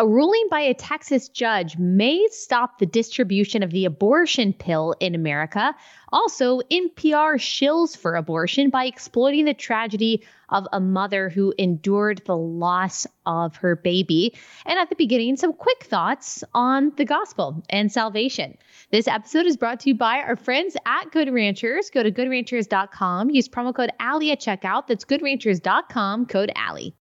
A 0.00 0.06
ruling 0.06 0.46
by 0.50 0.60
a 0.60 0.72
Texas 0.72 1.28
judge 1.28 1.76
may 1.76 2.26
stop 2.30 2.78
the 2.78 2.86
distribution 2.86 3.62
of 3.62 3.70
the 3.70 3.84
abortion 3.84 4.54
pill 4.54 4.94
in 4.98 5.14
America. 5.14 5.76
Also, 6.10 6.60
NPR 6.70 7.34
shills 7.34 7.94
for 7.98 8.14
abortion 8.14 8.70
by 8.70 8.86
exploiting 8.86 9.44
the 9.44 9.52
tragedy 9.52 10.24
of 10.48 10.66
a 10.72 10.80
mother 10.80 11.28
who 11.28 11.52
endured 11.58 12.22
the 12.24 12.34
loss 12.34 13.06
of 13.26 13.56
her 13.56 13.76
baby. 13.76 14.34
And 14.64 14.78
at 14.78 14.88
the 14.88 14.96
beginning, 14.96 15.36
some 15.36 15.52
quick 15.52 15.84
thoughts 15.84 16.42
on 16.54 16.92
the 16.96 17.04
gospel 17.04 17.62
and 17.68 17.92
salvation. 17.92 18.56
This 18.90 19.06
episode 19.06 19.44
is 19.44 19.58
brought 19.58 19.80
to 19.80 19.90
you 19.90 19.96
by 19.96 20.20
our 20.20 20.36
friends 20.36 20.78
at 20.86 21.12
Good 21.12 21.28
Ranchers. 21.28 21.90
Go 21.90 22.02
to 22.02 22.10
goodranchers.com, 22.10 23.28
use 23.28 23.50
promo 23.50 23.74
code 23.74 23.90
Allie 24.00 24.30
at 24.30 24.40
checkout. 24.40 24.86
That's 24.86 25.04
goodranchers.com, 25.04 26.24
code 26.24 26.52
Allie. 26.56 26.94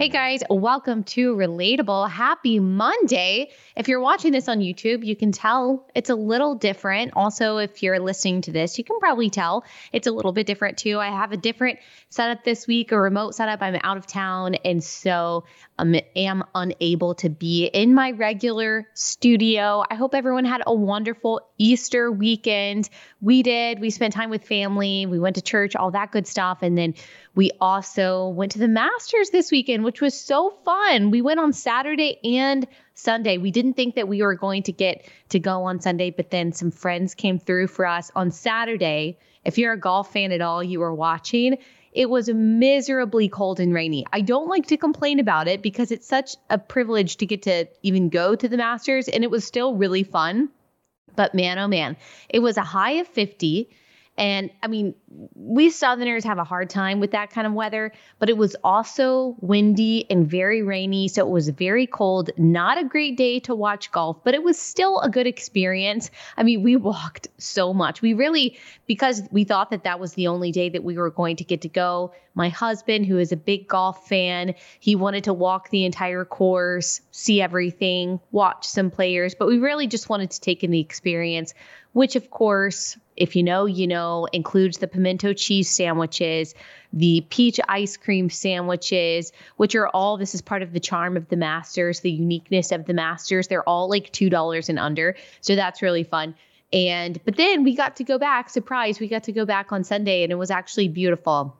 Hey 0.00 0.08
guys, 0.08 0.42
welcome 0.48 1.04
to 1.04 1.36
Relatable. 1.36 2.08
Happy 2.08 2.58
Monday. 2.58 3.50
If 3.76 3.86
you're 3.86 4.00
watching 4.00 4.32
this 4.32 4.48
on 4.48 4.60
YouTube, 4.60 5.04
you 5.04 5.14
can 5.14 5.30
tell 5.30 5.86
it's 5.94 6.08
a 6.08 6.14
little 6.14 6.54
different. 6.54 7.12
Also, 7.16 7.58
if 7.58 7.82
you're 7.82 7.98
listening 7.98 8.40
to 8.40 8.50
this, 8.50 8.78
you 8.78 8.84
can 8.84 8.98
probably 8.98 9.28
tell 9.28 9.62
it's 9.92 10.06
a 10.06 10.10
little 10.10 10.32
bit 10.32 10.46
different 10.46 10.78
too. 10.78 10.98
I 10.98 11.08
have 11.08 11.32
a 11.32 11.36
different 11.36 11.80
setup 12.08 12.44
this 12.44 12.66
week, 12.66 12.92
a 12.92 12.98
remote 12.98 13.34
setup. 13.34 13.60
I'm 13.60 13.78
out 13.84 13.98
of 13.98 14.06
town, 14.06 14.54
and 14.64 14.82
so 14.82 15.44
I 15.80 16.02
am 16.14 16.44
unable 16.54 17.14
to 17.16 17.30
be 17.30 17.66
in 17.66 17.94
my 17.94 18.10
regular 18.10 18.86
studio. 18.92 19.82
I 19.90 19.94
hope 19.94 20.14
everyone 20.14 20.44
had 20.44 20.62
a 20.66 20.74
wonderful 20.74 21.40
Easter 21.56 22.12
weekend. 22.12 22.90
We 23.22 23.42
did. 23.42 23.80
We 23.80 23.88
spent 23.88 24.12
time 24.12 24.28
with 24.28 24.44
family, 24.44 25.06
we 25.06 25.18
went 25.18 25.36
to 25.36 25.42
church, 25.42 25.74
all 25.74 25.90
that 25.92 26.12
good 26.12 26.26
stuff. 26.26 26.58
And 26.60 26.76
then 26.76 26.94
we 27.34 27.50
also 27.60 28.28
went 28.28 28.52
to 28.52 28.58
the 28.58 28.68
Masters 28.68 29.30
this 29.30 29.50
weekend, 29.50 29.82
which 29.84 30.02
was 30.02 30.14
so 30.14 30.50
fun. 30.64 31.10
We 31.10 31.22
went 31.22 31.40
on 31.40 31.52
Saturday 31.54 32.18
and 32.24 32.66
Sunday. 32.94 33.38
We 33.38 33.50
didn't 33.50 33.74
think 33.74 33.94
that 33.94 34.06
we 34.08 34.22
were 34.22 34.34
going 34.34 34.64
to 34.64 34.72
get 34.72 35.08
to 35.30 35.38
go 35.38 35.64
on 35.64 35.80
Sunday, 35.80 36.10
but 36.10 36.30
then 36.30 36.52
some 36.52 36.70
friends 36.70 37.14
came 37.14 37.38
through 37.38 37.68
for 37.68 37.86
us 37.86 38.10
on 38.14 38.30
Saturday. 38.30 39.18
If 39.44 39.56
you're 39.56 39.72
a 39.72 39.80
golf 39.80 40.12
fan 40.12 40.32
at 40.32 40.42
all, 40.42 40.62
you 40.62 40.80
were 40.80 40.94
watching. 40.94 41.56
It 41.92 42.08
was 42.08 42.28
miserably 42.28 43.28
cold 43.28 43.58
and 43.58 43.74
rainy. 43.74 44.06
I 44.12 44.20
don't 44.20 44.48
like 44.48 44.66
to 44.68 44.76
complain 44.76 45.18
about 45.18 45.48
it 45.48 45.60
because 45.60 45.90
it's 45.90 46.06
such 46.06 46.36
a 46.48 46.58
privilege 46.58 47.16
to 47.16 47.26
get 47.26 47.42
to 47.42 47.66
even 47.82 48.08
go 48.08 48.36
to 48.36 48.48
the 48.48 48.56
Masters, 48.56 49.08
and 49.08 49.24
it 49.24 49.30
was 49.30 49.44
still 49.44 49.74
really 49.74 50.04
fun. 50.04 50.50
But 51.16 51.34
man, 51.34 51.58
oh 51.58 51.66
man, 51.68 51.96
it 52.28 52.38
was 52.38 52.56
a 52.56 52.62
high 52.62 52.92
of 52.92 53.08
50. 53.08 53.68
And 54.20 54.50
I 54.62 54.66
mean, 54.66 54.94
we 55.34 55.70
Southerners 55.70 56.24
have 56.24 56.36
a 56.36 56.44
hard 56.44 56.68
time 56.68 57.00
with 57.00 57.12
that 57.12 57.30
kind 57.30 57.46
of 57.46 57.54
weather, 57.54 57.90
but 58.18 58.28
it 58.28 58.36
was 58.36 58.54
also 58.62 59.34
windy 59.40 60.04
and 60.10 60.28
very 60.30 60.62
rainy. 60.62 61.08
So 61.08 61.26
it 61.26 61.30
was 61.30 61.48
very 61.48 61.86
cold. 61.86 62.28
Not 62.36 62.76
a 62.76 62.84
great 62.84 63.16
day 63.16 63.40
to 63.40 63.54
watch 63.54 63.90
golf, 63.90 64.22
but 64.22 64.34
it 64.34 64.42
was 64.42 64.58
still 64.58 65.00
a 65.00 65.08
good 65.08 65.26
experience. 65.26 66.10
I 66.36 66.42
mean, 66.42 66.62
we 66.62 66.76
walked 66.76 67.28
so 67.38 67.72
much. 67.72 68.02
We 68.02 68.12
really, 68.12 68.58
because 68.86 69.22
we 69.30 69.44
thought 69.44 69.70
that 69.70 69.84
that 69.84 69.98
was 69.98 70.12
the 70.12 70.26
only 70.26 70.52
day 70.52 70.68
that 70.68 70.84
we 70.84 70.98
were 70.98 71.10
going 71.10 71.36
to 71.36 71.44
get 71.44 71.62
to 71.62 71.68
go. 71.70 72.12
My 72.34 72.50
husband, 72.50 73.06
who 73.06 73.16
is 73.18 73.32
a 73.32 73.36
big 73.38 73.68
golf 73.68 74.06
fan, 74.06 74.54
he 74.80 74.96
wanted 74.96 75.24
to 75.24 75.32
walk 75.32 75.70
the 75.70 75.86
entire 75.86 76.26
course, 76.26 77.00
see 77.10 77.40
everything, 77.40 78.20
watch 78.32 78.66
some 78.66 78.90
players, 78.90 79.34
but 79.34 79.48
we 79.48 79.58
really 79.58 79.86
just 79.86 80.10
wanted 80.10 80.30
to 80.32 80.40
take 80.42 80.62
in 80.62 80.70
the 80.70 80.80
experience, 80.80 81.54
which, 81.92 82.16
of 82.16 82.30
course, 82.30 82.98
if 83.20 83.36
you 83.36 83.42
know, 83.42 83.66
you 83.66 83.86
know, 83.86 84.26
includes 84.32 84.78
the 84.78 84.88
pimento 84.88 85.32
cheese 85.34 85.68
sandwiches, 85.68 86.54
the 86.92 87.24
peach 87.28 87.60
ice 87.68 87.96
cream 87.96 88.30
sandwiches, 88.30 89.30
which 89.58 89.76
are 89.76 89.88
all 89.88 90.16
this 90.16 90.34
is 90.34 90.40
part 90.40 90.62
of 90.62 90.72
the 90.72 90.80
charm 90.80 91.16
of 91.16 91.28
the 91.28 91.36
Masters, 91.36 92.00
the 92.00 92.10
uniqueness 92.10 92.72
of 92.72 92.86
the 92.86 92.94
Masters. 92.94 93.46
They're 93.46 93.68
all 93.68 93.88
like 93.88 94.10
$2 94.12 94.68
and 94.68 94.78
under. 94.78 95.14
So 95.42 95.54
that's 95.54 95.82
really 95.82 96.02
fun. 96.02 96.34
And 96.72 97.20
but 97.24 97.36
then 97.36 97.62
we 97.62 97.76
got 97.76 97.96
to 97.96 98.04
go 98.04 98.18
back, 98.18 98.48
surprise, 98.48 98.98
we 98.98 99.08
got 99.08 99.24
to 99.24 99.32
go 99.32 99.44
back 99.44 99.70
on 99.70 99.84
Sunday 99.84 100.22
and 100.22 100.32
it 100.32 100.36
was 100.36 100.50
actually 100.50 100.88
beautiful 100.88 101.56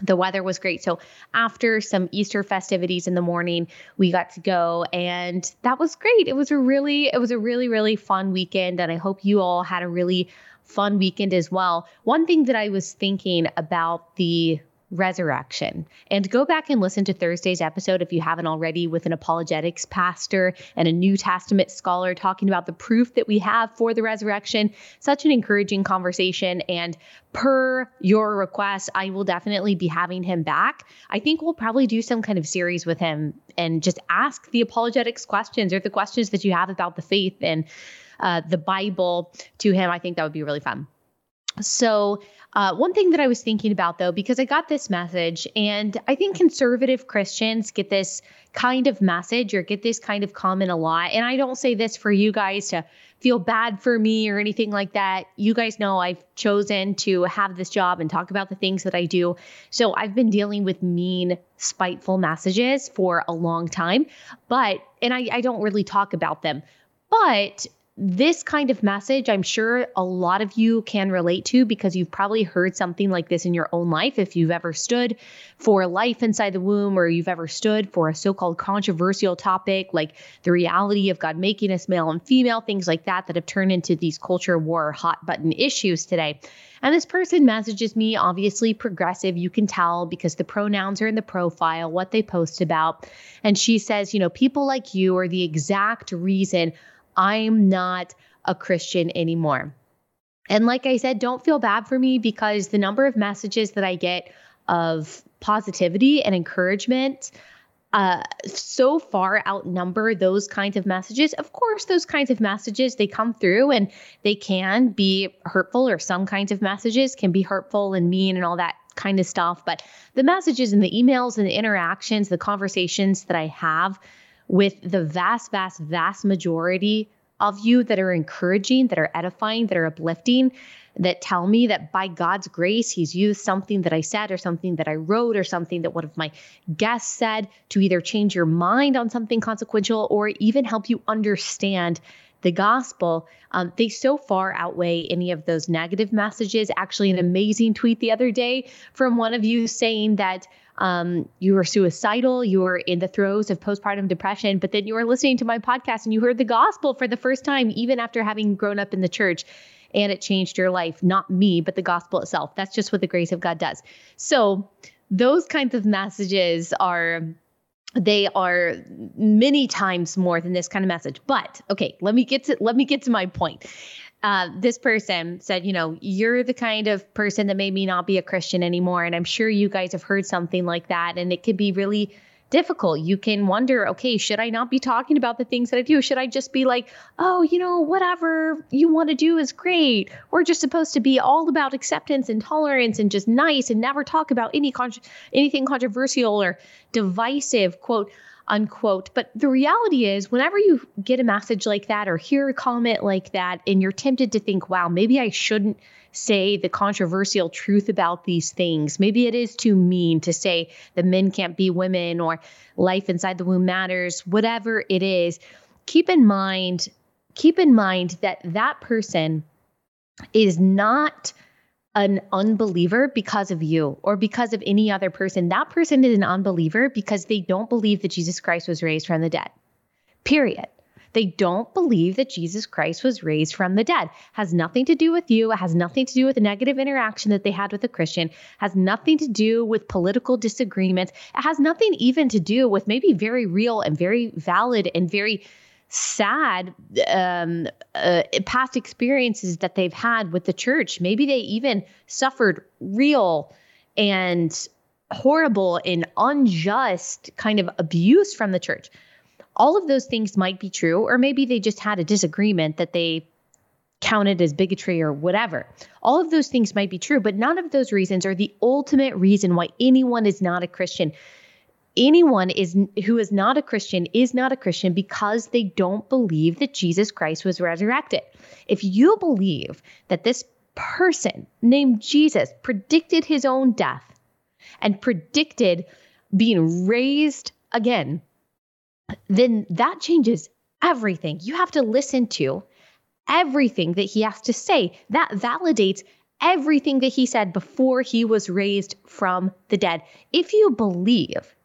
the 0.00 0.14
weather 0.14 0.42
was 0.44 0.58
great. 0.60 0.82
So 0.82 1.00
after 1.34 1.80
some 1.80 2.08
Easter 2.12 2.44
festivities 2.44 3.08
in 3.08 3.14
the 3.14 3.22
morning, 3.22 3.66
we 3.96 4.12
got 4.12 4.30
to 4.30 4.40
go 4.40 4.84
and 4.92 5.50
that 5.62 5.78
was 5.80 5.96
great. 5.96 6.28
It 6.28 6.36
was 6.36 6.50
a 6.50 6.58
really 6.58 7.08
it 7.08 7.18
was 7.18 7.30
a 7.30 7.38
really 7.38 7.68
really 7.68 7.96
fun 7.96 8.32
weekend 8.32 8.80
and 8.80 8.92
I 8.92 8.96
hope 8.96 9.24
you 9.24 9.40
all 9.40 9.62
had 9.62 9.82
a 9.82 9.88
really 9.88 10.28
fun 10.68 10.98
weekend 10.98 11.34
as 11.34 11.50
well. 11.50 11.88
One 12.04 12.26
thing 12.26 12.44
that 12.44 12.56
I 12.56 12.68
was 12.68 12.92
thinking 12.92 13.46
about 13.56 14.16
the 14.16 14.60
resurrection. 14.90 15.86
And 16.10 16.28
go 16.30 16.44
back 16.44 16.70
and 16.70 16.80
listen 16.80 17.04
to 17.06 17.12
Thursday's 17.12 17.60
episode 17.60 18.00
if 18.00 18.12
you 18.12 18.20
haven't 18.22 18.46
already 18.46 18.86
with 18.86 19.04
an 19.04 19.12
apologetics 19.12 19.84
pastor 19.84 20.54
and 20.76 20.88
a 20.88 20.92
New 20.92 21.16
Testament 21.16 21.70
scholar 21.70 22.14
talking 22.14 22.48
about 22.48 22.66
the 22.66 22.72
proof 22.72 23.14
that 23.14 23.28
we 23.28 23.38
have 23.40 23.70
for 23.76 23.92
the 23.92 24.02
resurrection. 24.02 24.70
Such 25.00 25.24
an 25.24 25.30
encouraging 25.30 25.84
conversation. 25.84 26.62
And 26.62 26.96
per 27.32 27.90
your 28.00 28.36
request, 28.36 28.88
I 28.94 29.10
will 29.10 29.24
definitely 29.24 29.74
be 29.74 29.88
having 29.88 30.22
him 30.22 30.42
back. 30.42 30.84
I 31.10 31.18
think 31.18 31.42
we'll 31.42 31.54
probably 31.54 31.86
do 31.86 32.00
some 32.00 32.22
kind 32.22 32.38
of 32.38 32.46
series 32.46 32.86
with 32.86 32.98
him 32.98 33.34
and 33.58 33.82
just 33.82 33.98
ask 34.08 34.50
the 34.52 34.62
apologetics 34.62 35.26
questions 35.26 35.74
or 35.74 35.80
the 35.80 35.90
questions 35.90 36.30
that 36.30 36.44
you 36.44 36.52
have 36.52 36.70
about 36.70 36.96
the 36.96 37.02
faith 37.02 37.36
and 37.42 37.64
uh, 38.20 38.42
the 38.48 38.58
Bible 38.58 39.32
to 39.58 39.72
him. 39.72 39.90
I 39.90 39.98
think 39.98 40.16
that 40.16 40.22
would 40.22 40.32
be 40.32 40.42
really 40.42 40.60
fun. 40.60 40.86
So, 41.60 42.22
uh, 42.54 42.74
one 42.74 42.94
thing 42.94 43.10
that 43.10 43.20
I 43.20 43.26
was 43.26 43.42
thinking 43.42 43.72
about 43.72 43.98
though, 43.98 44.10
because 44.10 44.38
I 44.38 44.44
got 44.44 44.68
this 44.68 44.88
message, 44.88 45.46
and 45.54 45.96
I 46.08 46.14
think 46.14 46.36
conservative 46.36 47.06
Christians 47.06 47.70
get 47.70 47.90
this 47.90 48.22
kind 48.52 48.86
of 48.86 49.00
message 49.02 49.54
or 49.54 49.62
get 49.62 49.82
this 49.82 49.98
kind 49.98 50.24
of 50.24 50.32
comment 50.32 50.70
a 50.70 50.76
lot. 50.76 51.10
And 51.12 51.24
I 51.24 51.36
don't 51.36 51.56
say 51.56 51.74
this 51.74 51.96
for 51.96 52.10
you 52.10 52.32
guys 52.32 52.68
to 52.68 52.84
feel 53.20 53.38
bad 53.38 53.82
for 53.82 53.98
me 53.98 54.30
or 54.30 54.38
anything 54.38 54.70
like 54.70 54.94
that. 54.94 55.24
You 55.36 55.52
guys 55.52 55.78
know 55.78 55.98
I've 55.98 56.24
chosen 56.36 56.94
to 56.96 57.24
have 57.24 57.56
this 57.56 57.68
job 57.68 58.00
and 58.00 58.08
talk 58.08 58.30
about 58.30 58.48
the 58.48 58.54
things 58.54 58.84
that 58.84 58.94
I 58.94 59.04
do. 59.04 59.36
So 59.70 59.94
I've 59.94 60.14
been 60.14 60.30
dealing 60.30 60.64
with 60.64 60.82
mean, 60.82 61.36
spiteful 61.58 62.16
messages 62.16 62.88
for 62.88 63.24
a 63.28 63.32
long 63.32 63.68
time, 63.68 64.06
but, 64.48 64.78
and 65.02 65.12
I, 65.12 65.28
I 65.30 65.40
don't 65.40 65.60
really 65.60 65.84
talk 65.84 66.14
about 66.14 66.42
them. 66.42 66.62
But 67.10 67.66
this 68.00 68.44
kind 68.44 68.70
of 68.70 68.84
message, 68.84 69.28
I'm 69.28 69.42
sure 69.42 69.88
a 69.96 70.04
lot 70.04 70.40
of 70.40 70.52
you 70.52 70.82
can 70.82 71.10
relate 71.10 71.46
to 71.46 71.64
because 71.64 71.96
you've 71.96 72.12
probably 72.12 72.44
heard 72.44 72.76
something 72.76 73.10
like 73.10 73.28
this 73.28 73.44
in 73.44 73.54
your 73.54 73.68
own 73.72 73.90
life. 73.90 74.20
If 74.20 74.36
you've 74.36 74.52
ever 74.52 74.72
stood 74.72 75.16
for 75.56 75.84
life 75.84 76.22
inside 76.22 76.52
the 76.52 76.60
womb, 76.60 76.96
or 76.96 77.08
you've 77.08 77.26
ever 77.26 77.48
stood 77.48 77.90
for 77.90 78.08
a 78.08 78.14
so 78.14 78.32
called 78.34 78.56
controversial 78.56 79.34
topic 79.34 79.88
like 79.92 80.12
the 80.44 80.52
reality 80.52 81.10
of 81.10 81.18
God 81.18 81.36
making 81.36 81.72
us 81.72 81.88
male 81.88 82.08
and 82.08 82.22
female, 82.22 82.60
things 82.60 82.86
like 82.86 83.06
that, 83.06 83.26
that 83.26 83.34
have 83.34 83.46
turned 83.46 83.72
into 83.72 83.96
these 83.96 84.16
culture 84.16 84.56
war 84.56 84.92
hot 84.92 85.26
button 85.26 85.50
issues 85.50 86.06
today. 86.06 86.38
And 86.80 86.94
this 86.94 87.06
person 87.06 87.44
messages 87.44 87.96
me, 87.96 88.14
obviously 88.14 88.74
progressive, 88.74 89.36
you 89.36 89.50
can 89.50 89.66
tell 89.66 90.06
because 90.06 90.36
the 90.36 90.44
pronouns 90.44 91.02
are 91.02 91.08
in 91.08 91.16
the 91.16 91.22
profile, 91.22 91.90
what 91.90 92.12
they 92.12 92.22
post 92.22 92.60
about. 92.60 93.08
And 93.42 93.58
she 93.58 93.80
says, 93.80 94.14
you 94.14 94.20
know, 94.20 94.30
people 94.30 94.68
like 94.68 94.94
you 94.94 95.16
are 95.18 95.26
the 95.26 95.42
exact 95.42 96.12
reason 96.12 96.74
I'm 97.18 97.68
not 97.68 98.14
a 98.46 98.54
Christian 98.54 99.14
anymore. 99.14 99.74
And 100.48 100.64
like 100.64 100.86
I 100.86 100.96
said, 100.96 101.18
don't 101.18 101.44
feel 101.44 101.58
bad 101.58 101.86
for 101.86 101.98
me 101.98 102.18
because 102.18 102.68
the 102.68 102.78
number 102.78 103.04
of 103.04 103.16
messages 103.16 103.72
that 103.72 103.84
I 103.84 103.96
get 103.96 104.32
of 104.68 105.22
positivity 105.40 106.22
and 106.22 106.34
encouragement 106.34 107.30
uh, 107.92 108.22
so 108.44 108.98
far 108.98 109.42
outnumber 109.46 110.14
those 110.14 110.46
kinds 110.46 110.76
of 110.76 110.84
messages. 110.84 111.32
Of 111.34 111.52
course, 111.52 111.86
those 111.86 112.04
kinds 112.04 112.30
of 112.30 112.38
messages 112.38 112.96
they 112.96 113.06
come 113.06 113.32
through 113.32 113.70
and 113.70 113.90
they 114.22 114.34
can 114.34 114.88
be 114.88 115.34
hurtful, 115.44 115.88
or 115.88 115.98
some 115.98 116.26
kinds 116.26 116.52
of 116.52 116.60
messages 116.60 117.14
can 117.14 117.32
be 117.32 117.42
hurtful 117.42 117.94
and 117.94 118.10
mean 118.10 118.36
and 118.36 118.44
all 118.44 118.58
that 118.58 118.74
kind 118.94 119.18
of 119.18 119.26
stuff. 119.26 119.64
But 119.64 119.82
the 120.14 120.22
messages 120.22 120.74
and 120.74 120.82
the 120.82 120.90
emails 120.90 121.38
and 121.38 121.46
the 121.46 121.56
interactions, 121.56 122.28
the 122.28 122.36
conversations 122.36 123.24
that 123.24 123.36
I 123.36 123.46
have 123.46 123.98
with 124.48 124.74
the 124.82 125.04
vast, 125.04 125.50
vast, 125.50 125.80
vast 125.80 126.24
majority 126.24 127.10
of 127.40 127.58
you 127.60 127.84
that 127.84 127.98
are 127.98 128.12
encouraging, 128.12 128.88
that 128.88 128.98
are 128.98 129.10
edifying, 129.14 129.66
that 129.68 129.78
are 129.78 129.86
uplifting, 129.86 130.52
that 130.96 131.20
tell 131.20 131.46
me 131.46 131.68
that 131.68 131.92
by 131.92 132.08
God's 132.08 132.48
grace, 132.48 132.90
He's 132.90 133.14
used 133.14 133.40
something 133.40 133.82
that 133.82 133.92
I 133.92 134.00
said 134.00 134.30
or 134.30 134.36
something 134.36 134.76
that 134.76 134.88
I 134.88 134.96
wrote 134.96 135.36
or 135.36 135.44
something 135.44 135.82
that 135.82 135.94
one 135.94 136.04
of 136.04 136.16
my 136.16 136.32
guests 136.76 137.14
said 137.14 137.48
to 137.70 137.80
either 137.80 138.00
change 138.00 138.34
your 138.34 138.46
mind 138.46 138.96
on 138.96 139.10
something 139.10 139.40
consequential 139.40 140.08
or 140.10 140.28
even 140.28 140.64
help 140.64 140.90
you 140.90 141.00
understand 141.06 142.00
the 142.42 142.52
gospel, 142.52 143.26
um, 143.50 143.72
they 143.76 143.88
so 143.88 144.16
far 144.16 144.52
outweigh 144.54 145.06
any 145.10 145.32
of 145.32 145.44
those 145.44 145.68
negative 145.68 146.12
messages. 146.12 146.70
Actually, 146.76 147.10
an 147.10 147.18
amazing 147.18 147.74
tweet 147.74 148.00
the 148.00 148.12
other 148.12 148.30
day 148.30 148.70
from 148.92 149.16
one 149.16 149.34
of 149.34 149.44
you 149.44 149.66
saying 149.66 150.16
that 150.16 150.46
um, 150.76 151.28
you 151.40 151.54
were 151.54 151.64
suicidal, 151.64 152.44
you 152.44 152.60
were 152.60 152.76
in 152.76 153.00
the 153.00 153.08
throes 153.08 153.50
of 153.50 153.58
postpartum 153.58 154.06
depression, 154.06 154.58
but 154.58 154.70
then 154.70 154.86
you 154.86 154.94
were 154.94 155.04
listening 155.04 155.36
to 155.38 155.44
my 155.44 155.58
podcast 155.58 156.04
and 156.04 156.14
you 156.14 156.20
heard 156.20 156.38
the 156.38 156.44
gospel 156.44 156.94
for 156.94 157.08
the 157.08 157.16
first 157.16 157.44
time, 157.44 157.72
even 157.74 157.98
after 157.98 158.22
having 158.22 158.54
grown 158.54 158.78
up 158.78 158.94
in 158.94 159.00
the 159.00 159.08
church. 159.08 159.44
and 159.94 160.12
it 160.12 160.20
changed 160.20 160.58
your 160.58 160.70
life. 160.70 161.02
Not 161.02 161.30
me, 161.30 161.62
but 161.62 161.74
the 161.74 161.80
gospel 161.80 162.20
itself. 162.20 162.54
That's 162.54 162.74
just 162.74 162.92
what 162.92 163.00
the 163.00 163.06
grace 163.06 163.32
of 163.32 163.40
God 163.40 163.58
does. 163.58 163.82
So, 164.16 164.68
those 165.10 165.46
kinds 165.46 165.74
of 165.74 165.86
messages 165.86 166.74
are 166.78 167.22
they 167.94 168.28
are 168.34 168.74
many 169.16 169.66
times 169.66 170.16
more 170.16 170.40
than 170.40 170.52
this 170.52 170.68
kind 170.68 170.84
of 170.84 170.88
message. 170.88 171.20
But 171.26 171.60
okay, 171.70 171.96
let 172.00 172.14
me 172.14 172.24
get 172.24 172.44
to 172.44 172.56
let 172.60 172.76
me 172.76 172.84
get 172.84 173.02
to 173.02 173.10
my 173.10 173.26
point. 173.26 173.64
Uh, 174.22 174.48
this 174.58 174.78
person 174.78 175.40
said, 175.40 175.64
you 175.64 175.72
know, 175.72 175.96
you're 176.00 176.42
the 176.42 176.54
kind 176.54 176.88
of 176.88 177.14
person 177.14 177.46
that 177.46 177.56
made 177.56 177.72
me 177.72 177.86
not 177.86 178.04
be 178.06 178.18
a 178.18 178.22
Christian 178.22 178.62
anymore, 178.64 179.04
and 179.04 179.14
I'm 179.14 179.24
sure 179.24 179.48
you 179.48 179.68
guys 179.68 179.92
have 179.92 180.02
heard 180.02 180.26
something 180.26 180.64
like 180.64 180.88
that, 180.88 181.16
and 181.16 181.32
it 181.32 181.44
could 181.44 181.56
be 181.56 181.72
really 181.72 182.16
difficult. 182.50 183.00
You 183.00 183.16
can 183.16 183.46
wonder, 183.46 183.88
okay, 183.88 184.16
should 184.16 184.40
I 184.40 184.50
not 184.50 184.70
be 184.70 184.78
talking 184.78 185.16
about 185.16 185.38
the 185.38 185.44
things 185.44 185.70
that 185.70 185.78
I 185.78 185.82
do? 185.82 186.00
Should 186.00 186.18
I 186.18 186.26
just 186.26 186.52
be 186.52 186.64
like, 186.64 186.88
oh, 187.18 187.42
you 187.42 187.58
know, 187.58 187.80
whatever 187.80 188.64
you 188.70 188.92
want 188.92 189.10
to 189.10 189.14
do 189.14 189.38
is 189.38 189.52
great. 189.52 190.10
We're 190.30 190.44
just 190.44 190.60
supposed 190.60 190.94
to 190.94 191.00
be 191.00 191.18
all 191.20 191.48
about 191.48 191.74
acceptance 191.74 192.28
and 192.28 192.40
tolerance 192.40 192.98
and 192.98 193.10
just 193.10 193.28
nice 193.28 193.70
and 193.70 193.80
never 193.80 194.04
talk 194.04 194.30
about 194.30 194.50
any 194.54 194.72
con- 194.72 194.92
anything 195.32 195.66
controversial 195.66 196.42
or 196.42 196.58
divisive, 196.92 197.80
quote 197.80 198.10
unquote. 198.48 199.10
But 199.14 199.30
the 199.34 199.48
reality 199.48 200.06
is, 200.06 200.30
whenever 200.30 200.58
you 200.58 200.86
get 201.02 201.20
a 201.20 201.24
message 201.24 201.66
like 201.66 201.88
that 201.88 202.08
or 202.08 202.16
hear 202.16 202.48
a 202.48 202.54
comment 202.54 203.04
like 203.04 203.32
that, 203.32 203.60
and 203.66 203.80
you're 203.80 203.92
tempted 203.92 204.32
to 204.32 204.40
think, 204.40 204.68
wow, 204.68 204.88
maybe 204.88 205.20
I 205.20 205.30
shouldn't 205.30 205.78
say 206.12 206.56
the 206.56 206.68
controversial 206.68 207.48
truth 207.48 207.88
about 207.88 208.24
these 208.24 208.50
things. 208.52 208.98
Maybe 208.98 209.26
it 209.26 209.34
is 209.34 209.54
too 209.54 209.76
mean 209.76 210.20
to 210.20 210.32
say 210.32 210.70
that 210.94 211.04
men 211.04 211.30
can't 211.30 211.56
be 211.56 211.70
women 211.70 212.20
or 212.20 212.40
life 212.76 213.08
inside 213.08 213.38
the 213.38 213.44
womb 213.44 213.64
matters, 213.64 214.26
whatever 214.26 214.84
it 214.88 215.02
is. 215.02 215.38
Keep 215.86 216.08
in 216.08 216.26
mind, 216.26 216.88
keep 217.34 217.58
in 217.58 217.74
mind 217.74 218.16
that 218.22 218.40
that 218.44 218.80
person 218.80 219.44
is 220.32 220.58
not 220.58 221.32
an 221.98 222.20
unbeliever 222.32 223.08
because 223.12 223.50
of 223.50 223.60
you 223.60 223.98
or 224.04 224.16
because 224.16 224.52
of 224.52 224.62
any 224.64 224.92
other 224.92 225.10
person. 225.10 225.48
That 225.48 225.70
person 225.70 226.04
is 226.04 226.16
an 226.16 226.22
unbeliever 226.22 226.88
because 226.88 227.24
they 227.24 227.40
don't 227.40 227.68
believe 227.68 228.02
that 228.02 228.12
Jesus 228.12 228.38
Christ 228.38 228.68
was 228.68 228.84
raised 228.84 229.08
from 229.08 229.20
the 229.20 229.28
dead. 229.28 229.50
Period. 230.22 230.66
They 231.12 231.24
don't 231.24 231.72
believe 231.74 232.16
that 232.16 232.30
Jesus 232.30 232.66
Christ 232.66 233.02
was 233.02 233.24
raised 233.24 233.54
from 233.56 233.74
the 233.74 233.82
dead. 233.82 234.10
Has 234.32 234.54
nothing 234.54 234.84
to 234.84 234.94
do 234.94 235.10
with 235.10 235.28
you. 235.28 235.50
It 235.50 235.56
has 235.56 235.74
nothing 235.74 236.06
to 236.06 236.14
do 236.14 236.26
with 236.26 236.36
the 236.36 236.40
negative 236.40 236.78
interaction 236.78 237.32
that 237.32 237.42
they 237.42 237.50
had 237.50 237.72
with 237.72 237.82
a 237.82 237.88
Christian. 237.88 238.30
Has 238.58 238.76
nothing 238.76 239.18
to 239.18 239.26
do 239.26 239.64
with 239.64 239.88
political 239.88 240.36
disagreements. 240.36 241.10
It 241.36 241.42
has 241.42 241.58
nothing 241.58 241.94
even 241.94 242.28
to 242.28 242.38
do 242.38 242.68
with 242.68 242.86
maybe 242.86 243.12
very 243.12 243.46
real 243.46 243.80
and 243.80 243.98
very 243.98 244.30
valid 244.36 244.88
and 244.94 245.10
very 245.10 245.44
sad 245.88 246.74
um, 247.06 247.66
uh, 247.94 248.22
past 248.44 248.76
experiences 248.76 249.58
that 249.58 249.74
they've 249.74 249.92
had 249.92 250.32
with 250.32 250.44
the 250.44 250.52
church. 250.52 251.00
Maybe 251.00 251.26
they 251.26 251.38
even 251.38 251.84
suffered 252.06 252.64
real 252.80 253.54
and 253.96 254.68
horrible 255.10 255.80
and 255.84 256.06
unjust 256.16 257.30
kind 257.36 257.60
of 257.60 257.70
abuse 257.78 258.34
from 258.34 258.52
the 258.52 258.60
church 258.60 258.90
all 259.58 259.76
of 259.76 259.88
those 259.88 260.06
things 260.06 260.36
might 260.36 260.60
be 260.60 260.70
true, 260.70 261.06
or 261.06 261.18
maybe 261.18 261.44
they 261.44 261.58
just 261.58 261.80
had 261.80 261.98
a 261.98 262.04
disagreement 262.04 262.76
that 262.76 262.92
they 262.92 263.26
counted 264.00 264.40
as 264.40 264.52
bigotry 264.52 265.02
or 265.02 265.12
whatever. 265.12 265.66
All 266.02 266.20
of 266.20 266.30
those 266.30 266.46
things 266.46 266.74
might 266.74 266.90
be 266.90 267.00
true, 267.00 267.20
but 267.20 267.34
none 267.34 267.58
of 267.58 267.72
those 267.72 267.90
reasons 267.90 268.24
are 268.24 268.34
the 268.34 268.54
ultimate 268.62 269.16
reason 269.16 269.56
why 269.56 269.68
anyone 269.80 270.24
is 270.24 270.40
not 270.40 270.62
a 270.62 270.68
Christian. 270.68 271.12
Anyone 271.96 272.50
is 272.50 272.76
who 273.04 273.18
is 273.18 273.32
not 273.32 273.56
a 273.56 273.62
Christian 273.62 274.06
is 274.14 274.34
not 274.34 274.52
a 274.52 274.56
Christian 274.56 274.92
because 274.92 275.48
they 275.48 275.64
don't 275.64 276.08
believe 276.08 276.60
that 276.60 276.74
Jesus 276.74 277.10
Christ 277.10 277.44
was 277.44 277.60
resurrected. 277.60 278.20
If 278.66 278.84
you 278.84 279.16
believe 279.18 279.82
that 280.08 280.22
this 280.22 280.44
person 280.74 281.46
named 281.60 282.00
Jesus 282.00 282.52
predicted 282.62 283.24
his 283.24 283.44
own 283.44 283.72
death 283.72 284.04
and 284.80 285.00
predicted 285.00 285.86
being 286.36 286.86
raised 286.86 287.52
again, 287.72 288.22
then 289.28 289.66
that 289.70 290.00
changes 290.00 290.48
everything. 290.82 291.40
You 291.42 291.56
have 291.56 291.72
to 291.72 291.82
listen 291.82 292.28
to 292.28 292.62
everything 293.28 293.94
that 293.94 294.02
he 294.02 294.22
has 294.22 294.40
to 294.42 294.52
say. 294.52 294.98
That 295.10 295.30
validates 295.32 296.02
everything 296.40 297.00
that 297.00 297.08
he 297.08 297.26
said 297.26 297.52
before 297.52 298.02
he 298.02 298.24
was 298.24 298.48
raised 298.48 298.94
from 299.06 299.52
the 299.68 299.76
dead. 299.76 300.02
If 300.32 300.52
you 300.52 300.70
believe 300.70 301.56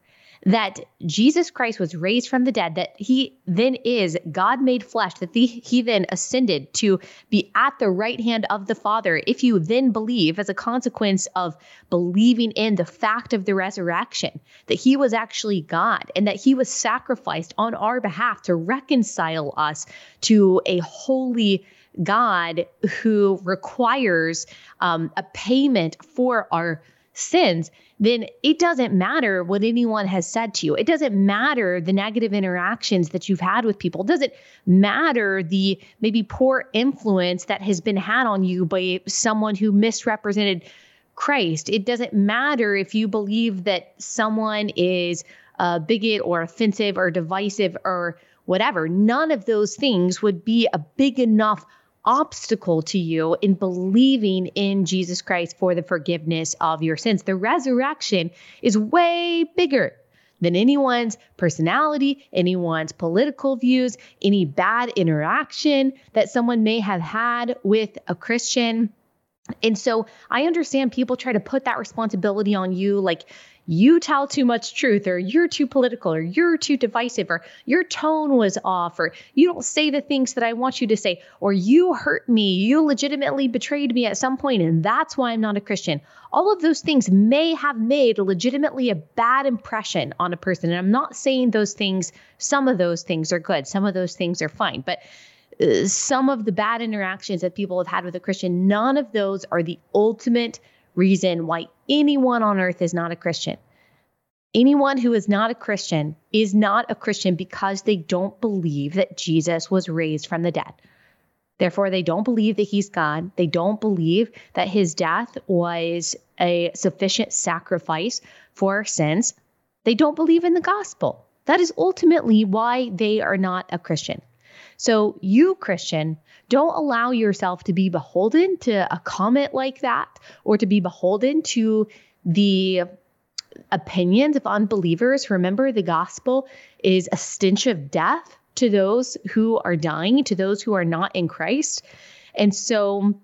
that 0.44 0.80
Jesus 1.06 1.50
Christ 1.50 1.80
was 1.80 1.94
raised 1.94 2.28
from 2.28 2.44
the 2.44 2.52
dead, 2.52 2.74
that 2.74 2.94
he 2.96 3.38
then 3.46 3.76
is 3.76 4.18
God 4.30 4.60
made 4.60 4.84
flesh, 4.84 5.14
that 5.14 5.32
the, 5.32 5.46
he 5.46 5.82
then 5.82 6.06
ascended 6.10 6.72
to 6.74 7.00
be 7.30 7.50
at 7.54 7.78
the 7.78 7.90
right 7.90 8.20
hand 8.20 8.46
of 8.50 8.66
the 8.66 8.74
Father. 8.74 9.22
If 9.26 9.42
you 9.42 9.58
then 9.58 9.90
believe, 9.90 10.38
as 10.38 10.48
a 10.48 10.54
consequence 10.54 11.26
of 11.34 11.56
believing 11.88 12.50
in 12.52 12.74
the 12.74 12.84
fact 12.84 13.32
of 13.32 13.44
the 13.44 13.54
resurrection, 13.54 14.40
that 14.66 14.74
he 14.74 14.96
was 14.96 15.12
actually 15.12 15.62
God 15.62 16.12
and 16.14 16.26
that 16.26 16.36
he 16.36 16.54
was 16.54 16.68
sacrificed 16.68 17.54
on 17.56 17.74
our 17.74 18.00
behalf 18.00 18.42
to 18.42 18.54
reconcile 18.54 19.54
us 19.56 19.86
to 20.22 20.60
a 20.66 20.78
holy 20.78 21.64
God 22.02 22.66
who 23.02 23.40
requires 23.44 24.46
um, 24.80 25.12
a 25.16 25.22
payment 25.22 25.96
for 26.04 26.48
our 26.52 26.82
sins, 27.14 27.70
then 28.00 28.26
it 28.42 28.58
doesn't 28.58 28.92
matter 28.92 29.42
what 29.42 29.62
anyone 29.62 30.06
has 30.06 30.26
said 30.26 30.52
to 30.54 30.66
you. 30.66 30.74
It 30.74 30.86
doesn't 30.86 31.14
matter 31.14 31.80
the 31.80 31.92
negative 31.92 32.34
interactions 32.34 33.10
that 33.10 33.28
you've 33.28 33.40
had 33.40 33.64
with 33.64 33.78
people. 33.78 34.02
It 34.02 34.08
doesn't 34.08 34.32
matter 34.66 35.42
the 35.42 35.80
maybe 36.00 36.24
poor 36.24 36.68
influence 36.72 37.46
that 37.46 37.62
has 37.62 37.80
been 37.80 37.96
had 37.96 38.26
on 38.26 38.44
you 38.44 38.66
by 38.66 39.00
someone 39.06 39.54
who 39.54 39.72
misrepresented 39.72 40.64
Christ. 41.14 41.68
It 41.68 41.86
doesn't 41.86 42.12
matter 42.12 42.74
if 42.74 42.94
you 42.94 43.06
believe 43.06 43.64
that 43.64 43.94
someone 43.98 44.70
is 44.70 45.24
a 45.58 45.78
bigot 45.78 46.20
or 46.24 46.42
offensive 46.42 46.98
or 46.98 47.12
divisive 47.12 47.76
or 47.84 48.18
whatever. 48.46 48.88
None 48.88 49.30
of 49.30 49.44
those 49.44 49.76
things 49.76 50.20
would 50.20 50.44
be 50.44 50.68
a 50.72 50.78
big 50.78 51.20
enough 51.20 51.64
obstacle 52.04 52.82
to 52.82 52.98
you 52.98 53.36
in 53.40 53.54
believing 53.54 54.46
in 54.48 54.84
Jesus 54.84 55.22
Christ 55.22 55.56
for 55.58 55.74
the 55.74 55.82
forgiveness 55.82 56.54
of 56.60 56.82
your 56.82 56.96
sins. 56.96 57.22
The 57.22 57.36
resurrection 57.36 58.30
is 58.62 58.76
way 58.76 59.44
bigger 59.56 59.94
than 60.40 60.56
anyone's 60.56 61.16
personality, 61.36 62.26
anyone's 62.32 62.92
political 62.92 63.56
views, 63.56 63.96
any 64.22 64.44
bad 64.44 64.90
interaction 64.90 65.94
that 66.12 66.28
someone 66.28 66.62
may 66.62 66.80
have 66.80 67.00
had 67.00 67.56
with 67.62 67.96
a 68.06 68.14
Christian. 68.14 68.92
And 69.62 69.78
so 69.78 70.06
I 70.30 70.44
understand 70.44 70.92
people 70.92 71.16
try 71.16 71.32
to 71.32 71.40
put 71.40 71.64
that 71.64 71.78
responsibility 71.78 72.54
on 72.54 72.72
you 72.72 73.00
like 73.00 73.24
you 73.66 73.98
tell 73.98 74.26
too 74.26 74.44
much 74.44 74.74
truth 74.74 75.06
or 75.06 75.18
you're 75.18 75.48
too 75.48 75.66
political 75.66 76.12
or 76.12 76.20
you're 76.20 76.56
too 76.56 76.76
divisive 76.76 77.30
or 77.30 77.42
your 77.64 77.82
tone 77.82 78.36
was 78.36 78.58
off 78.64 78.98
or 78.98 79.12
you 79.34 79.46
don't 79.52 79.64
say 79.64 79.90
the 79.90 80.00
things 80.00 80.34
that 80.34 80.44
I 80.44 80.52
want 80.52 80.80
you 80.80 80.86
to 80.88 80.96
say 80.96 81.22
or 81.40 81.52
you 81.52 81.94
hurt 81.94 82.28
me, 82.28 82.54
you 82.54 82.82
legitimately 82.82 83.48
betrayed 83.48 83.94
me 83.94 84.06
at 84.06 84.18
some 84.18 84.36
point 84.36 84.62
and 84.62 84.84
that's 84.84 85.16
why 85.16 85.32
I'm 85.32 85.40
not 85.40 85.56
a 85.56 85.60
Christian. 85.60 86.00
All 86.32 86.52
of 86.52 86.60
those 86.60 86.80
things 86.80 87.10
may 87.10 87.54
have 87.54 87.78
made 87.78 88.18
legitimately 88.18 88.90
a 88.90 88.94
bad 88.94 89.46
impression 89.46 90.14
on 90.20 90.32
a 90.32 90.36
person 90.36 90.70
and 90.70 90.78
I'm 90.78 90.90
not 90.90 91.16
saying 91.16 91.50
those 91.50 91.72
things 91.72 92.12
some 92.38 92.68
of 92.68 92.78
those 92.78 93.02
things 93.02 93.32
are 93.32 93.38
good, 93.38 93.66
some 93.66 93.84
of 93.84 93.94
those 93.94 94.14
things 94.14 94.42
are 94.42 94.48
fine, 94.48 94.82
but 94.82 94.98
uh, 95.60 95.86
some 95.86 96.28
of 96.28 96.44
the 96.44 96.52
bad 96.52 96.82
interactions 96.82 97.40
that 97.40 97.54
people 97.54 97.78
have 97.78 97.86
had 97.86 98.04
with 98.04 98.14
a 98.16 98.20
Christian, 98.20 98.66
none 98.66 98.96
of 98.96 99.12
those 99.12 99.44
are 99.50 99.62
the 99.62 99.78
ultimate 99.94 100.60
reason 100.94 101.46
why 101.46 101.66
anyone 101.88 102.42
on 102.42 102.60
earth 102.60 102.82
is 102.82 102.94
not 102.94 103.12
a 103.12 103.16
Christian. 103.16 103.56
Anyone 104.54 104.98
who 104.98 105.12
is 105.14 105.28
not 105.28 105.50
a 105.50 105.54
Christian 105.54 106.14
is 106.32 106.54
not 106.54 106.86
a 106.88 106.94
Christian 106.94 107.34
because 107.34 107.82
they 107.82 107.96
don't 107.96 108.40
believe 108.40 108.94
that 108.94 109.16
Jesus 109.16 109.70
was 109.70 109.88
raised 109.88 110.28
from 110.28 110.42
the 110.42 110.52
dead. 110.52 110.72
Therefore, 111.58 111.90
they 111.90 112.02
don't 112.02 112.24
believe 112.24 112.56
that 112.56 112.62
he's 112.62 112.90
God. 112.90 113.30
They 113.36 113.46
don't 113.46 113.80
believe 113.80 114.30
that 114.54 114.68
his 114.68 114.94
death 114.94 115.36
was 115.46 116.16
a 116.40 116.70
sufficient 116.74 117.32
sacrifice 117.32 118.20
for 118.52 118.74
our 118.76 118.84
sins. 118.84 119.34
They 119.84 119.94
don't 119.94 120.16
believe 120.16 120.44
in 120.44 120.54
the 120.54 120.60
gospel. 120.60 121.24
That 121.46 121.60
is 121.60 121.72
ultimately 121.76 122.44
why 122.44 122.90
they 122.90 123.20
are 123.20 123.36
not 123.36 123.66
a 123.70 123.78
Christian. 123.78 124.22
So, 124.76 125.18
you, 125.20 125.54
Christian, 125.56 126.18
don't 126.48 126.74
allow 126.76 127.10
yourself 127.10 127.64
to 127.64 127.72
be 127.72 127.88
beholden 127.88 128.58
to 128.58 128.92
a 128.92 128.98
comment 128.98 129.54
like 129.54 129.80
that 129.80 130.08
or 130.44 130.58
to 130.58 130.66
be 130.66 130.80
beholden 130.80 131.42
to 131.42 131.88
the 132.24 132.82
opinions 133.70 134.36
of 134.36 134.46
unbelievers. 134.46 135.30
Remember, 135.30 135.72
the 135.72 135.82
gospel 135.82 136.48
is 136.82 137.08
a 137.12 137.16
stench 137.16 137.66
of 137.66 137.90
death 137.90 138.36
to 138.56 138.70
those 138.70 139.16
who 139.32 139.58
are 139.58 139.76
dying, 139.76 140.24
to 140.24 140.34
those 140.34 140.62
who 140.62 140.74
are 140.74 140.84
not 140.84 141.14
in 141.16 141.28
Christ. 141.28 141.82
And 142.34 142.54
so, 142.54 143.14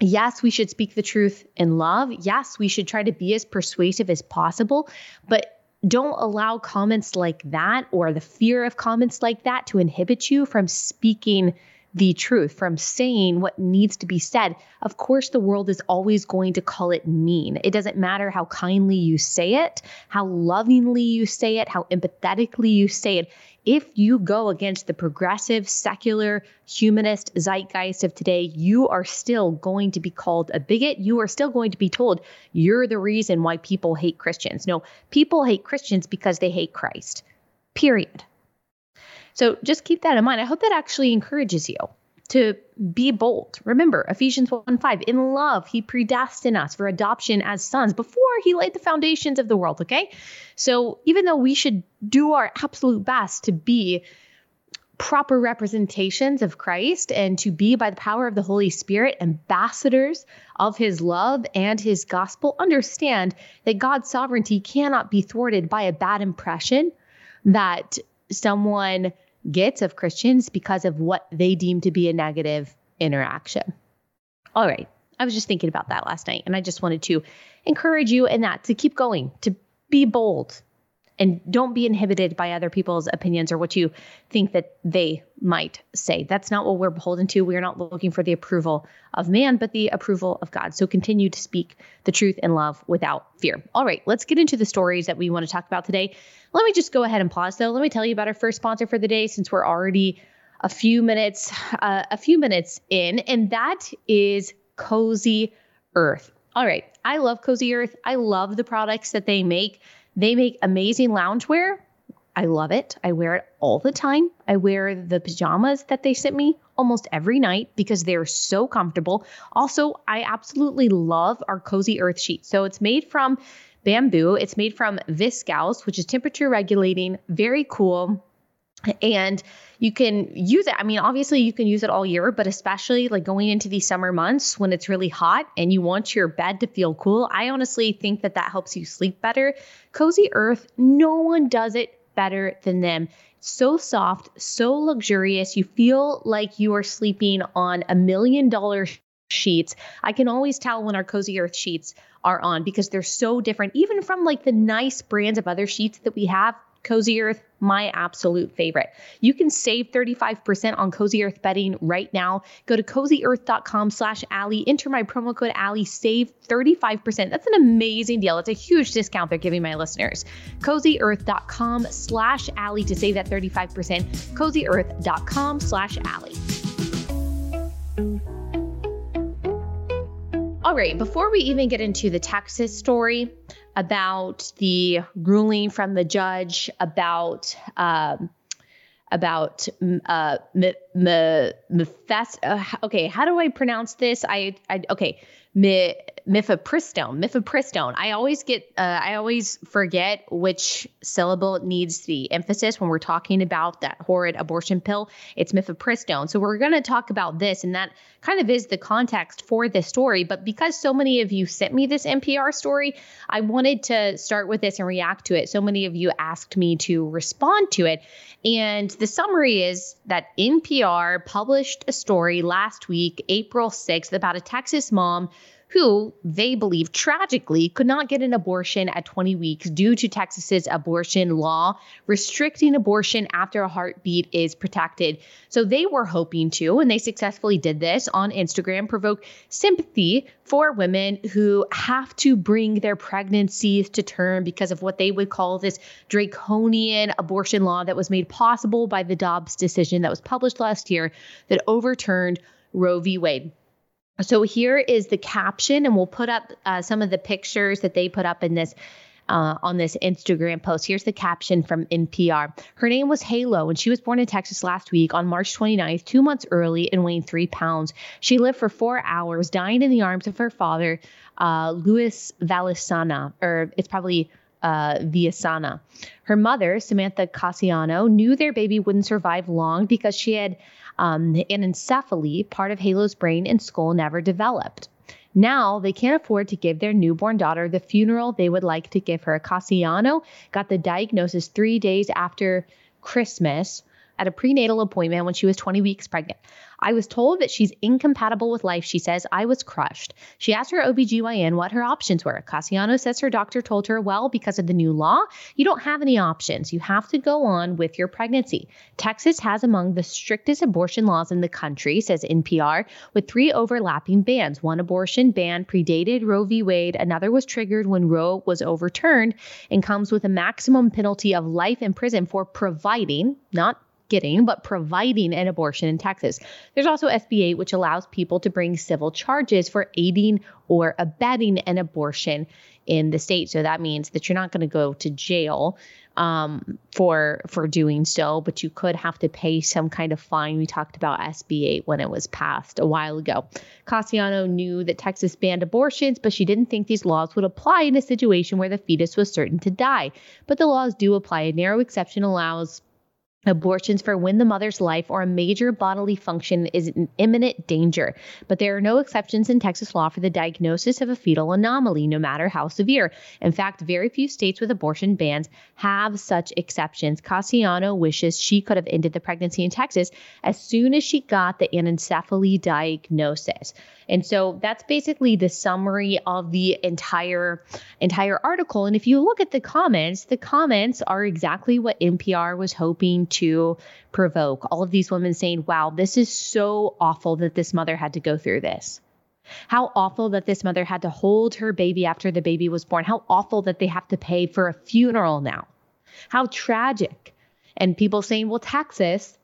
yes, 0.00 0.42
we 0.42 0.50
should 0.50 0.70
speak 0.70 0.94
the 0.94 1.02
truth 1.02 1.46
in 1.56 1.78
love. 1.78 2.10
Yes, 2.20 2.58
we 2.58 2.68
should 2.68 2.88
try 2.88 3.02
to 3.02 3.12
be 3.12 3.34
as 3.34 3.44
persuasive 3.44 4.10
as 4.10 4.22
possible, 4.22 4.88
but 5.28 5.51
don't 5.86 6.14
allow 6.18 6.58
comments 6.58 7.16
like 7.16 7.42
that 7.44 7.86
or 7.90 8.12
the 8.12 8.20
fear 8.20 8.64
of 8.64 8.76
comments 8.76 9.20
like 9.22 9.42
that 9.44 9.66
to 9.66 9.78
inhibit 9.78 10.30
you 10.30 10.46
from 10.46 10.68
speaking 10.68 11.54
the 11.94 12.14
truth, 12.14 12.54
from 12.54 12.78
saying 12.78 13.40
what 13.40 13.58
needs 13.58 13.98
to 13.98 14.06
be 14.06 14.18
said, 14.18 14.56
of 14.80 14.96
course, 14.96 15.28
the 15.28 15.40
world 15.40 15.68
is 15.68 15.82
always 15.86 16.24
going 16.24 16.54
to 16.54 16.62
call 16.62 16.90
it 16.90 17.06
mean. 17.06 17.58
It 17.64 17.72
doesn't 17.72 17.98
matter 17.98 18.30
how 18.30 18.46
kindly 18.46 18.96
you 18.96 19.18
say 19.18 19.64
it, 19.64 19.82
how 20.08 20.24
lovingly 20.24 21.02
you 21.02 21.26
say 21.26 21.58
it, 21.58 21.68
how 21.68 21.86
empathetically 21.90 22.72
you 22.72 22.88
say 22.88 23.18
it. 23.18 23.30
If 23.64 23.86
you 23.94 24.18
go 24.18 24.48
against 24.48 24.86
the 24.86 24.94
progressive, 24.94 25.68
secular, 25.68 26.44
humanist 26.66 27.32
zeitgeist 27.38 28.04
of 28.04 28.14
today, 28.14 28.50
you 28.54 28.88
are 28.88 29.04
still 29.04 29.52
going 29.52 29.92
to 29.92 30.00
be 30.00 30.10
called 30.10 30.50
a 30.52 30.60
bigot. 30.60 30.98
You 30.98 31.20
are 31.20 31.28
still 31.28 31.50
going 31.50 31.72
to 31.72 31.78
be 31.78 31.88
told 31.90 32.22
you're 32.52 32.86
the 32.86 32.98
reason 32.98 33.42
why 33.42 33.58
people 33.58 33.94
hate 33.94 34.18
Christians. 34.18 34.66
No, 34.66 34.82
people 35.10 35.44
hate 35.44 35.62
Christians 35.62 36.06
because 36.06 36.38
they 36.38 36.50
hate 36.50 36.72
Christ, 36.72 37.22
period. 37.74 38.24
So 39.34 39.56
just 39.62 39.84
keep 39.84 40.02
that 40.02 40.16
in 40.16 40.24
mind. 40.24 40.40
I 40.40 40.44
hope 40.44 40.60
that 40.60 40.72
actually 40.72 41.12
encourages 41.12 41.68
you 41.68 41.76
to 42.28 42.54
be 42.92 43.10
bold. 43.10 43.58
Remember, 43.64 44.06
Ephesians 44.08 44.50
1 44.50 44.78
5, 44.78 45.02
in 45.06 45.34
love, 45.34 45.66
he 45.66 45.82
predestined 45.82 46.56
us 46.56 46.74
for 46.74 46.86
adoption 46.86 47.42
as 47.42 47.62
sons 47.62 47.92
before 47.92 48.22
he 48.42 48.54
laid 48.54 48.72
the 48.72 48.78
foundations 48.78 49.38
of 49.38 49.48
the 49.48 49.56
world. 49.56 49.82
Okay. 49.82 50.10
So 50.56 51.00
even 51.04 51.24
though 51.24 51.36
we 51.36 51.54
should 51.54 51.82
do 52.06 52.32
our 52.32 52.50
absolute 52.62 53.04
best 53.04 53.44
to 53.44 53.52
be 53.52 54.04
proper 54.96 55.40
representations 55.40 56.42
of 56.42 56.58
Christ 56.58 57.10
and 57.10 57.38
to 57.40 57.50
be, 57.50 57.74
by 57.74 57.90
the 57.90 57.96
power 57.96 58.26
of 58.26 58.34
the 58.34 58.42
Holy 58.42 58.70
Spirit, 58.70 59.16
ambassadors 59.20 60.24
of 60.56 60.76
his 60.76 61.00
love 61.00 61.44
and 61.54 61.80
his 61.80 62.04
gospel, 62.04 62.54
understand 62.58 63.34
that 63.64 63.78
God's 63.78 64.08
sovereignty 64.08 64.60
cannot 64.60 65.10
be 65.10 65.20
thwarted 65.20 65.68
by 65.68 65.82
a 65.82 65.92
bad 65.92 66.20
impression 66.20 66.92
that 67.44 67.98
someone 68.32 69.12
gets 69.50 69.82
of 69.82 69.96
Christians 69.96 70.48
because 70.48 70.84
of 70.84 71.00
what 71.00 71.26
they 71.32 71.54
deem 71.54 71.80
to 71.82 71.90
be 71.90 72.08
a 72.08 72.12
negative 72.12 72.74
interaction. 73.00 73.72
All 74.54 74.66
right. 74.66 74.88
I 75.18 75.24
was 75.24 75.34
just 75.34 75.48
thinking 75.48 75.68
about 75.68 75.88
that 75.88 76.06
last 76.06 76.26
night 76.26 76.42
and 76.46 76.56
I 76.56 76.60
just 76.60 76.82
wanted 76.82 77.02
to 77.02 77.22
encourage 77.64 78.10
you 78.10 78.26
in 78.26 78.42
that 78.42 78.64
to 78.64 78.74
keep 78.74 78.94
going, 78.94 79.30
to 79.42 79.54
be 79.88 80.04
bold, 80.04 80.60
and 81.18 81.40
don't 81.50 81.74
be 81.74 81.86
inhibited 81.86 82.36
by 82.36 82.52
other 82.52 82.70
people's 82.70 83.08
opinions 83.12 83.52
or 83.52 83.58
what 83.58 83.76
you 83.76 83.90
think 84.30 84.52
that 84.52 84.76
they 84.84 85.22
might 85.40 85.82
say. 85.94 86.24
That's 86.24 86.50
not 86.50 86.64
what 86.64 86.78
we're 86.78 86.90
beholden 86.90 87.26
to. 87.28 87.42
We're 87.42 87.60
not 87.60 87.78
looking 87.78 88.10
for 88.10 88.22
the 88.22 88.32
approval 88.32 88.86
of 89.12 89.28
man, 89.28 89.56
but 89.56 89.72
the 89.72 89.88
approval 89.88 90.38
of 90.40 90.50
God. 90.50 90.74
So 90.74 90.86
continue 90.86 91.30
to 91.30 91.40
speak 91.40 91.76
the 92.04 92.12
truth 92.12 92.38
in 92.42 92.54
love 92.54 92.82
without 92.86 93.26
fear. 93.40 93.62
All 93.74 93.84
right, 93.84 94.02
let's 94.06 94.24
get 94.24 94.38
into 94.38 94.56
the 94.56 94.64
stories 94.64 95.06
that 95.06 95.16
we 95.16 95.30
want 95.30 95.44
to 95.46 95.52
talk 95.52 95.66
about 95.66 95.84
today. 95.84 96.16
Let 96.52 96.64
me 96.64 96.72
just 96.72 96.92
go 96.92 97.02
ahead 97.02 97.20
and 97.20 97.30
pause 97.30 97.56
though. 97.56 97.70
Let 97.70 97.82
me 97.82 97.90
tell 97.90 98.04
you 98.04 98.12
about 98.12 98.28
our 98.28 98.34
first 98.34 98.56
sponsor 98.56 98.86
for 98.86 98.98
the 98.98 99.08
day 99.08 99.26
since 99.26 99.52
we're 99.52 99.66
already 99.66 100.22
a 100.60 100.68
few 100.68 101.02
minutes 101.02 101.52
uh, 101.80 102.04
a 102.10 102.16
few 102.16 102.38
minutes 102.38 102.80
in 102.88 103.18
and 103.20 103.50
that 103.50 103.90
is 104.06 104.54
Cozy 104.76 105.54
Earth. 105.94 106.30
All 106.54 106.66
right, 106.66 106.84
I 107.04 107.16
love 107.18 107.42
Cozy 107.42 107.74
Earth. 107.74 107.96
I 108.04 108.16
love 108.16 108.56
the 108.56 108.64
products 108.64 109.12
that 109.12 109.26
they 109.26 109.42
make. 109.42 109.80
They 110.16 110.34
make 110.34 110.58
amazing 110.62 111.10
loungewear. 111.10 111.76
I 112.34 112.46
love 112.46 112.72
it. 112.72 112.96
I 113.04 113.12
wear 113.12 113.36
it 113.36 113.44
all 113.60 113.78
the 113.78 113.92
time. 113.92 114.30
I 114.48 114.56
wear 114.56 114.94
the 114.94 115.20
pajamas 115.20 115.84
that 115.84 116.02
they 116.02 116.14
sent 116.14 116.34
me 116.34 116.58
almost 116.76 117.06
every 117.12 117.38
night 117.38 117.70
because 117.76 118.04
they're 118.04 118.26
so 118.26 118.66
comfortable. 118.66 119.26
Also, 119.52 120.00
I 120.08 120.22
absolutely 120.22 120.88
love 120.88 121.42
our 121.46 121.60
Cozy 121.60 122.00
Earth 122.00 122.20
sheet. 122.20 122.46
So 122.46 122.64
it's 122.64 122.80
made 122.80 123.10
from 123.10 123.38
bamboo. 123.84 124.34
It's 124.34 124.56
made 124.56 124.76
from 124.76 124.98
viscose, 125.08 125.84
which 125.84 125.98
is 125.98 126.06
temperature 126.06 126.48
regulating, 126.48 127.18
very 127.28 127.66
cool 127.68 128.24
and 129.00 129.42
you 129.78 129.92
can 129.92 130.30
use 130.36 130.66
it. 130.66 130.74
I 130.78 130.84
mean, 130.84 130.98
obviously 130.98 131.40
you 131.40 131.52
can 131.52 131.66
use 131.66 131.82
it 131.82 131.90
all 131.90 132.06
year, 132.06 132.30
but 132.30 132.46
especially 132.46 133.08
like 133.08 133.24
going 133.24 133.48
into 133.48 133.68
these 133.68 133.86
summer 133.86 134.12
months 134.12 134.58
when 134.58 134.72
it's 134.72 134.88
really 134.88 135.08
hot 135.08 135.46
and 135.56 135.72
you 135.72 135.82
want 135.82 136.14
your 136.14 136.28
bed 136.28 136.60
to 136.60 136.66
feel 136.66 136.94
cool. 136.94 137.28
I 137.32 137.50
honestly 137.50 137.92
think 137.92 138.22
that 138.22 138.36
that 138.36 138.50
helps 138.50 138.76
you 138.76 138.84
sleep 138.84 139.20
better. 139.20 139.54
Cozy 139.92 140.28
Earth, 140.32 140.66
no 140.76 141.16
one 141.16 141.48
does 141.48 141.74
it 141.74 141.98
better 142.14 142.58
than 142.62 142.80
them. 142.80 143.08
So 143.40 143.76
soft, 143.76 144.40
so 144.40 144.74
luxurious. 144.74 145.56
You 145.56 145.64
feel 145.64 146.22
like 146.24 146.60
you 146.60 146.74
are 146.74 146.84
sleeping 146.84 147.42
on 147.56 147.82
a 147.88 147.94
million 147.96 148.48
dollar 148.48 148.86
sheets. 149.28 149.74
I 150.02 150.12
can 150.12 150.28
always 150.28 150.60
tell 150.60 150.84
when 150.84 150.94
our 150.94 151.04
Cozy 151.04 151.40
Earth 151.40 151.56
sheets 151.56 151.94
are 152.22 152.40
on 152.40 152.62
because 152.62 152.88
they're 152.88 153.02
so 153.02 153.40
different, 153.40 153.72
even 153.74 154.02
from 154.02 154.24
like 154.24 154.44
the 154.44 154.52
nice 154.52 155.02
brands 155.02 155.38
of 155.40 155.48
other 155.48 155.66
sheets 155.66 155.98
that 156.04 156.14
we 156.14 156.26
have. 156.26 156.54
Cozy 156.82 157.20
Earth, 157.20 157.42
my 157.60 157.90
absolute 157.90 158.54
favorite. 158.56 158.90
You 159.20 159.34
can 159.34 159.50
save 159.50 159.92
35% 159.92 160.78
on 160.78 160.90
Cozy 160.90 161.22
Earth 161.22 161.40
bedding 161.42 161.76
right 161.80 162.12
now. 162.12 162.42
Go 162.66 162.76
to 162.76 162.82
cozyearth.com 162.82 163.90
slash 163.90 164.24
Allie, 164.30 164.64
enter 164.66 164.90
my 164.90 165.02
promo 165.02 165.34
code 165.34 165.52
Allie, 165.54 165.84
save 165.84 166.32
35%. 166.48 167.30
That's 167.30 167.46
an 167.46 167.54
amazing 167.54 168.20
deal. 168.20 168.38
It's 168.38 168.48
a 168.48 168.52
huge 168.52 168.92
discount 168.92 169.30
they're 169.30 169.38
giving 169.38 169.62
my 169.62 169.74
listeners. 169.74 170.24
cozyearth.com 170.58 171.86
slash 171.90 172.50
Allie 172.56 172.84
to 172.84 172.96
save 172.96 173.14
that 173.14 173.28
35%. 173.28 174.04
cozyearth.com 174.34 175.60
slash 175.60 175.98
Allie. 176.04 176.36
All 180.64 180.76
right, 180.76 180.96
before 180.96 181.30
we 181.30 181.40
even 181.40 181.68
get 181.68 181.80
into 181.80 182.08
the 182.08 182.20
Texas 182.20 182.76
story, 182.76 183.30
about 183.76 184.52
the 184.58 185.00
ruling 185.14 185.70
from 185.70 185.94
the 185.94 186.04
judge 186.04 186.70
about 186.78 187.56
um, 187.76 188.30
about 189.10 189.68
uh, 190.06 190.38
m- 190.54 190.72
m- 190.96 191.52
mifest- 191.70 192.38
uh, 192.42 192.64
okay 192.82 193.06
how 193.06 193.24
do 193.24 193.38
i 193.38 193.48
pronounce 193.48 193.94
this? 193.94 194.24
I, 194.28 194.56
I 194.68 194.82
okay 194.90 195.20
mi- 195.54 195.94
mifepristone 196.28 197.22
mifepristone. 197.22 197.94
I 197.96 198.12
always 198.12 198.44
get 198.44 198.62
uh, 198.78 199.00
i 199.02 199.14
always 199.14 199.58
forget 199.68 200.24
which 200.30 200.86
syllable 201.02 201.58
needs 201.62 202.00
the 202.02 202.30
emphasis 202.30 202.80
when 202.80 202.90
we're 202.90 203.00
talking 203.00 203.42
about 203.42 203.80
that 203.80 203.96
horrid 204.00 204.36
abortion 204.36 204.80
pill. 204.80 205.10
It's 205.36 205.52
mifepristone. 205.52 206.30
So 206.30 206.38
we're 206.38 206.58
going 206.58 206.72
to 206.72 206.80
talk 206.80 207.10
about 207.10 207.38
this 207.38 207.64
and 207.64 207.74
that 207.74 207.90
kind 208.20 208.40
of 208.40 208.48
is 208.48 208.66
the 208.66 208.78
context 208.78 209.44
for 209.46 209.68
this 209.68 209.88
story. 209.88 210.22
But 210.24 210.44
because 210.44 210.76
so 210.76 210.94
many 210.94 211.22
of 211.22 211.32
you 211.32 211.46
sent 211.46 211.74
me 211.74 211.86
this 211.86 212.06
npr 212.06 212.54
story 212.54 212.94
i 213.28 213.40
wanted 213.40 213.84
to 213.84 214.16
start 214.18 214.48
with 214.48 214.60
this 214.60 214.78
and 214.78 214.86
react 214.86 215.26
to 215.26 215.34
it. 215.34 215.48
So 215.48 215.60
many 215.60 215.86
of 215.86 215.96
you 215.96 216.12
asked 216.18 216.56
me 216.56 216.76
to 216.76 217.08
respond 217.08 217.70
to 217.72 217.86
it. 217.86 218.00
And 218.44 218.90
the 218.90 219.06
summary 219.06 219.62
is 219.64 219.96
that 220.06 220.26
npr 220.38 221.24
published 221.24 221.84
a 221.88 221.92
story 221.92 222.42
last 222.42 222.88
week 222.88 223.24
april 223.28 223.70
6th 223.70 224.12
about 224.12 224.36
a 224.36 224.40
texas 224.40 224.92
mom 224.92 225.30
who 225.72 226.12
they 226.22 226.54
believe 226.54 226.92
tragically 226.92 227.70
could 227.70 227.86
not 227.86 228.08
get 228.08 228.20
an 228.20 228.34
abortion 228.34 228.90
at 228.90 229.06
20 229.06 229.36
weeks 229.36 229.70
due 229.70 229.96
to 229.96 230.06
Texas's 230.06 230.68
abortion 230.70 231.36
law 231.36 231.78
restricting 232.06 232.74
abortion 232.74 233.26
after 233.32 233.62
a 233.62 233.68
heartbeat 233.68 234.28
is 234.32 234.54
protected. 234.54 235.18
So 235.48 235.64
they 235.64 235.86
were 235.86 236.04
hoping 236.04 236.50
to, 236.50 236.80
and 236.80 236.90
they 236.90 236.98
successfully 236.98 237.56
did 237.56 237.80
this 237.80 238.08
on 238.12 238.32
Instagram, 238.32 238.86
provoke 238.88 239.24
sympathy 239.48 240.26
for 240.44 240.72
women 240.72 241.18
who 241.32 241.64
have 241.72 242.14
to 242.16 242.36
bring 242.36 242.80
their 242.80 242.96
pregnancies 242.96 243.88
to 243.90 244.02
term 244.02 244.44
because 244.44 244.72
of 244.72 244.82
what 244.82 244.98
they 244.98 245.10
would 245.10 245.30
call 245.30 245.58
this 245.58 245.78
draconian 246.08 247.14
abortion 247.18 247.64
law 247.64 247.82
that 247.82 247.96
was 247.96 248.10
made 248.10 248.28
possible 248.28 248.86
by 248.86 249.04
the 249.04 249.16
Dobbs 249.16 249.56
decision 249.56 250.02
that 250.02 250.10
was 250.10 250.20
published 250.20 250.60
last 250.60 250.90
year 250.90 251.12
that 251.48 251.62
overturned 251.66 252.40
Roe 252.74 253.00
v. 253.00 253.16
Wade. 253.16 253.52
So 254.20 254.42
here 254.42 254.78
is 254.78 255.06
the 255.06 255.16
caption, 255.16 255.86
and 255.86 255.96
we'll 255.96 256.06
put 256.06 256.28
up 256.28 256.52
uh, 256.66 256.82
some 256.82 257.02
of 257.02 257.10
the 257.10 257.18
pictures 257.18 257.80
that 257.80 257.94
they 257.94 258.08
put 258.08 258.26
up 258.26 258.44
in 258.44 258.54
this. 258.54 258.74
Uh, 259.28 259.56
on 259.62 259.76
this 259.76 259.96
Instagram 260.02 260.60
post. 260.60 260.84
Here's 260.84 261.04
the 261.04 261.12
caption 261.12 261.62
from 261.62 261.86
NPR. 261.86 262.52
Her 262.74 262.88
name 262.88 263.08
was 263.08 263.22
Halo, 263.22 263.70
and 263.70 263.78
she 263.78 263.88
was 263.88 264.00
born 264.00 264.18
in 264.18 264.26
Texas 264.26 264.64
last 264.64 264.90
week 264.90 265.14
on 265.14 265.26
March 265.26 265.56
29th, 265.56 266.04
two 266.04 266.22
months 266.22 266.44
early, 266.50 266.92
and 266.92 267.04
weighing 267.04 267.22
three 267.22 267.46
pounds. 267.46 267.94
She 268.18 268.38
lived 268.38 268.58
for 268.58 268.68
four 268.68 269.00
hours, 269.02 269.48
dying 269.48 269.80
in 269.82 269.90
the 269.90 270.02
arms 270.02 270.26
of 270.26 270.36
her 270.38 270.50
father, 270.50 271.00
uh, 271.38 271.70
Luis 271.70 272.32
Valisana, 272.42 273.32
or 273.40 273.72
it's 273.76 273.88
probably 273.88 274.28
uh, 274.62 274.98
Viasana. 274.98 275.80
Her 276.24 276.36
mother, 276.36 276.80
Samantha 276.80 277.26
Casiano, 277.26 278.10
knew 278.10 278.36
their 278.36 278.52
baby 278.52 278.80
wouldn't 278.80 279.06
survive 279.06 279.48
long 279.48 279.86
because 279.86 280.16
she 280.16 280.34
had 280.34 280.56
um, 280.98 281.34
anencephaly, 281.34 282.48
part 282.48 282.70
of 282.70 282.78
Halo's 282.78 283.14
brain 283.14 283.46
and 283.46 283.60
skull, 283.60 283.94
never 283.94 284.20
developed. 284.20 284.88
Now 285.34 285.78
they 285.78 285.92
can't 285.92 286.22
afford 286.22 286.48
to 286.48 286.56
give 286.56 286.78
their 286.78 286.92
newborn 286.92 287.38
daughter 287.38 287.68
the 287.68 287.80
funeral 287.80 288.32
they 288.32 288.48
would 288.48 288.64
like 288.64 288.90
to 288.90 289.00
give 289.00 289.24
her. 289.24 289.40
Casiano 289.40 290.22
got 290.50 290.68
the 290.68 290.78
diagnosis 290.78 291.48
three 291.48 291.78
days 291.78 292.10
after 292.14 292.66
Christmas 293.00 293.82
at 294.18 294.28
a 294.28 294.30
prenatal 294.30 294.80
appointment 294.80 295.24
when 295.24 295.34
she 295.34 295.46
was 295.46 295.56
20 295.56 295.80
weeks 295.80 296.06
pregnant. 296.06 296.38
I 296.82 296.92
was 296.92 297.06
told 297.06 297.40
that 297.40 297.50
she's 297.50 297.72
incompatible 297.80 298.50
with 298.50 298.64
life, 298.64 298.84
she 298.84 298.98
says. 298.98 299.24
I 299.30 299.46
was 299.46 299.62
crushed. 299.62 300.14
She 300.38 300.52
asked 300.52 300.72
her 300.72 300.82
OBGYN 300.82 301.54
what 301.54 301.72
her 301.72 301.82
options 301.82 302.24
were. 302.24 302.44
Casiano 302.46 302.98
says 302.98 303.20
her 303.20 303.30
doctor 303.30 303.62
told 303.62 303.86
her, 303.86 304.00
well, 304.00 304.28
because 304.28 304.58
of 304.58 304.66
the 304.66 304.74
new 304.74 304.92
law, 304.92 305.20
you 305.54 305.64
don't 305.64 305.82
have 305.82 306.02
any 306.02 306.18
options. 306.18 306.72
You 306.72 306.80
have 306.80 307.08
to 307.08 307.18
go 307.18 307.44
on 307.44 307.76
with 307.76 307.98
your 307.98 308.08
pregnancy. 308.08 308.68
Texas 308.96 309.38
has 309.38 309.62
among 309.62 309.94
the 309.94 310.02
strictest 310.02 310.62
abortion 310.62 311.06
laws 311.06 311.30
in 311.30 311.40
the 311.40 311.48
country, 311.48 312.00
says 312.00 312.24
NPR, 312.28 312.84
with 313.14 313.28
three 313.28 313.52
overlapping 313.52 314.22
bans. 314.22 314.62
One 314.62 314.80
abortion 314.80 315.30
ban 315.30 315.64
predated 315.64 316.24
Roe 316.24 316.44
v. 316.44 316.62
Wade, 316.62 316.96
another 316.98 317.30
was 317.30 317.46
triggered 317.46 317.86
when 317.86 318.08
Roe 318.08 318.42
was 318.44 318.60
overturned 318.60 319.36
and 319.70 319.82
comes 319.82 320.10
with 320.10 320.24
a 320.24 320.28
maximum 320.28 320.90
penalty 320.90 321.34
of 321.34 321.46
life 321.46 321.80
in 321.80 321.94
prison 321.94 322.26
for 322.26 322.44
providing, 322.44 323.36
not 323.52 323.80
getting, 324.08 324.44
but 324.44 324.64
providing 324.64 325.34
an 325.34 325.48
abortion 325.48 325.88
in 325.88 325.98
Texas. 325.98 326.38
There's 326.74 326.86
also 326.86 327.08
SB 327.08 327.42
8, 327.50 327.54
which 327.54 327.72
allows 327.72 328.06
people 328.06 328.40
to 328.40 328.50
bring 328.50 328.76
civil 328.76 329.10
charges 329.10 329.68
for 329.68 329.90
aiding 329.96 330.40
or 330.68 330.94
abetting 330.98 331.58
an 331.60 331.78
abortion 331.78 332.46
in 332.86 333.10
the 333.10 333.18
state. 333.18 333.50
So 333.50 333.62
that 333.62 333.80
means 333.80 334.10
that 334.10 334.28
you're 334.28 334.34
not 334.34 334.52
going 334.52 334.62
to 334.62 334.66
go 334.66 334.94
to 334.94 335.10
jail 335.10 335.78
um, 336.16 336.78
for 336.94 337.40
for 337.46 337.66
doing 337.66 338.04
so, 338.04 338.40
but 338.40 338.62
you 338.62 338.70
could 338.70 338.96
have 338.96 339.18
to 339.20 339.28
pay 339.28 339.60
some 339.60 339.88
kind 339.88 340.12
of 340.12 340.20
fine. 340.20 340.58
We 340.58 340.66
talked 340.66 340.96
about 340.96 341.20
SB 341.20 341.64
8 341.64 341.86
when 341.86 342.00
it 342.00 342.10
was 342.10 342.26
passed 342.26 342.78
a 342.78 342.86
while 342.86 343.18
ago. 343.18 343.46
Casiano 343.86 344.48
knew 344.48 344.84
that 344.84 344.98
Texas 344.98 345.36
banned 345.36 345.62
abortions, 345.62 346.18
but 346.18 346.32
she 346.32 346.44
didn't 346.44 346.66
think 346.66 346.86
these 346.86 347.04
laws 347.04 347.34
would 347.34 347.44
apply 347.44 347.82
in 347.82 347.96
a 347.96 348.02
situation 348.02 348.58
where 348.58 348.68
the 348.68 348.78
fetus 348.78 349.16
was 349.16 349.32
certain 349.32 349.58
to 349.60 349.70
die. 349.70 350.12
But 350.46 350.58
the 350.58 350.66
laws 350.66 350.94
do 350.94 351.14
apply. 351.14 351.42
A 351.42 351.52
narrow 351.52 351.80
exception 351.80 352.24
allows 352.24 352.82
abortions 353.46 354.02
for 354.02 354.16
when 354.16 354.38
the 354.38 354.44
mother's 354.44 354.80
life 354.80 355.10
or 355.10 355.22
a 355.22 355.26
major 355.26 355.72
bodily 355.72 356.14
function 356.14 356.66
is 356.66 356.88
in 356.88 357.08
imminent 357.18 357.66
danger. 357.66 358.14
But 358.46 358.58
there 358.58 358.76
are 358.76 358.80
no 358.80 358.98
exceptions 358.98 359.50
in 359.50 359.58
Texas 359.58 359.94
law 359.94 360.08
for 360.08 360.20
the 360.20 360.30
diagnosis 360.30 361.00
of 361.00 361.08
a 361.08 361.16
fetal 361.16 361.52
anomaly, 361.52 362.06
no 362.06 362.18
matter 362.18 362.48
how 362.48 362.68
severe. 362.68 363.12
In 363.40 363.52
fact, 363.52 363.80
very 363.80 364.08
few 364.08 364.28
states 364.28 364.60
with 364.60 364.70
abortion 364.70 365.16
bans 365.16 365.48
have 365.74 366.20
such 366.20 366.52
exceptions. 366.56 367.20
Casiano 367.20 367.96
wishes 367.96 368.38
she 368.38 368.60
could 368.60 368.76
have 368.76 368.86
ended 368.88 369.12
the 369.12 369.20
pregnancy 369.20 369.64
in 369.64 369.70
Texas 369.70 370.10
as 370.44 370.60
soon 370.60 370.94
as 370.94 371.02
she 371.02 371.20
got 371.20 371.58
the 371.58 371.68
anencephaly 371.72 372.60
diagnosis. 372.60 373.74
And 374.08 374.24
so 374.26 374.58
that's 374.60 374.82
basically 374.84 375.36
the 375.36 375.48
summary 375.48 376.18
of 376.26 376.52
the 376.52 376.78
entire 376.82 377.64
entire 378.00 378.38
article. 378.44 378.86
And 378.86 378.94
if 378.94 379.06
you 379.06 379.20
look 379.20 379.40
at 379.40 379.50
the 379.50 379.60
comments, 379.60 380.24
the 380.24 380.36
comments 380.36 381.02
are 381.02 381.24
exactly 381.24 381.78
what 381.78 381.98
NPR 382.00 382.56
was 382.56 382.72
hoping 382.72 383.26
to 383.32 383.76
provoke. 384.12 384.66
All 384.70 384.82
of 384.82 384.90
these 384.90 385.10
women 385.10 385.34
saying, 385.34 385.64
"Wow, 385.66 385.90
this 385.90 386.16
is 386.16 386.32
so 386.32 386.96
awful 387.00 387.36
that 387.36 387.54
this 387.54 387.74
mother 387.74 387.96
had 387.96 388.14
to 388.14 388.20
go 388.20 388.36
through 388.36 388.60
this." 388.60 389.00
How 389.68 389.90
awful 389.94 390.30
that 390.30 390.46
this 390.46 390.64
mother 390.64 390.84
had 390.84 391.02
to 391.02 391.10
hold 391.10 391.56
her 391.56 391.72
baby 391.72 392.06
after 392.06 392.30
the 392.30 392.42
baby 392.42 392.68
was 392.68 392.84
born. 392.84 393.04
How 393.04 393.24
awful 393.28 393.62
that 393.62 393.78
they 393.78 393.88
have 393.88 394.06
to 394.08 394.16
pay 394.16 394.46
for 394.46 394.68
a 394.68 394.72
funeral 394.72 395.40
now. 395.40 395.66
How 396.28 396.46
tragic. 396.46 397.34
And 397.76 397.96
people 397.96 398.22
saying, 398.22 398.48
well, 398.48 398.58
Texas, 398.58 399.36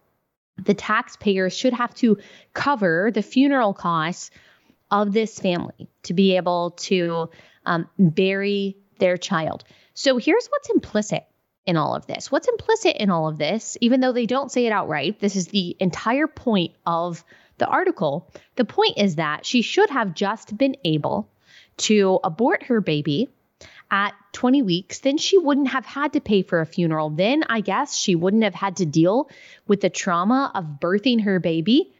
the 0.57 0.75
taxpayers 0.75 1.57
should 1.57 1.73
have 1.73 1.95
to 1.97 2.19
cover 2.53 3.11
the 3.13 3.23
funeral 3.23 3.75
costs 3.75 4.31
of 4.91 5.13
this 5.13 5.39
family 5.39 5.89
to 6.05 6.15
be 6.15 6.37
able 6.37 6.71
to 6.71 7.31
um, 7.67 7.89
bury 7.99 8.77
their 8.99 9.17
child. 9.17 9.65
So 9.95 10.17
here's 10.19 10.47
what's 10.47 10.71
implicit 10.71 11.25
in 11.69 11.77
all 11.77 11.95
of 11.95 12.07
this. 12.07 12.33
What's 12.33 12.49
implicit 12.49 12.97
in 12.97 13.11
all 13.11 13.29
of 13.29 13.37
this, 13.37 13.77
even 13.83 14.01
though 14.01 14.13
they 14.13 14.25
don't 14.25 14.51
say 14.51 14.65
it 14.65 14.73
outright, 14.73 15.21
this 15.21 15.37
is 15.37 15.49
the 15.49 15.77
entire 15.79 16.27
point 16.27 16.73
of 16.87 17.23
the 17.59 17.67
article. 17.67 18.33
The 18.57 18.65
point 18.65 18.95
is 18.97 19.17
that 19.17 19.45
she 19.45 19.61
should 19.61 19.91
have 19.91 20.15
just 20.15 20.57
been 20.57 20.77
able 20.83 21.29
to 21.77 22.21
abort 22.25 22.63
her 22.65 22.81
baby 22.81 23.29
at 23.91 24.15
20 24.33 24.63
weeks, 24.63 25.01
then 25.01 25.19
she 25.19 25.37
wouldn't 25.37 25.69
have 25.69 25.85
had 25.85 26.15
to 26.15 26.21
pay 26.21 26.43
for 26.43 26.61
a 26.61 26.67
funeral. 26.67 27.11
Then 27.11 27.45
I 27.49 27.61
guess 27.61 27.97
she 27.97 28.15
wouldn't 28.15 28.45
have 28.45 28.55
had 28.55 28.77
to 28.77 28.87
deal 28.87 29.29
with 29.67 29.83
the 29.83 29.91
trauma 29.91 30.51
of 30.55 30.81
birthing 30.81 31.23
her 31.25 31.39
baby 31.39 31.93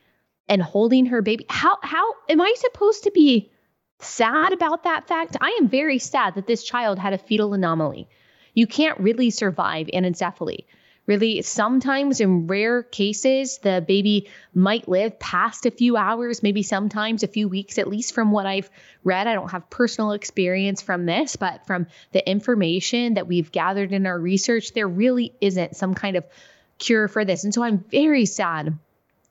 and 0.49 0.63
holding 0.63 1.07
her 1.07 1.21
baby. 1.21 1.45
How 1.49 1.77
how 1.83 2.15
am 2.29 2.41
I 2.41 2.55
supposed 2.57 3.05
to 3.05 3.11
be 3.11 3.51
sad 4.01 4.53
about 4.55 4.85
that 4.85 5.09
fact? 5.09 5.37
I 5.41 5.59
am 5.61 5.69
very 5.69 5.99
sad 5.99 6.37
that 6.37 6.47
this 6.47 6.63
child 6.63 6.99
had 6.99 7.13
a 7.13 7.19
fetal 7.19 7.53
anomaly. 7.53 8.09
You 8.59 8.67
can't 8.67 8.99
really 8.99 9.31
survive 9.31 9.87
anencephaly. 9.87 10.65
Really, 11.07 11.43
sometimes 11.43 12.21
in 12.21 12.49
rare 12.49 12.83
cases, 12.83 13.59
the 13.59 13.85
baby 13.87 14.29
might 14.53 14.89
live 14.89 15.21
past 15.21 15.65
a 15.65 15.71
few 15.71 15.97
hours, 15.97 16.43
maybe 16.43 16.65
sometimes 16.65 17.23
a 17.23 17.29
few 17.29 17.47
weeks, 17.47 17.79
at 17.79 17.87
least 17.87 18.17
from 18.17 18.33
what 18.33 18.47
I've 18.47 18.69
read. 19.05 19.29
I 19.29 19.35
don't 19.35 19.53
have 19.53 19.71
personal 19.71 20.11
experience 20.11 20.83
from 20.83 21.07
this, 21.07 21.37
but 21.37 21.69
from 21.69 21.87
the 22.11 22.29
information 22.29 23.15
that 23.15 23.29
we've 23.29 23.53
gathered 23.53 23.93
in 23.93 24.07
our 24.07 24.19
research, 24.19 24.73
there 24.73 24.89
really 24.89 25.37
isn't 25.41 25.77
some 25.77 25.95
kind 25.95 26.17
of 26.17 26.25
cure 26.79 27.07
for 27.07 27.25
this. 27.25 27.45
And 27.45 27.55
so 27.55 27.63
I'm 27.63 27.79
very 27.79 28.27
sad 28.27 28.77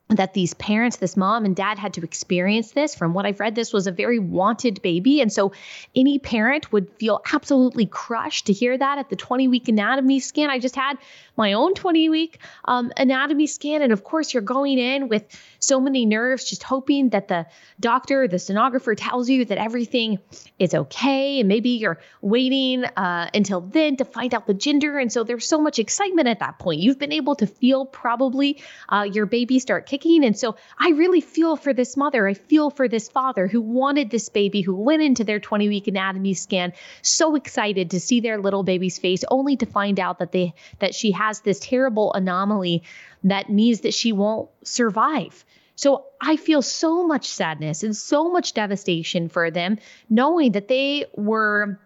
that 0.09 0.33
these 0.33 0.53
parents, 0.53 0.97
this 0.97 1.17
mom 1.17 1.43
and 1.43 1.53
dad 1.55 1.77
had 1.77 1.93
to 1.93 2.01
experience 2.01 2.71
this. 2.71 2.95
From 2.95 3.13
what 3.13 3.25
I've 3.25 3.41
read, 3.41 3.55
this 3.55 3.73
was 3.73 3.87
a 3.87 3.91
very 3.91 4.19
wanted 4.19 4.81
baby. 4.81 5.19
And 5.19 5.31
so 5.31 5.51
any 5.95 6.17
parent 6.17 6.71
would 6.71 6.89
feel 6.93 7.21
absolutely 7.33 7.87
crushed 7.87 8.47
to 8.47 8.53
hear 8.53 8.77
that 8.77 8.99
at 8.99 9.09
the 9.09 9.17
20 9.17 9.49
week 9.49 9.67
anatomy 9.67 10.21
scan. 10.21 10.49
I 10.49 10.59
just 10.59 10.77
had 10.77 10.97
my 11.35 11.53
own 11.53 11.73
20 11.73 12.07
week 12.09 12.39
um, 12.65 12.93
anatomy 12.95 13.47
scan. 13.47 13.81
And 13.81 13.91
of 13.91 14.05
course, 14.05 14.33
you're 14.33 14.41
going 14.41 14.79
in 14.79 15.09
with 15.09 15.25
so 15.59 15.81
many 15.81 16.05
nerves, 16.05 16.45
just 16.45 16.63
hoping 16.63 17.09
that 17.09 17.27
the 17.27 17.45
doctor, 17.81 18.29
the 18.29 18.37
sonographer 18.37 18.95
tells 18.97 19.29
you 19.29 19.43
that 19.43 19.57
everything 19.57 20.19
is 20.57 20.73
okay. 20.73 21.41
And 21.41 21.49
maybe 21.49 21.71
you're 21.71 21.99
waiting 22.21 22.85
uh, 22.85 23.29
until 23.33 23.59
then 23.59 23.97
to 23.97 24.05
find 24.05 24.33
out 24.33 24.47
the 24.47 24.53
gender. 24.53 24.97
And 24.97 25.11
so 25.11 25.25
there's 25.25 25.45
so 25.45 25.59
much 25.59 25.79
excitement 25.79 26.29
at 26.29 26.39
that 26.39 26.59
point. 26.59 26.79
You've 26.79 26.99
been 26.99 27.11
able 27.11 27.35
to 27.35 27.47
feel 27.47 27.85
probably 27.85 28.61
uh, 28.87 29.05
your 29.11 29.25
baby 29.25 29.59
start 29.59 29.85
kicking. 29.85 29.96
And 30.05 30.37
so 30.37 30.55
I 30.77 30.89
really 30.89 31.21
feel 31.21 31.55
for 31.55 31.73
this 31.73 31.97
mother. 31.97 32.27
I 32.27 32.33
feel 32.33 32.69
for 32.69 32.87
this 32.87 33.09
father 33.09 33.47
who 33.47 33.61
wanted 33.61 34.09
this 34.09 34.29
baby, 34.29 34.61
who 34.61 34.75
went 34.75 35.01
into 35.01 35.23
their 35.23 35.39
20 35.39 35.67
week 35.67 35.87
anatomy 35.87 36.33
scan 36.33 36.73
so 37.01 37.35
excited 37.35 37.91
to 37.91 37.99
see 37.99 38.19
their 38.19 38.39
little 38.39 38.63
baby's 38.63 38.99
face, 38.99 39.23
only 39.29 39.57
to 39.57 39.65
find 39.65 39.99
out 39.99 40.19
that 40.19 40.31
they 40.31 40.53
that 40.79 40.95
she 40.95 41.11
has 41.11 41.41
this 41.41 41.59
terrible 41.59 42.13
anomaly 42.13 42.83
that 43.23 43.49
means 43.49 43.81
that 43.81 43.93
she 43.93 44.11
won't 44.11 44.49
survive. 44.63 45.43
So 45.75 46.05
I 46.19 46.37
feel 46.37 46.61
so 46.61 47.05
much 47.05 47.27
sadness 47.27 47.83
and 47.83 47.95
so 47.95 48.31
much 48.31 48.53
devastation 48.53 49.29
for 49.29 49.51
them, 49.51 49.77
knowing 50.09 50.53
that 50.53 50.67
they 50.67 51.05
were 51.15 51.79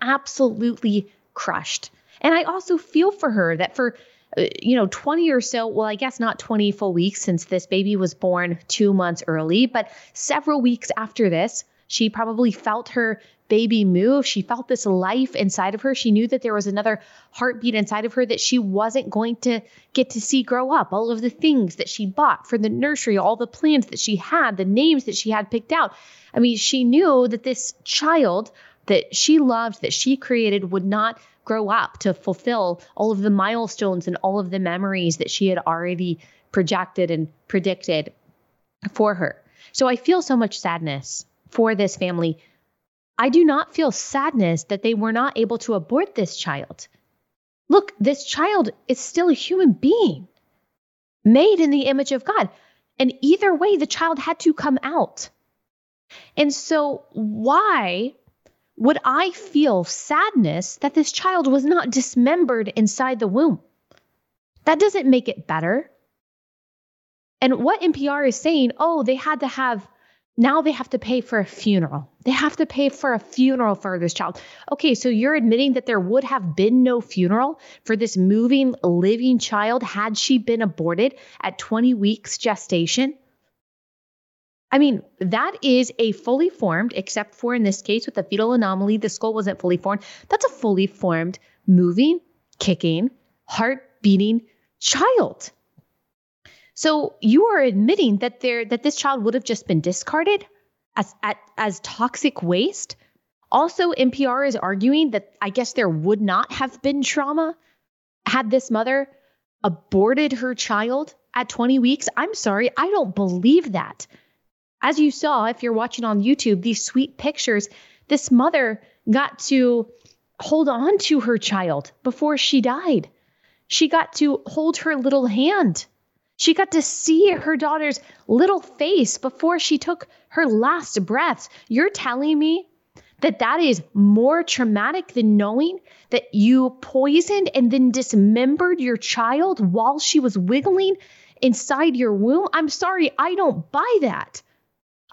absolutely 0.00 1.12
crushed. 1.34 1.90
And 2.20 2.34
I 2.34 2.42
also 2.44 2.78
feel 2.78 3.10
for 3.10 3.30
her 3.30 3.56
that 3.56 3.76
for 3.76 3.96
Uh, 4.36 4.46
you 4.62 4.76
know 4.76 4.86
20 4.86 5.30
or 5.30 5.40
so 5.40 5.66
well 5.66 5.86
i 5.86 5.94
guess 5.94 6.18
not 6.18 6.38
20 6.38 6.72
full 6.72 6.92
weeks 6.92 7.20
since 7.20 7.44
this 7.46 7.66
baby 7.66 7.96
was 7.96 8.14
born 8.14 8.58
2 8.68 8.94
months 8.94 9.22
early 9.26 9.66
but 9.66 9.90
several 10.14 10.60
weeks 10.60 10.90
after 10.96 11.28
this 11.28 11.64
she 11.86 12.08
probably 12.08 12.52
felt 12.52 12.88
her 12.90 13.20
baby 13.52 13.84
move. 13.84 14.26
She 14.26 14.40
felt 14.40 14.66
this 14.66 14.86
life 14.86 15.36
inside 15.36 15.74
of 15.74 15.82
her. 15.82 15.94
She 15.94 16.10
knew 16.10 16.26
that 16.28 16.40
there 16.40 16.54
was 16.54 16.66
another 16.66 17.02
heartbeat 17.32 17.74
inside 17.74 18.06
of 18.06 18.14
her 18.14 18.24
that 18.24 18.40
she 18.40 18.58
wasn't 18.58 19.10
going 19.10 19.36
to 19.42 19.60
get 19.92 20.08
to 20.10 20.20
see 20.22 20.42
grow 20.42 20.72
up. 20.72 20.94
All 20.94 21.10
of 21.10 21.20
the 21.20 21.28
things 21.28 21.76
that 21.76 21.90
she 21.90 22.06
bought 22.06 22.46
for 22.46 22.56
the 22.56 22.70
nursery, 22.70 23.18
all 23.18 23.36
the 23.36 23.46
plans 23.46 23.88
that 23.88 23.98
she 23.98 24.16
had, 24.16 24.56
the 24.56 24.64
names 24.64 25.04
that 25.04 25.16
she 25.16 25.28
had 25.28 25.50
picked 25.50 25.70
out. 25.70 25.92
I 26.32 26.40
mean, 26.40 26.56
she 26.56 26.82
knew 26.82 27.28
that 27.28 27.42
this 27.42 27.74
child 27.84 28.50
that 28.86 29.14
she 29.14 29.38
loved, 29.38 29.82
that 29.82 29.92
she 29.92 30.16
created, 30.16 30.72
would 30.72 30.86
not 30.86 31.20
grow 31.44 31.68
up 31.68 31.98
to 31.98 32.14
fulfill 32.14 32.80
all 32.96 33.10
of 33.10 33.20
the 33.20 33.30
milestones 33.30 34.06
and 34.06 34.16
all 34.22 34.38
of 34.38 34.50
the 34.50 34.58
memories 34.58 35.18
that 35.18 35.30
she 35.30 35.48
had 35.48 35.58
already 35.58 36.20
projected 36.50 37.10
and 37.10 37.28
predicted 37.48 38.12
for 38.92 39.14
her. 39.14 39.42
So 39.72 39.88
I 39.88 39.96
feel 39.96 40.22
so 40.22 40.36
much 40.36 40.60
sadness 40.60 41.24
for 41.50 41.74
this 41.74 41.96
family 41.96 42.38
I 43.18 43.28
do 43.28 43.44
not 43.44 43.74
feel 43.74 43.92
sadness 43.92 44.64
that 44.64 44.82
they 44.82 44.94
were 44.94 45.12
not 45.12 45.38
able 45.38 45.58
to 45.58 45.74
abort 45.74 46.14
this 46.14 46.36
child. 46.36 46.88
Look, 47.68 47.92
this 48.00 48.24
child 48.24 48.70
is 48.88 48.98
still 48.98 49.28
a 49.28 49.34
human 49.34 49.72
being, 49.72 50.28
made 51.24 51.60
in 51.60 51.70
the 51.70 51.82
image 51.82 52.12
of 52.12 52.24
God. 52.24 52.50
And 52.98 53.14
either 53.20 53.54
way, 53.54 53.76
the 53.76 53.86
child 53.86 54.18
had 54.18 54.40
to 54.40 54.54
come 54.54 54.78
out. 54.82 55.30
And 56.36 56.52
so, 56.52 57.04
why 57.12 58.14
would 58.82 58.98
I 59.04 59.30
feel 59.30 59.84
sadness 59.84 60.76
that 60.78 60.92
this 60.92 61.12
child 61.12 61.46
was 61.46 61.64
not 61.64 61.90
dismembered 61.90 62.66
inside 62.74 63.20
the 63.20 63.28
womb? 63.28 63.60
That 64.64 64.80
doesn't 64.80 65.08
make 65.08 65.28
it 65.28 65.46
better. 65.46 65.88
And 67.40 67.62
what 67.62 67.80
NPR 67.80 68.26
is 68.26 68.34
saying, 68.34 68.72
oh, 68.78 69.04
they 69.04 69.14
had 69.14 69.40
to 69.40 69.46
have 69.46 69.86
now 70.36 70.62
they 70.62 70.72
have 70.72 70.90
to 70.90 70.98
pay 70.98 71.20
for 71.20 71.38
a 71.38 71.44
funeral. 71.44 72.10
They 72.24 72.32
have 72.32 72.56
to 72.56 72.66
pay 72.66 72.88
for 72.88 73.12
a 73.12 73.20
funeral 73.20 73.76
for 73.76 73.98
this 74.00 74.14
child. 74.14 74.40
Okay, 74.72 74.96
so 74.96 75.08
you're 75.08 75.34
admitting 75.34 75.74
that 75.74 75.86
there 75.86 76.00
would 76.00 76.24
have 76.24 76.56
been 76.56 76.82
no 76.82 77.00
funeral 77.00 77.60
for 77.84 77.96
this 77.96 78.16
moving, 78.16 78.74
living 78.82 79.38
child 79.38 79.84
had 79.84 80.18
she 80.18 80.38
been 80.38 80.62
aborted 80.62 81.14
at 81.40 81.58
20 81.58 81.94
weeks 81.94 82.38
gestation? 82.38 83.14
I 84.72 84.78
mean, 84.78 85.02
that 85.20 85.52
is 85.62 85.92
a 85.98 86.12
fully 86.12 86.48
formed, 86.48 86.94
except 86.96 87.34
for 87.34 87.54
in 87.54 87.62
this 87.62 87.82
case 87.82 88.06
with 88.06 88.14
the 88.14 88.22
fetal 88.22 88.54
anomaly, 88.54 88.96
the 88.96 89.10
skull 89.10 89.34
wasn't 89.34 89.60
fully 89.60 89.76
formed. 89.76 90.02
That's 90.30 90.46
a 90.46 90.48
fully 90.48 90.86
formed, 90.86 91.38
moving, 91.66 92.20
kicking, 92.58 93.10
heart 93.44 93.82
beating 94.00 94.46
child. 94.80 95.50
So 96.74 97.16
you 97.20 97.44
are 97.46 97.60
admitting 97.60 98.18
that 98.18 98.40
there 98.40 98.64
that 98.64 98.82
this 98.82 98.96
child 98.96 99.22
would 99.24 99.34
have 99.34 99.44
just 99.44 99.66
been 99.66 99.82
discarded 99.82 100.46
as 100.96 101.14
at, 101.22 101.36
as 101.58 101.78
toxic 101.80 102.42
waste. 102.42 102.96
Also, 103.50 103.92
NPR 103.92 104.48
is 104.48 104.56
arguing 104.56 105.10
that 105.10 105.34
I 105.42 105.50
guess 105.50 105.74
there 105.74 105.88
would 105.88 106.22
not 106.22 106.50
have 106.50 106.80
been 106.80 107.02
trauma 107.02 107.54
had 108.24 108.50
this 108.50 108.70
mother 108.70 109.08
aborted 109.62 110.32
her 110.32 110.54
child 110.54 111.14
at 111.34 111.50
20 111.50 111.78
weeks. 111.78 112.08
I'm 112.16 112.34
sorry, 112.34 112.70
I 112.74 112.88
don't 112.88 113.14
believe 113.14 113.72
that. 113.72 114.06
As 114.84 114.98
you 114.98 115.12
saw, 115.12 115.44
if 115.44 115.62
you're 115.62 115.72
watching 115.72 116.04
on 116.04 116.24
YouTube, 116.24 116.60
these 116.60 116.84
sweet 116.84 117.16
pictures, 117.16 117.68
this 118.08 118.32
mother 118.32 118.82
got 119.08 119.38
to 119.38 119.88
hold 120.40 120.68
on 120.68 120.98
to 120.98 121.20
her 121.20 121.38
child 121.38 121.92
before 122.02 122.36
she 122.36 122.60
died. 122.60 123.08
She 123.68 123.86
got 123.86 124.14
to 124.14 124.42
hold 124.44 124.78
her 124.78 124.96
little 124.96 125.26
hand. 125.26 125.86
She 126.36 126.52
got 126.52 126.72
to 126.72 126.82
see 126.82 127.30
her 127.30 127.56
daughter's 127.56 128.00
little 128.26 128.60
face 128.60 129.18
before 129.18 129.60
she 129.60 129.78
took 129.78 130.08
her 130.28 130.46
last 130.46 131.06
breaths. 131.06 131.48
You're 131.68 131.88
telling 131.88 132.36
me 132.36 132.66
that 133.20 133.38
that 133.38 133.60
is 133.60 133.84
more 133.94 134.42
traumatic 134.42 135.12
than 135.12 135.36
knowing 135.36 135.78
that 136.10 136.34
you 136.34 136.70
poisoned 136.80 137.50
and 137.54 137.70
then 137.70 137.92
dismembered 137.92 138.80
your 138.80 138.96
child 138.96 139.60
while 139.60 140.00
she 140.00 140.18
was 140.18 140.36
wiggling 140.36 140.96
inside 141.40 141.94
your 141.94 142.12
womb? 142.12 142.48
I'm 142.52 142.68
sorry, 142.68 143.12
I 143.16 143.36
don't 143.36 143.70
buy 143.70 143.98
that. 144.00 144.42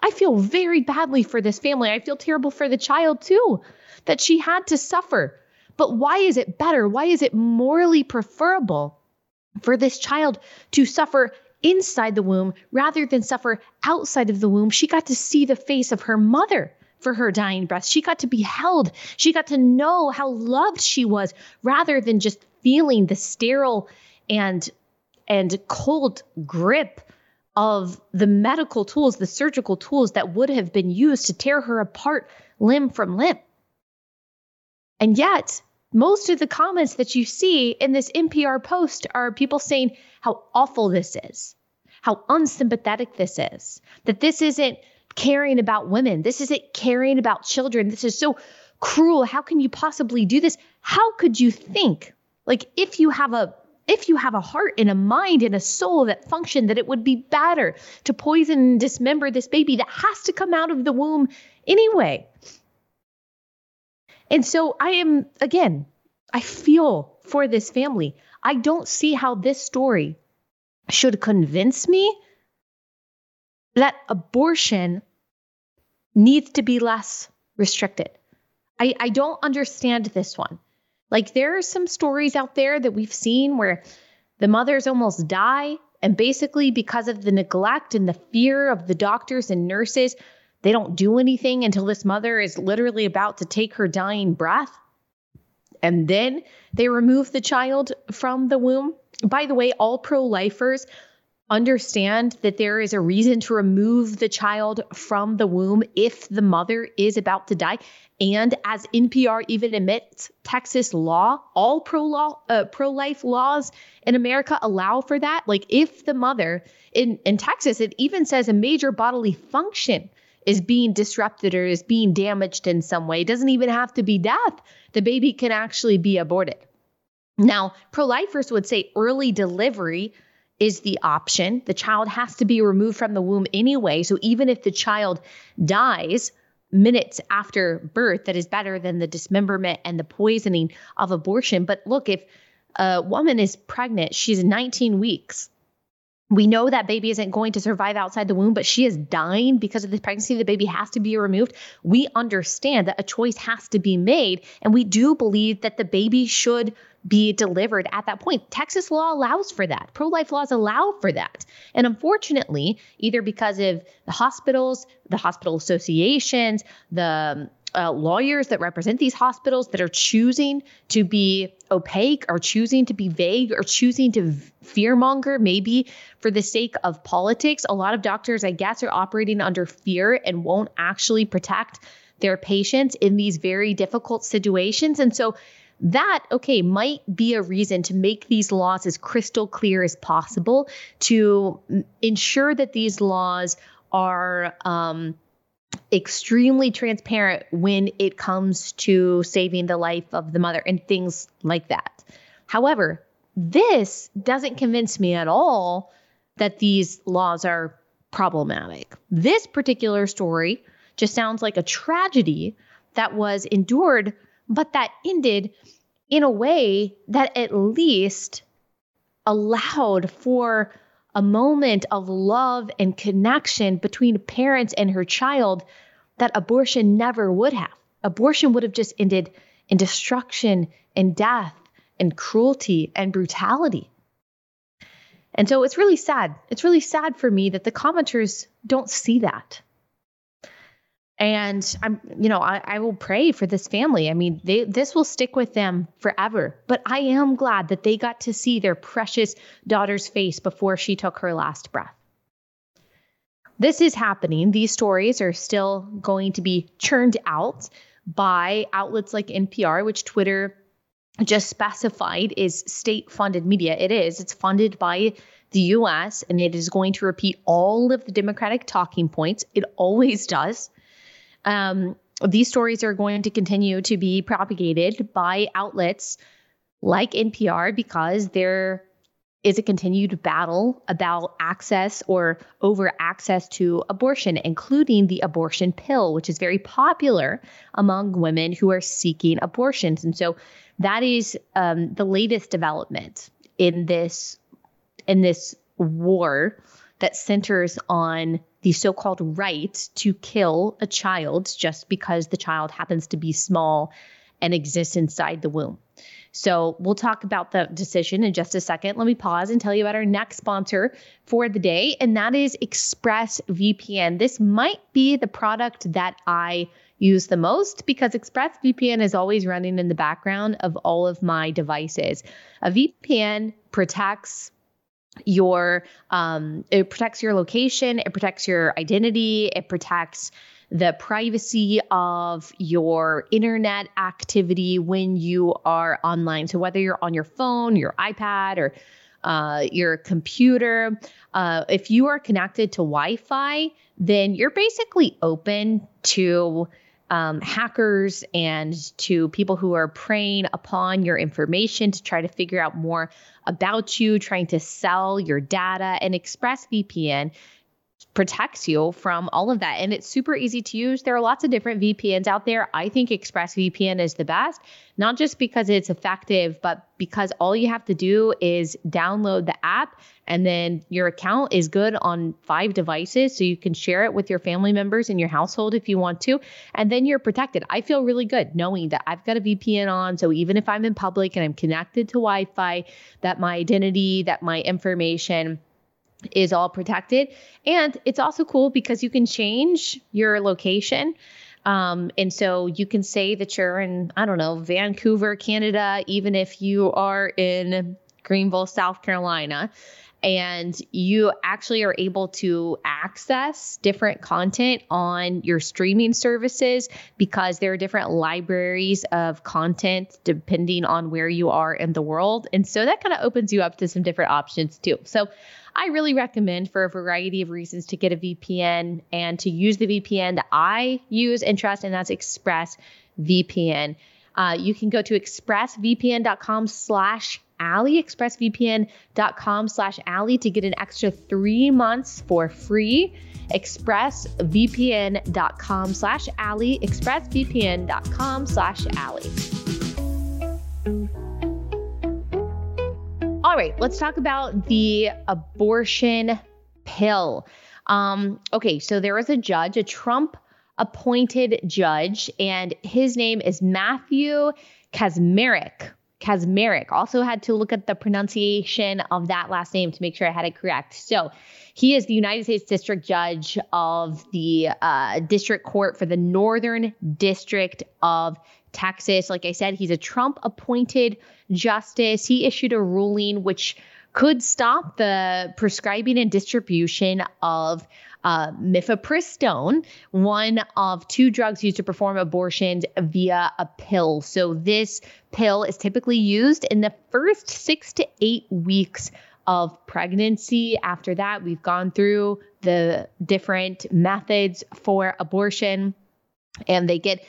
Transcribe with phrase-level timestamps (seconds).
[0.02, 1.90] I feel very badly for this family.
[1.90, 3.60] I feel terrible for the child too,
[4.06, 5.38] that she had to suffer.
[5.76, 6.88] But why is it better?
[6.88, 8.98] Why is it morally preferable
[9.62, 10.38] for this child
[10.72, 11.32] to suffer
[11.62, 14.70] inside the womb rather than suffer outside of the womb?
[14.70, 17.86] She got to see the face of her mother for her dying breath.
[17.86, 18.92] She got to be held.
[19.16, 23.88] She got to know how loved she was rather than just feeling the sterile
[24.28, 24.68] and
[25.26, 27.00] and cold grip
[27.56, 31.80] of the medical tools, the surgical tools that would have been used to tear her
[31.80, 33.38] apart limb from limb.
[35.00, 39.58] And yet, most of the comments that you see in this NPR post are people
[39.58, 41.56] saying how awful this is,
[42.02, 44.78] how unsympathetic this is, that this isn't
[45.16, 48.36] caring about women, this isn't caring about children, this is so
[48.78, 49.24] cruel.
[49.24, 50.56] How can you possibly do this?
[50.80, 52.14] How could you think?
[52.46, 53.54] Like, if you have a
[53.90, 56.86] if you have a heart and a mind and a soul that function, that it
[56.86, 57.74] would be better
[58.04, 61.28] to poison and dismember this baby that has to come out of the womb
[61.66, 62.26] anyway.
[64.30, 65.86] And so I am, again,
[66.32, 68.14] I feel for this family.
[68.42, 70.16] I don't see how this story
[70.88, 72.16] should convince me
[73.74, 75.02] that abortion
[76.14, 78.10] needs to be less restricted.
[78.78, 80.60] I, I don't understand this one.
[81.10, 83.82] Like there are some stories out there that we've seen where
[84.38, 85.76] the mothers almost die.
[86.02, 90.16] And basically, because of the neglect and the fear of the doctors and nurses,
[90.62, 94.72] they don't do anything until this mother is literally about to take her dying breath.
[95.82, 96.42] And then
[96.74, 98.94] they remove the child from the womb.
[99.24, 100.86] By the way, all pro lifers
[101.48, 106.42] understand that there is a reason to remove the child from the womb if the
[106.42, 107.78] mother is about to die.
[108.20, 113.72] And as NPR even admits, Texas law, all pro law, uh, pro life laws
[114.06, 115.44] in America allow for that.
[115.46, 120.10] Like if the mother in in Texas, it even says a major bodily function
[120.46, 123.22] is being disrupted or is being damaged in some way.
[123.22, 124.60] It doesn't even have to be death.
[124.92, 126.56] The baby can actually be aborted.
[127.38, 130.12] Now, pro lifers would say early delivery
[130.58, 131.62] is the option.
[131.64, 134.02] The child has to be removed from the womb anyway.
[134.02, 135.20] So even if the child
[135.62, 136.32] dies,
[136.72, 141.64] minutes after birth that is better than the dismemberment and the poisoning of abortion.
[141.64, 142.24] But look, if
[142.76, 145.49] a woman is pregnant, she's 19 weeks.
[146.30, 149.58] We know that baby isn't going to survive outside the womb, but she is dying
[149.58, 150.36] because of this pregnancy.
[150.36, 151.54] The baby has to be removed.
[151.82, 154.42] We understand that a choice has to be made.
[154.62, 156.74] And we do believe that the baby should
[157.06, 158.50] be delivered at that point.
[158.50, 159.90] Texas law allows for that.
[159.94, 161.46] Pro life laws allow for that.
[161.74, 166.62] And unfortunately, either because of the hospitals, the hospital associations,
[166.92, 172.86] the uh, lawyers that represent these hospitals that are choosing to be opaque or choosing
[172.86, 175.86] to be vague or choosing to fearmonger, maybe
[176.18, 177.64] for the sake of politics.
[177.68, 181.80] A lot of doctors, I guess, are operating under fear and won't actually protect
[182.18, 185.00] their patients in these very difficult situations.
[185.00, 185.36] And so
[185.82, 190.68] that, okay, might be a reason to make these laws as crystal clear as possible
[191.00, 191.60] to
[192.02, 193.56] ensure that these laws
[193.90, 195.14] are um,
[195.92, 201.68] extremely transparent when it comes to saving the life of the mother and things like
[201.68, 202.04] that.
[202.46, 203.02] However,
[203.36, 205.92] this doesn't convince me at all
[206.36, 207.74] that these laws are
[208.10, 208.94] problematic.
[209.10, 210.64] This particular story
[210.96, 212.56] just sounds like a tragedy
[212.94, 214.14] that was endured
[214.50, 215.52] but that ended
[216.10, 218.42] in a way that at least
[219.24, 220.74] allowed for
[221.14, 225.64] a moment of love and connection between parents and her child
[226.18, 227.70] that abortion never would have.
[228.02, 229.30] Abortion would have just ended
[229.68, 231.54] in destruction and death
[231.98, 233.90] and cruelty and brutality.
[235.34, 236.34] And so it's really sad.
[236.48, 239.60] It's really sad for me that the commenters don't see that.
[241.20, 244.08] And I'm, you know, I, I will pray for this family.
[244.08, 246.56] I mean, they, this will stick with them forever.
[246.66, 249.34] But I am glad that they got to see their precious
[249.66, 251.94] daughter's face before she took her last breath.
[253.58, 254.50] This is happening.
[254.50, 257.68] These stories are still going to be churned out
[258.06, 260.56] by outlets like NPR, which Twitter
[261.22, 263.76] just specified is state funded media.
[263.78, 265.12] It is, it's funded by
[265.50, 269.44] the US and it is going to repeat all of the Democratic talking points.
[269.54, 270.70] It always does.
[271.44, 276.18] Um, these stories are going to continue to be propagated by outlets
[276.82, 278.84] like NPR because there
[279.42, 286.12] is a continued battle about access or over access to abortion, including the abortion pill,
[286.12, 287.40] which is very popular
[287.74, 290.04] among women who are seeking abortions.
[290.04, 290.36] And so
[290.78, 294.38] that is um, the latest development in this
[295.06, 296.62] in this war
[296.98, 302.70] that centers on the so called right to kill a child just because the child
[302.70, 303.92] happens to be small
[304.40, 305.78] and exists inside the womb.
[306.32, 308.96] So we'll talk about the decision in just a second.
[308.96, 310.94] Let me pause and tell you about our next sponsor
[311.26, 314.18] for the day, and that is ExpressVPN.
[314.18, 316.68] This might be the product that I
[316.98, 321.50] use the most because ExpressVPN is always running in the background of all of my
[321.50, 322.22] devices.
[322.62, 324.52] A VPN protects
[325.24, 330.30] your um, it protects your location it protects your identity it protects
[330.70, 336.46] the privacy of your internet activity when you are online.
[336.46, 338.72] So whether you're on your phone your ipad or
[339.24, 340.98] uh, your computer
[341.34, 343.68] uh, if you are connected to wi-fi
[343.98, 346.68] then you're basically open to
[347.10, 352.60] um, hackers and to people who are preying upon your information to try to figure
[352.60, 353.10] out more
[353.50, 355.98] about you, trying to sell your data.
[356.00, 357.32] And ExpressVPN
[358.12, 359.76] protects you from all of that.
[359.78, 361.02] And it's super easy to use.
[361.02, 362.68] There are lots of different VPNs out there.
[362.74, 364.60] I think ExpressVPN is the best,
[364.96, 369.54] not just because it's effective, but because all you have to do is download the
[369.64, 373.36] app and then your account is good on five devices.
[373.36, 376.20] So you can share it with your family members in your household if you want
[376.22, 376.40] to.
[376.74, 377.64] And then you're protected.
[377.70, 380.18] I feel really good knowing that I've got a VPN on.
[380.18, 382.84] So even if I'm in public and I'm connected to Wi Fi,
[383.20, 385.60] that my identity, that my information,
[386.32, 387.28] is all protected.
[387.66, 391.14] And it's also cool because you can change your location.
[391.64, 396.34] Um, and so you can say that you're in, I don't know, Vancouver, Canada, even
[396.34, 399.70] if you are in Greenville, South Carolina.
[400.22, 407.72] And you actually are able to access different content on your streaming services because there
[407.72, 412.48] are different libraries of content depending on where you are in the world.
[412.52, 414.98] And so that kind of opens you up to some different options too.
[415.04, 415.28] So
[415.74, 419.76] I really recommend for a variety of reasons to get a VPN and to use
[419.76, 423.96] the VPN that I use and trust, and that's ExpressVPN.
[424.34, 431.10] Uh, you can go to expressvpn.com slash Allie, expressvpn.com slash Allie to get an extra
[431.10, 433.12] three months for free.
[433.50, 439.69] expressvpn.com slash Allie, expressvpn.com slash Allie.
[443.50, 446.38] All right, let's talk about the abortion
[446.84, 447.48] pill.
[447.88, 450.36] Um, okay, so there was a judge, a Trump
[450.78, 454.52] appointed judge, and his name is Matthew
[454.92, 455.90] Kacsmaryk.
[456.20, 456.92] Kacsmaryk.
[456.92, 460.32] Also had to look at the pronunciation of that last name to make sure I
[460.32, 460.94] had it correct.
[460.94, 461.32] So
[461.74, 466.94] he is the United States District Judge of the uh, District Court for the Northern
[467.16, 468.36] District of
[468.72, 469.30] Texas.
[469.30, 471.16] Like I said, he's a Trump appointed
[471.50, 472.26] justice.
[472.26, 473.76] He issued a ruling which
[474.12, 477.86] could stop the prescribing and distribution of
[478.24, 484.20] uh, mifepristone, one of two drugs used to perform abortions via a pill.
[484.20, 485.00] So, this
[485.32, 489.10] pill is typically used in the first six to eight weeks
[489.46, 490.76] of pregnancy.
[490.82, 495.94] After that, we've gone through the different methods for abortion,
[496.68, 497.24] and they get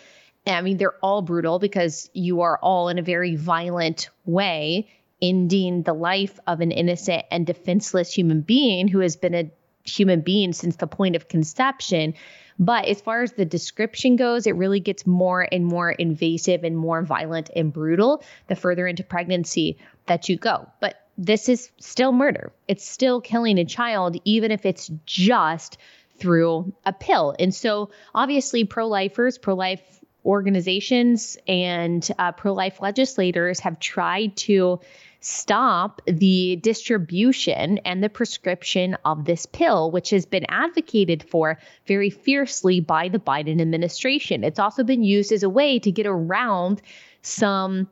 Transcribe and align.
I 0.47 0.61
mean, 0.61 0.77
they're 0.77 0.97
all 1.03 1.21
brutal 1.21 1.59
because 1.59 2.09
you 2.13 2.41
are 2.41 2.57
all 2.57 2.89
in 2.89 2.97
a 2.97 3.03
very 3.03 3.35
violent 3.35 4.09
way 4.25 4.89
ending 5.21 5.83
the 5.83 5.93
life 5.93 6.39
of 6.47 6.61
an 6.61 6.71
innocent 6.71 7.23
and 7.29 7.45
defenseless 7.45 8.11
human 8.11 8.41
being 8.41 8.87
who 8.87 8.99
has 8.99 9.15
been 9.15 9.35
a 9.35 9.51
human 9.83 10.21
being 10.21 10.53
since 10.53 10.77
the 10.77 10.87
point 10.87 11.15
of 11.15 11.27
conception. 11.27 12.15
But 12.57 12.85
as 12.85 13.01
far 13.01 13.21
as 13.21 13.33
the 13.33 13.45
description 13.45 14.15
goes, 14.15 14.47
it 14.47 14.55
really 14.55 14.79
gets 14.79 15.05
more 15.05 15.47
and 15.51 15.65
more 15.65 15.91
invasive 15.91 16.63
and 16.63 16.75
more 16.77 17.03
violent 17.03 17.49
and 17.55 17.71
brutal 17.71 18.23
the 18.47 18.55
further 18.55 18.87
into 18.87 19.03
pregnancy 19.03 19.77
that 20.07 20.29
you 20.29 20.37
go. 20.37 20.67
But 20.79 20.95
this 21.17 21.49
is 21.49 21.71
still 21.79 22.11
murder. 22.11 22.51
It's 22.67 22.87
still 22.87 23.21
killing 23.21 23.59
a 23.59 23.65
child, 23.65 24.17
even 24.25 24.51
if 24.51 24.65
it's 24.65 24.89
just 25.05 25.77
through 26.17 26.73
a 26.85 26.93
pill. 26.93 27.35
And 27.39 27.53
so, 27.53 27.89
obviously, 28.13 28.63
pro 28.63 28.87
lifers, 28.87 29.37
pro 29.37 29.55
life 29.55 30.00
organizations, 30.25 31.37
and 31.47 32.07
uh, 32.19 32.31
pro 32.31 32.53
life 32.53 32.81
legislators 32.81 33.59
have 33.59 33.79
tried 33.79 34.35
to 34.37 34.79
stop 35.21 36.01
the 36.05 36.55
distribution 36.57 37.77
and 37.79 38.03
the 38.03 38.09
prescription 38.09 38.97
of 39.05 39.25
this 39.25 39.45
pill, 39.45 39.91
which 39.91 40.09
has 40.09 40.25
been 40.25 40.45
advocated 40.49 41.23
for 41.23 41.59
very 41.85 42.09
fiercely 42.09 42.79
by 42.79 43.07
the 43.07 43.19
Biden 43.19 43.61
administration. 43.61 44.43
It's 44.43 44.59
also 44.59 44.83
been 44.83 45.03
used 45.03 45.31
as 45.31 45.43
a 45.43 45.49
way 45.49 45.77
to 45.79 45.91
get 45.91 46.07
around 46.07 46.81
some 47.21 47.87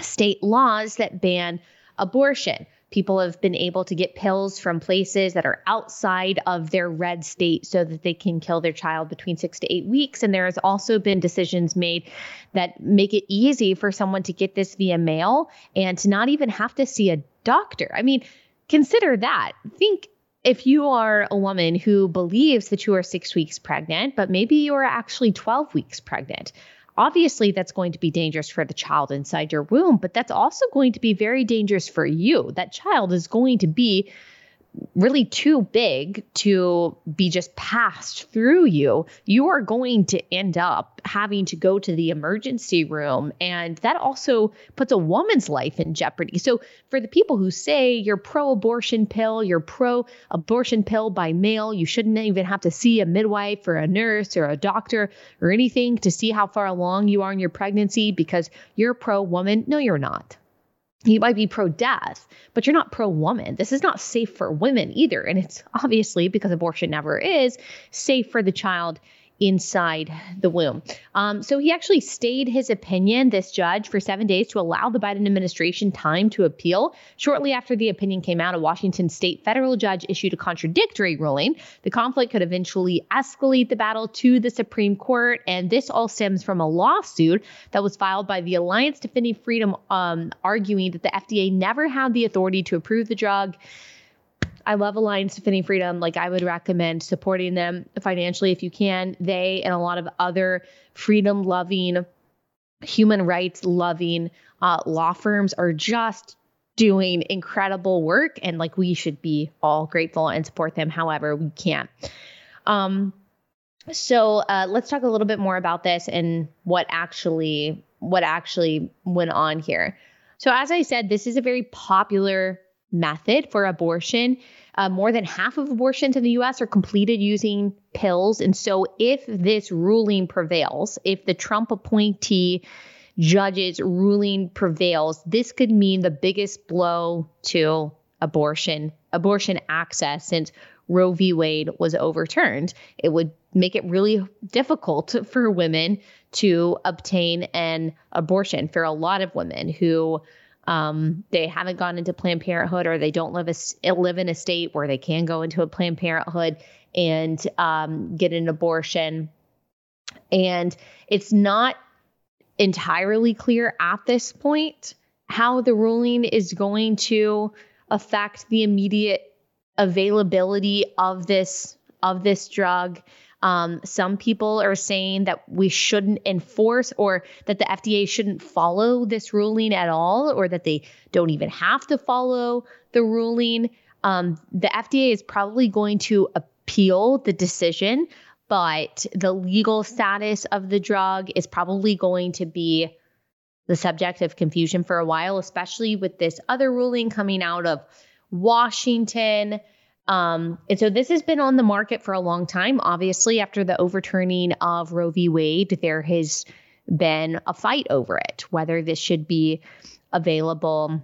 state 0.00 0.42
laws 0.42 0.96
that 0.96 1.20
ban 1.20 1.60
abortion 1.96 2.66
people 2.94 3.18
have 3.18 3.40
been 3.40 3.56
able 3.56 3.84
to 3.84 3.96
get 3.96 4.14
pills 4.14 4.60
from 4.60 4.78
places 4.78 5.32
that 5.32 5.44
are 5.44 5.60
outside 5.66 6.38
of 6.46 6.70
their 6.70 6.88
red 6.88 7.24
state 7.24 7.66
so 7.66 7.82
that 7.82 8.04
they 8.04 8.14
can 8.14 8.38
kill 8.38 8.60
their 8.60 8.72
child 8.72 9.08
between 9.08 9.36
six 9.36 9.58
to 9.58 9.66
eight 9.74 9.84
weeks. 9.84 10.22
And 10.22 10.32
there 10.32 10.44
has 10.44 10.58
also 10.58 11.00
been 11.00 11.18
decisions 11.18 11.74
made 11.74 12.08
that 12.52 12.80
make 12.80 13.12
it 13.12 13.24
easy 13.26 13.74
for 13.74 13.90
someone 13.90 14.22
to 14.22 14.32
get 14.32 14.54
this 14.54 14.76
via 14.76 14.96
mail 14.96 15.50
and 15.74 15.98
to 15.98 16.08
not 16.08 16.28
even 16.28 16.48
have 16.50 16.72
to 16.76 16.86
see 16.86 17.10
a 17.10 17.16
doctor. 17.42 17.90
I 17.92 18.02
mean, 18.02 18.22
consider 18.68 19.16
that. 19.16 19.54
Think 19.76 20.06
if 20.44 20.64
you 20.64 20.90
are 20.90 21.26
a 21.32 21.36
woman 21.36 21.74
who 21.74 22.06
believes 22.06 22.68
that 22.68 22.86
you 22.86 22.94
are 22.94 23.02
six 23.02 23.34
weeks 23.34 23.58
pregnant, 23.58 24.14
but 24.14 24.30
maybe 24.30 24.54
you 24.54 24.72
are 24.74 24.84
actually 24.84 25.32
12 25.32 25.74
weeks 25.74 25.98
pregnant. 25.98 26.52
Obviously, 26.96 27.50
that's 27.50 27.72
going 27.72 27.92
to 27.92 27.98
be 27.98 28.10
dangerous 28.10 28.48
for 28.48 28.64
the 28.64 28.74
child 28.74 29.10
inside 29.10 29.52
your 29.52 29.64
womb, 29.64 29.96
but 29.96 30.14
that's 30.14 30.30
also 30.30 30.64
going 30.72 30.92
to 30.92 31.00
be 31.00 31.12
very 31.12 31.44
dangerous 31.44 31.88
for 31.88 32.06
you. 32.06 32.52
That 32.52 32.72
child 32.72 33.12
is 33.12 33.26
going 33.26 33.58
to 33.58 33.66
be 33.66 34.12
really 34.94 35.24
too 35.24 35.62
big 35.62 36.24
to 36.34 36.96
be 37.14 37.30
just 37.30 37.54
passed 37.56 38.30
through 38.30 38.66
you, 38.66 39.06
you 39.24 39.48
are 39.48 39.60
going 39.60 40.04
to 40.06 40.34
end 40.34 40.56
up 40.58 41.00
having 41.04 41.44
to 41.46 41.56
go 41.56 41.78
to 41.78 41.94
the 41.94 42.10
emergency 42.10 42.84
room. 42.84 43.32
And 43.40 43.76
that 43.78 43.96
also 43.96 44.52
puts 44.76 44.92
a 44.92 44.98
woman's 44.98 45.48
life 45.48 45.80
in 45.80 45.94
jeopardy. 45.94 46.38
So, 46.38 46.60
for 46.90 47.00
the 47.00 47.08
people 47.08 47.36
who 47.36 47.50
say 47.50 47.94
you're 47.94 48.16
pro 48.16 48.52
abortion 48.52 49.06
pill, 49.06 49.42
you're 49.42 49.60
pro 49.60 50.06
abortion 50.30 50.84
pill 50.84 51.10
by 51.10 51.32
mail, 51.32 51.72
you 51.74 51.86
shouldn't 51.86 52.18
even 52.18 52.46
have 52.46 52.62
to 52.62 52.70
see 52.70 53.00
a 53.00 53.06
midwife 53.06 53.66
or 53.68 53.76
a 53.76 53.86
nurse 53.86 54.36
or 54.36 54.46
a 54.46 54.56
doctor 54.56 55.10
or 55.40 55.50
anything 55.50 55.98
to 55.98 56.10
see 56.10 56.30
how 56.30 56.46
far 56.46 56.66
along 56.66 57.08
you 57.08 57.22
are 57.22 57.32
in 57.32 57.38
your 57.38 57.50
pregnancy 57.50 58.12
because 58.12 58.50
you're 58.76 58.94
pro 58.94 59.22
woman. 59.22 59.64
No, 59.66 59.78
you're 59.78 59.98
not 59.98 60.36
you 61.04 61.20
might 61.20 61.36
be 61.36 61.46
pro 61.46 61.68
death, 61.68 62.26
but 62.54 62.66
you're 62.66 62.74
not 62.74 62.92
pro 62.92 63.08
woman. 63.08 63.56
This 63.56 63.72
is 63.72 63.82
not 63.82 64.00
safe 64.00 64.36
for 64.36 64.50
women 64.50 64.96
either. 64.96 65.22
And 65.22 65.38
it's 65.38 65.62
obviously 65.82 66.28
because 66.28 66.50
abortion 66.50 66.90
never 66.90 67.18
is 67.18 67.58
safe 67.90 68.30
for 68.30 68.42
the 68.42 68.52
child 68.52 69.00
inside 69.46 70.10
the 70.40 70.48
womb. 70.48 70.82
Um, 71.14 71.42
so 71.42 71.58
he 71.58 71.70
actually 71.70 72.00
stayed 72.00 72.48
his 72.48 72.70
opinion, 72.70 73.28
this 73.28 73.50
judge, 73.50 73.88
for 73.88 74.00
seven 74.00 74.26
days 74.26 74.48
to 74.48 74.58
allow 74.58 74.88
the 74.88 74.98
Biden 74.98 75.26
administration 75.26 75.92
time 75.92 76.30
to 76.30 76.44
appeal. 76.44 76.94
Shortly 77.16 77.52
after 77.52 77.76
the 77.76 77.90
opinion 77.90 78.22
came 78.22 78.40
out, 78.40 78.54
a 78.54 78.58
Washington 78.58 79.10
state 79.10 79.44
federal 79.44 79.76
judge 79.76 80.06
issued 80.08 80.32
a 80.32 80.36
contradictory 80.36 81.16
ruling. 81.16 81.56
The 81.82 81.90
conflict 81.90 82.32
could 82.32 82.40
eventually 82.40 83.06
escalate 83.12 83.68
the 83.68 83.76
battle 83.76 84.08
to 84.08 84.40
the 84.40 84.50
Supreme 84.50 84.96
Court, 84.96 85.42
and 85.46 85.68
this 85.68 85.90
all 85.90 86.08
stems 86.08 86.42
from 86.42 86.60
a 86.60 86.68
lawsuit 86.68 87.44
that 87.72 87.82
was 87.82 87.96
filed 87.96 88.26
by 88.26 88.40
the 88.40 88.54
Alliance 88.54 88.98
Defending 88.98 89.34
Freedom, 89.34 89.76
um, 89.90 90.32
arguing 90.42 90.92
that 90.92 91.02
the 91.02 91.10
FDA 91.10 91.52
never 91.52 91.86
had 91.86 92.14
the 92.14 92.24
authority 92.24 92.62
to 92.64 92.76
approve 92.76 93.08
the 93.08 93.14
drug. 93.14 93.56
I 94.66 94.74
love 94.74 94.96
Alliance 94.96 95.34
Defending 95.34 95.62
Freedom. 95.62 96.00
Like 96.00 96.16
I 96.16 96.28
would 96.28 96.42
recommend 96.42 97.02
supporting 97.02 97.54
them 97.54 97.86
financially 98.00 98.52
if 98.52 98.62
you 98.62 98.70
can. 98.70 99.16
They 99.20 99.62
and 99.62 99.74
a 99.74 99.78
lot 99.78 99.98
of 99.98 100.08
other 100.18 100.62
freedom 100.94 101.42
loving, 101.42 102.04
human 102.80 103.22
rights 103.22 103.64
loving 103.64 104.30
uh, 104.62 104.80
law 104.86 105.12
firms 105.12 105.52
are 105.54 105.72
just 105.72 106.36
doing 106.76 107.24
incredible 107.30 108.02
work 108.02 108.38
and 108.42 108.58
like 108.58 108.76
we 108.76 108.94
should 108.94 109.22
be 109.22 109.50
all 109.62 109.86
grateful 109.86 110.28
and 110.28 110.44
support 110.44 110.74
them 110.74 110.90
however 110.90 111.36
we 111.36 111.50
can 111.50 111.88
um 112.66 113.12
so 113.92 114.38
uh, 114.38 114.66
let's 114.68 114.88
talk 114.88 115.02
a 115.02 115.06
little 115.06 115.26
bit 115.26 115.38
more 115.38 115.56
about 115.56 115.84
this 115.84 116.08
and 116.08 116.48
what 116.64 116.86
actually 116.88 117.84
what 118.00 118.24
actually 118.24 118.90
went 119.04 119.30
on 119.30 119.60
here 119.60 119.96
so 120.38 120.50
as 120.52 120.72
i 120.72 120.82
said 120.82 121.08
this 121.08 121.26
is 121.26 121.36
a 121.36 121.42
very 121.42 121.62
popular 121.62 122.58
method 122.94 123.48
for 123.50 123.66
abortion. 123.66 124.38
Uh, 124.76 124.88
more 124.88 125.12
than 125.12 125.24
half 125.24 125.58
of 125.58 125.68
abortions 125.68 126.16
in 126.16 126.22
the 126.22 126.30
US 126.30 126.62
are 126.62 126.66
completed 126.66 127.20
using 127.20 127.74
pills. 127.92 128.40
And 128.40 128.56
so, 128.56 128.86
if 128.98 129.24
this 129.26 129.70
ruling 129.70 130.26
prevails, 130.26 130.98
if 131.04 131.26
the 131.26 131.34
Trump 131.34 131.70
appointee 131.70 132.64
judge's 133.18 133.80
ruling 133.80 134.48
prevails, 134.48 135.22
this 135.24 135.52
could 135.52 135.70
mean 135.70 136.00
the 136.00 136.10
biggest 136.10 136.66
blow 136.66 137.28
to 137.42 137.92
abortion, 138.20 138.92
abortion 139.12 139.60
access 139.68 140.26
since 140.26 140.50
Roe 140.88 141.12
v. 141.12 141.32
Wade 141.32 141.70
was 141.78 141.94
overturned. 141.94 142.74
It 142.98 143.10
would 143.10 143.32
make 143.54 143.76
it 143.76 143.84
really 143.84 144.26
difficult 144.50 145.14
for 145.30 145.50
women 145.50 145.98
to 146.32 146.76
obtain 146.84 147.44
an 147.54 147.94
abortion 148.12 148.68
for 148.68 148.82
a 148.82 148.92
lot 148.92 149.22
of 149.22 149.34
women 149.34 149.68
who 149.68 150.20
um, 150.66 151.24
they 151.30 151.46
haven't 151.46 151.78
gone 151.78 151.98
into 151.98 152.12
Planned 152.12 152.40
Parenthood 152.40 152.86
or 152.86 152.98
they 152.98 153.10
don't 153.10 153.32
live 153.32 153.48
a, 153.48 153.92
live 153.92 154.18
in 154.18 154.28
a 154.28 154.34
state 154.34 154.74
where 154.74 154.86
they 154.86 154.98
can 154.98 155.24
go 155.24 155.42
into 155.42 155.62
a 155.62 155.66
Planned 155.66 155.98
Parenthood 155.98 156.58
and 156.94 157.46
um, 157.58 158.16
get 158.16 158.32
an 158.32 158.48
abortion. 158.48 159.28
And 160.30 160.74
it's 161.08 161.32
not 161.32 161.76
entirely 162.58 163.34
clear 163.34 163.74
at 163.80 164.00
this 164.06 164.32
point 164.32 164.94
how 165.28 165.60
the 165.60 165.74
ruling 165.74 166.24
is 166.24 166.52
going 166.52 166.96
to 166.96 167.52
affect 167.90 168.48
the 168.48 168.62
immediate 168.62 169.22
availability 169.76 170.84
of 170.96 171.26
this 171.26 171.76
of 172.02 172.22
this 172.22 172.48
drug 172.48 173.00
um, 173.44 173.80
some 173.84 174.16
people 174.16 174.62
are 174.62 174.74
saying 174.74 175.24
that 175.24 175.46
we 175.46 175.68
shouldn't 175.68 176.20
enforce 176.24 176.94
or 176.96 177.24
that 177.44 177.58
the 177.58 177.66
FDA 177.66 178.08
shouldn't 178.08 178.40
follow 178.40 179.04
this 179.04 179.34
ruling 179.34 179.74
at 179.74 179.90
all, 179.90 180.32
or 180.32 180.48
that 180.48 180.64
they 180.64 180.84
don't 181.12 181.28
even 181.28 181.50
have 181.50 181.86
to 181.88 181.98
follow 181.98 182.64
the 182.92 183.02
ruling. 183.02 183.68
Um, 184.02 184.40
the 184.50 184.68
FDA 184.68 185.12
is 185.12 185.22
probably 185.22 185.68
going 185.68 185.98
to 185.98 186.28
appeal 186.34 187.18
the 187.18 187.34
decision, 187.34 188.08
but 188.48 189.04
the 189.14 189.34
legal 189.34 189.82
status 189.82 190.46
of 190.46 190.70
the 190.70 190.80
drug 190.80 191.28
is 191.36 191.46
probably 191.46 191.96
going 191.96 192.32
to 192.32 192.46
be 192.46 192.96
the 193.66 193.76
subject 193.76 194.22
of 194.22 194.36
confusion 194.36 194.84
for 194.84 194.96
a 194.96 195.04
while, 195.04 195.36
especially 195.36 195.96
with 195.96 196.18
this 196.18 196.40
other 196.48 196.72
ruling 196.72 197.10
coming 197.10 197.42
out 197.42 197.66
of 197.66 197.84
Washington 198.30 199.60
um, 200.06 200.58
and 200.68 200.78
so 200.78 200.90
this 200.90 201.08
has 201.08 201.22
been 201.22 201.40
on 201.40 201.56
the 201.56 201.62
market 201.62 202.02
for 202.02 202.12
a 202.12 202.20
long 202.20 202.46
time. 202.46 202.80
Obviously, 202.80 203.40
after 203.40 203.64
the 203.64 203.80
overturning 203.80 204.52
of 204.60 204.92
Roe 204.92 205.10
v. 205.10 205.28
Wade, 205.28 205.78
there 205.80 206.02
has 206.02 206.44
been 206.94 207.40
a 207.46 207.54
fight 207.54 207.86
over 207.88 208.18
it, 208.18 208.44
whether 208.50 208.82
this 208.82 208.98
should 208.98 209.26
be 209.26 209.62
available 210.12 211.02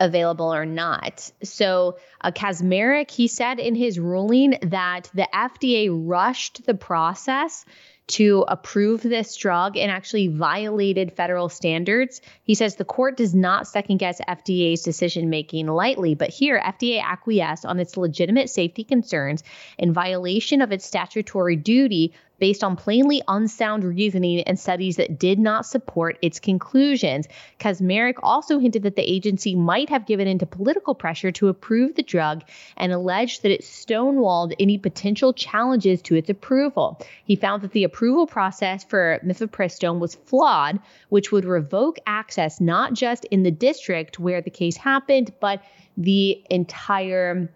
available 0.00 0.54
or 0.54 0.64
not. 0.64 1.30
So, 1.42 1.98
uh, 2.20 2.30
Kacsmaryk, 2.30 3.10
he 3.10 3.28
said 3.28 3.58
in 3.58 3.74
his 3.74 3.98
ruling 3.98 4.58
that 4.62 5.10
the 5.14 5.28
FDA 5.34 5.88
rushed 5.90 6.64
the 6.64 6.74
process 6.74 7.64
to 8.08 8.44
approve 8.46 9.02
this 9.02 9.36
drug 9.36 9.76
and 9.76 9.90
actually 9.90 10.28
violated 10.28 11.12
federal 11.12 11.48
standards. 11.48 12.20
He 12.44 12.54
says 12.54 12.76
the 12.76 12.84
court 12.84 13.16
does 13.16 13.34
not 13.34 13.66
second 13.66 13.96
guess 13.98 14.20
FDA's 14.28 14.82
decision 14.82 15.28
making 15.28 15.66
lightly, 15.66 16.14
but 16.14 16.30
here 16.30 16.60
FDA 16.60 17.02
acquiesced 17.02 17.66
on 17.66 17.80
its 17.80 17.96
legitimate 17.96 18.48
safety 18.48 18.84
concerns 18.84 19.42
in 19.76 19.92
violation 19.92 20.62
of 20.62 20.70
its 20.70 20.86
statutory 20.86 21.56
duty 21.56 22.12
based 22.38 22.62
on 22.62 22.76
plainly 22.76 23.22
unsound 23.28 23.84
reasoning 23.84 24.40
and 24.42 24.58
studies 24.58 24.96
that 24.96 25.18
did 25.18 25.38
not 25.38 25.66
support 25.66 26.18
its 26.22 26.40
conclusions. 26.40 27.26
Kacsmaryk 27.58 28.18
also 28.22 28.58
hinted 28.58 28.82
that 28.82 28.96
the 28.96 29.10
agency 29.10 29.54
might 29.54 29.88
have 29.88 30.06
given 30.06 30.26
in 30.26 30.38
to 30.38 30.46
political 30.46 30.94
pressure 30.94 31.32
to 31.32 31.48
approve 31.48 31.94
the 31.94 32.02
drug 32.02 32.42
and 32.76 32.92
alleged 32.92 33.42
that 33.42 33.50
it 33.50 33.62
stonewalled 33.62 34.54
any 34.58 34.78
potential 34.78 35.32
challenges 35.32 36.02
to 36.02 36.14
its 36.14 36.30
approval. 36.30 37.00
He 37.24 37.36
found 37.36 37.62
that 37.62 37.72
the 37.72 37.84
approval 37.84 38.26
process 38.26 38.84
for 38.84 39.20
mifepristone 39.24 39.98
was 39.98 40.14
flawed, 40.14 40.78
which 41.08 41.32
would 41.32 41.44
revoke 41.44 41.98
access 42.06 42.60
not 42.60 42.94
just 42.94 43.24
in 43.26 43.42
the 43.42 43.50
district 43.50 44.18
where 44.18 44.42
the 44.42 44.50
case 44.50 44.76
happened, 44.76 45.32
but 45.40 45.62
the 45.96 46.44
entire 46.50 47.50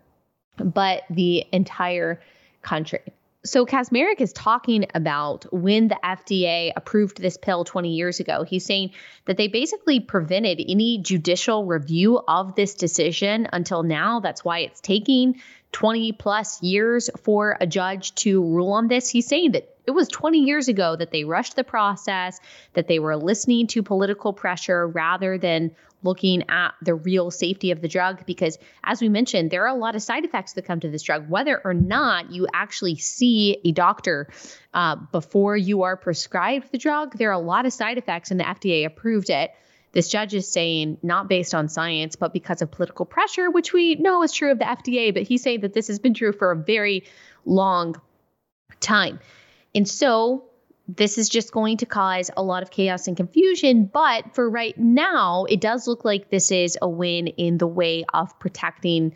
but 0.57 1.05
the 1.11 1.45
entire 1.53 2.21
country. 2.63 3.01
So 3.43 3.65
Kacsmaryk 3.65 4.21
is 4.21 4.35
talking 4.35 4.87
about 4.95 5.47
when 5.51 5.89
the 5.89 5.99
FDA 6.05 6.73
approved 6.77 7.21
this 7.21 7.39
pill 7.39 7.65
20 7.65 7.95
years 7.95 8.21
ago. 8.21 8.43
He's 8.43 8.67
saying 8.67 8.91
that 9.25 9.39
they 9.39 9.49
basically 9.49 9.99
prevented 10.01 10.61
any 10.67 10.99
judicial 10.99 11.65
review 11.65 12.21
of 12.29 12.55
this 12.55 12.75
decision 12.75 13.49
until 13.51 13.83
now. 13.83 14.21
That's 14.21 14.45
why 14.45 14.61
it's 14.61 14.81
taking 14.83 15.41
20 15.73 16.13
plus 16.13 16.63
years 16.63 17.09
for 17.23 17.57
a 17.59 17.67
judge 17.67 18.15
to 18.17 18.43
rule 18.43 18.73
on 18.73 18.89
this. 18.89 19.09
He's 19.09 19.27
saying 19.27 19.53
that 19.53 19.75
it 19.87 19.93
was 19.93 20.09
20 20.09 20.41
years 20.41 20.69
ago 20.69 20.95
that 20.97 21.11
they 21.11 21.25
rushed 21.25 21.57
the 21.57 21.65
process, 21.65 22.41
that 22.75 22.89
they 22.89 22.99
were 22.99 23.17
listening 23.17 23.69
to 23.69 23.83
political 23.83 24.33
pressure 24.35 24.87
rather 24.87 25.39
than 25.39 25.71
looking 26.03 26.49
at 26.49 26.75
the 26.83 26.95
real 26.95 27.31
safety 27.31 27.71
of 27.71 27.81
the 27.81 27.89
drug. 27.89 28.25
Because, 28.27 28.59
as 28.85 29.01
we 29.01 29.09
mentioned, 29.09 29.51
there 29.51 29.65
are 29.65 29.75
a 29.75 29.79
lot 29.79 29.95
of 29.97 30.03
side 30.03 30.25
effects 30.25 30.55
that 30.55 30.65
come 30.65 30.81
to 30.81 30.89
this 30.91 31.03
drug, 31.03 31.29
whether 31.29 31.61
or 31.65 31.75
not 31.75 32.31
you 32.31 32.47
actually 32.53 32.97
see 32.97 33.59
a 33.65 33.73
doctor 33.73 34.29
uh, 34.75 34.97
before 35.13 35.57
you 35.57 35.83
are 35.83 35.97
prescribed 35.97 36.73
the 36.73 36.79
drug. 36.79 37.17
There 37.17 37.31
are 37.31 37.33
a 37.33 37.39
lot 37.39 37.67
of 37.67 37.73
side 37.73 37.99
effects, 37.99 38.31
and 38.31 38.41
the 38.41 38.45
FDA 38.45 38.87
approved 38.87 39.31
it. 39.31 39.51
This 39.93 40.09
judge 40.09 40.35
is 40.35 40.47
saying 40.47 40.99
not 41.03 41.29
based 41.29 41.55
on 41.55 41.69
science, 41.69 42.15
but 42.15 42.33
because 42.33 42.63
of 42.63 42.71
political 42.71 43.05
pressure, 43.05 43.51
which 43.51 43.73
we 43.73 43.97
know 43.97 44.23
is 44.23 44.33
true 44.33 44.53
of 44.53 44.59
the 44.59 44.65
FDA, 44.65 45.13
but 45.13 45.25
he's 45.25 45.43
saying 45.43 45.63
that 45.63 45.73
this 45.73 45.89
has 45.89 45.99
been 45.99 46.15
true 46.15 46.33
for 46.33 46.53
a 46.53 46.57
very 46.57 47.05
long 47.45 48.01
time. 48.79 49.19
And 49.75 49.89
so 49.89 50.50
this 50.97 51.19
is 51.19 51.29
just 51.29 51.53
going 51.53 51.77
to 51.79 51.87
cause 51.87 52.31
a 52.37 52.43
lot 52.43 52.63
of 52.63 52.71
chaos 52.71 53.07
and 53.07 53.17
confusion. 53.17 53.85
But 53.93 54.35
for 54.35 54.49
right 54.49 54.77
now, 54.79 55.45
it 55.45 55.61
does 55.61 55.87
look 55.87 56.05
like 56.05 56.31
this 56.31 56.51
is 56.51 56.79
a 56.81 56.89
win 56.89 57.29
in 57.29 57.59
the 57.59 57.67
way 57.67 58.05
of 58.13 58.39
protecting 58.39 59.15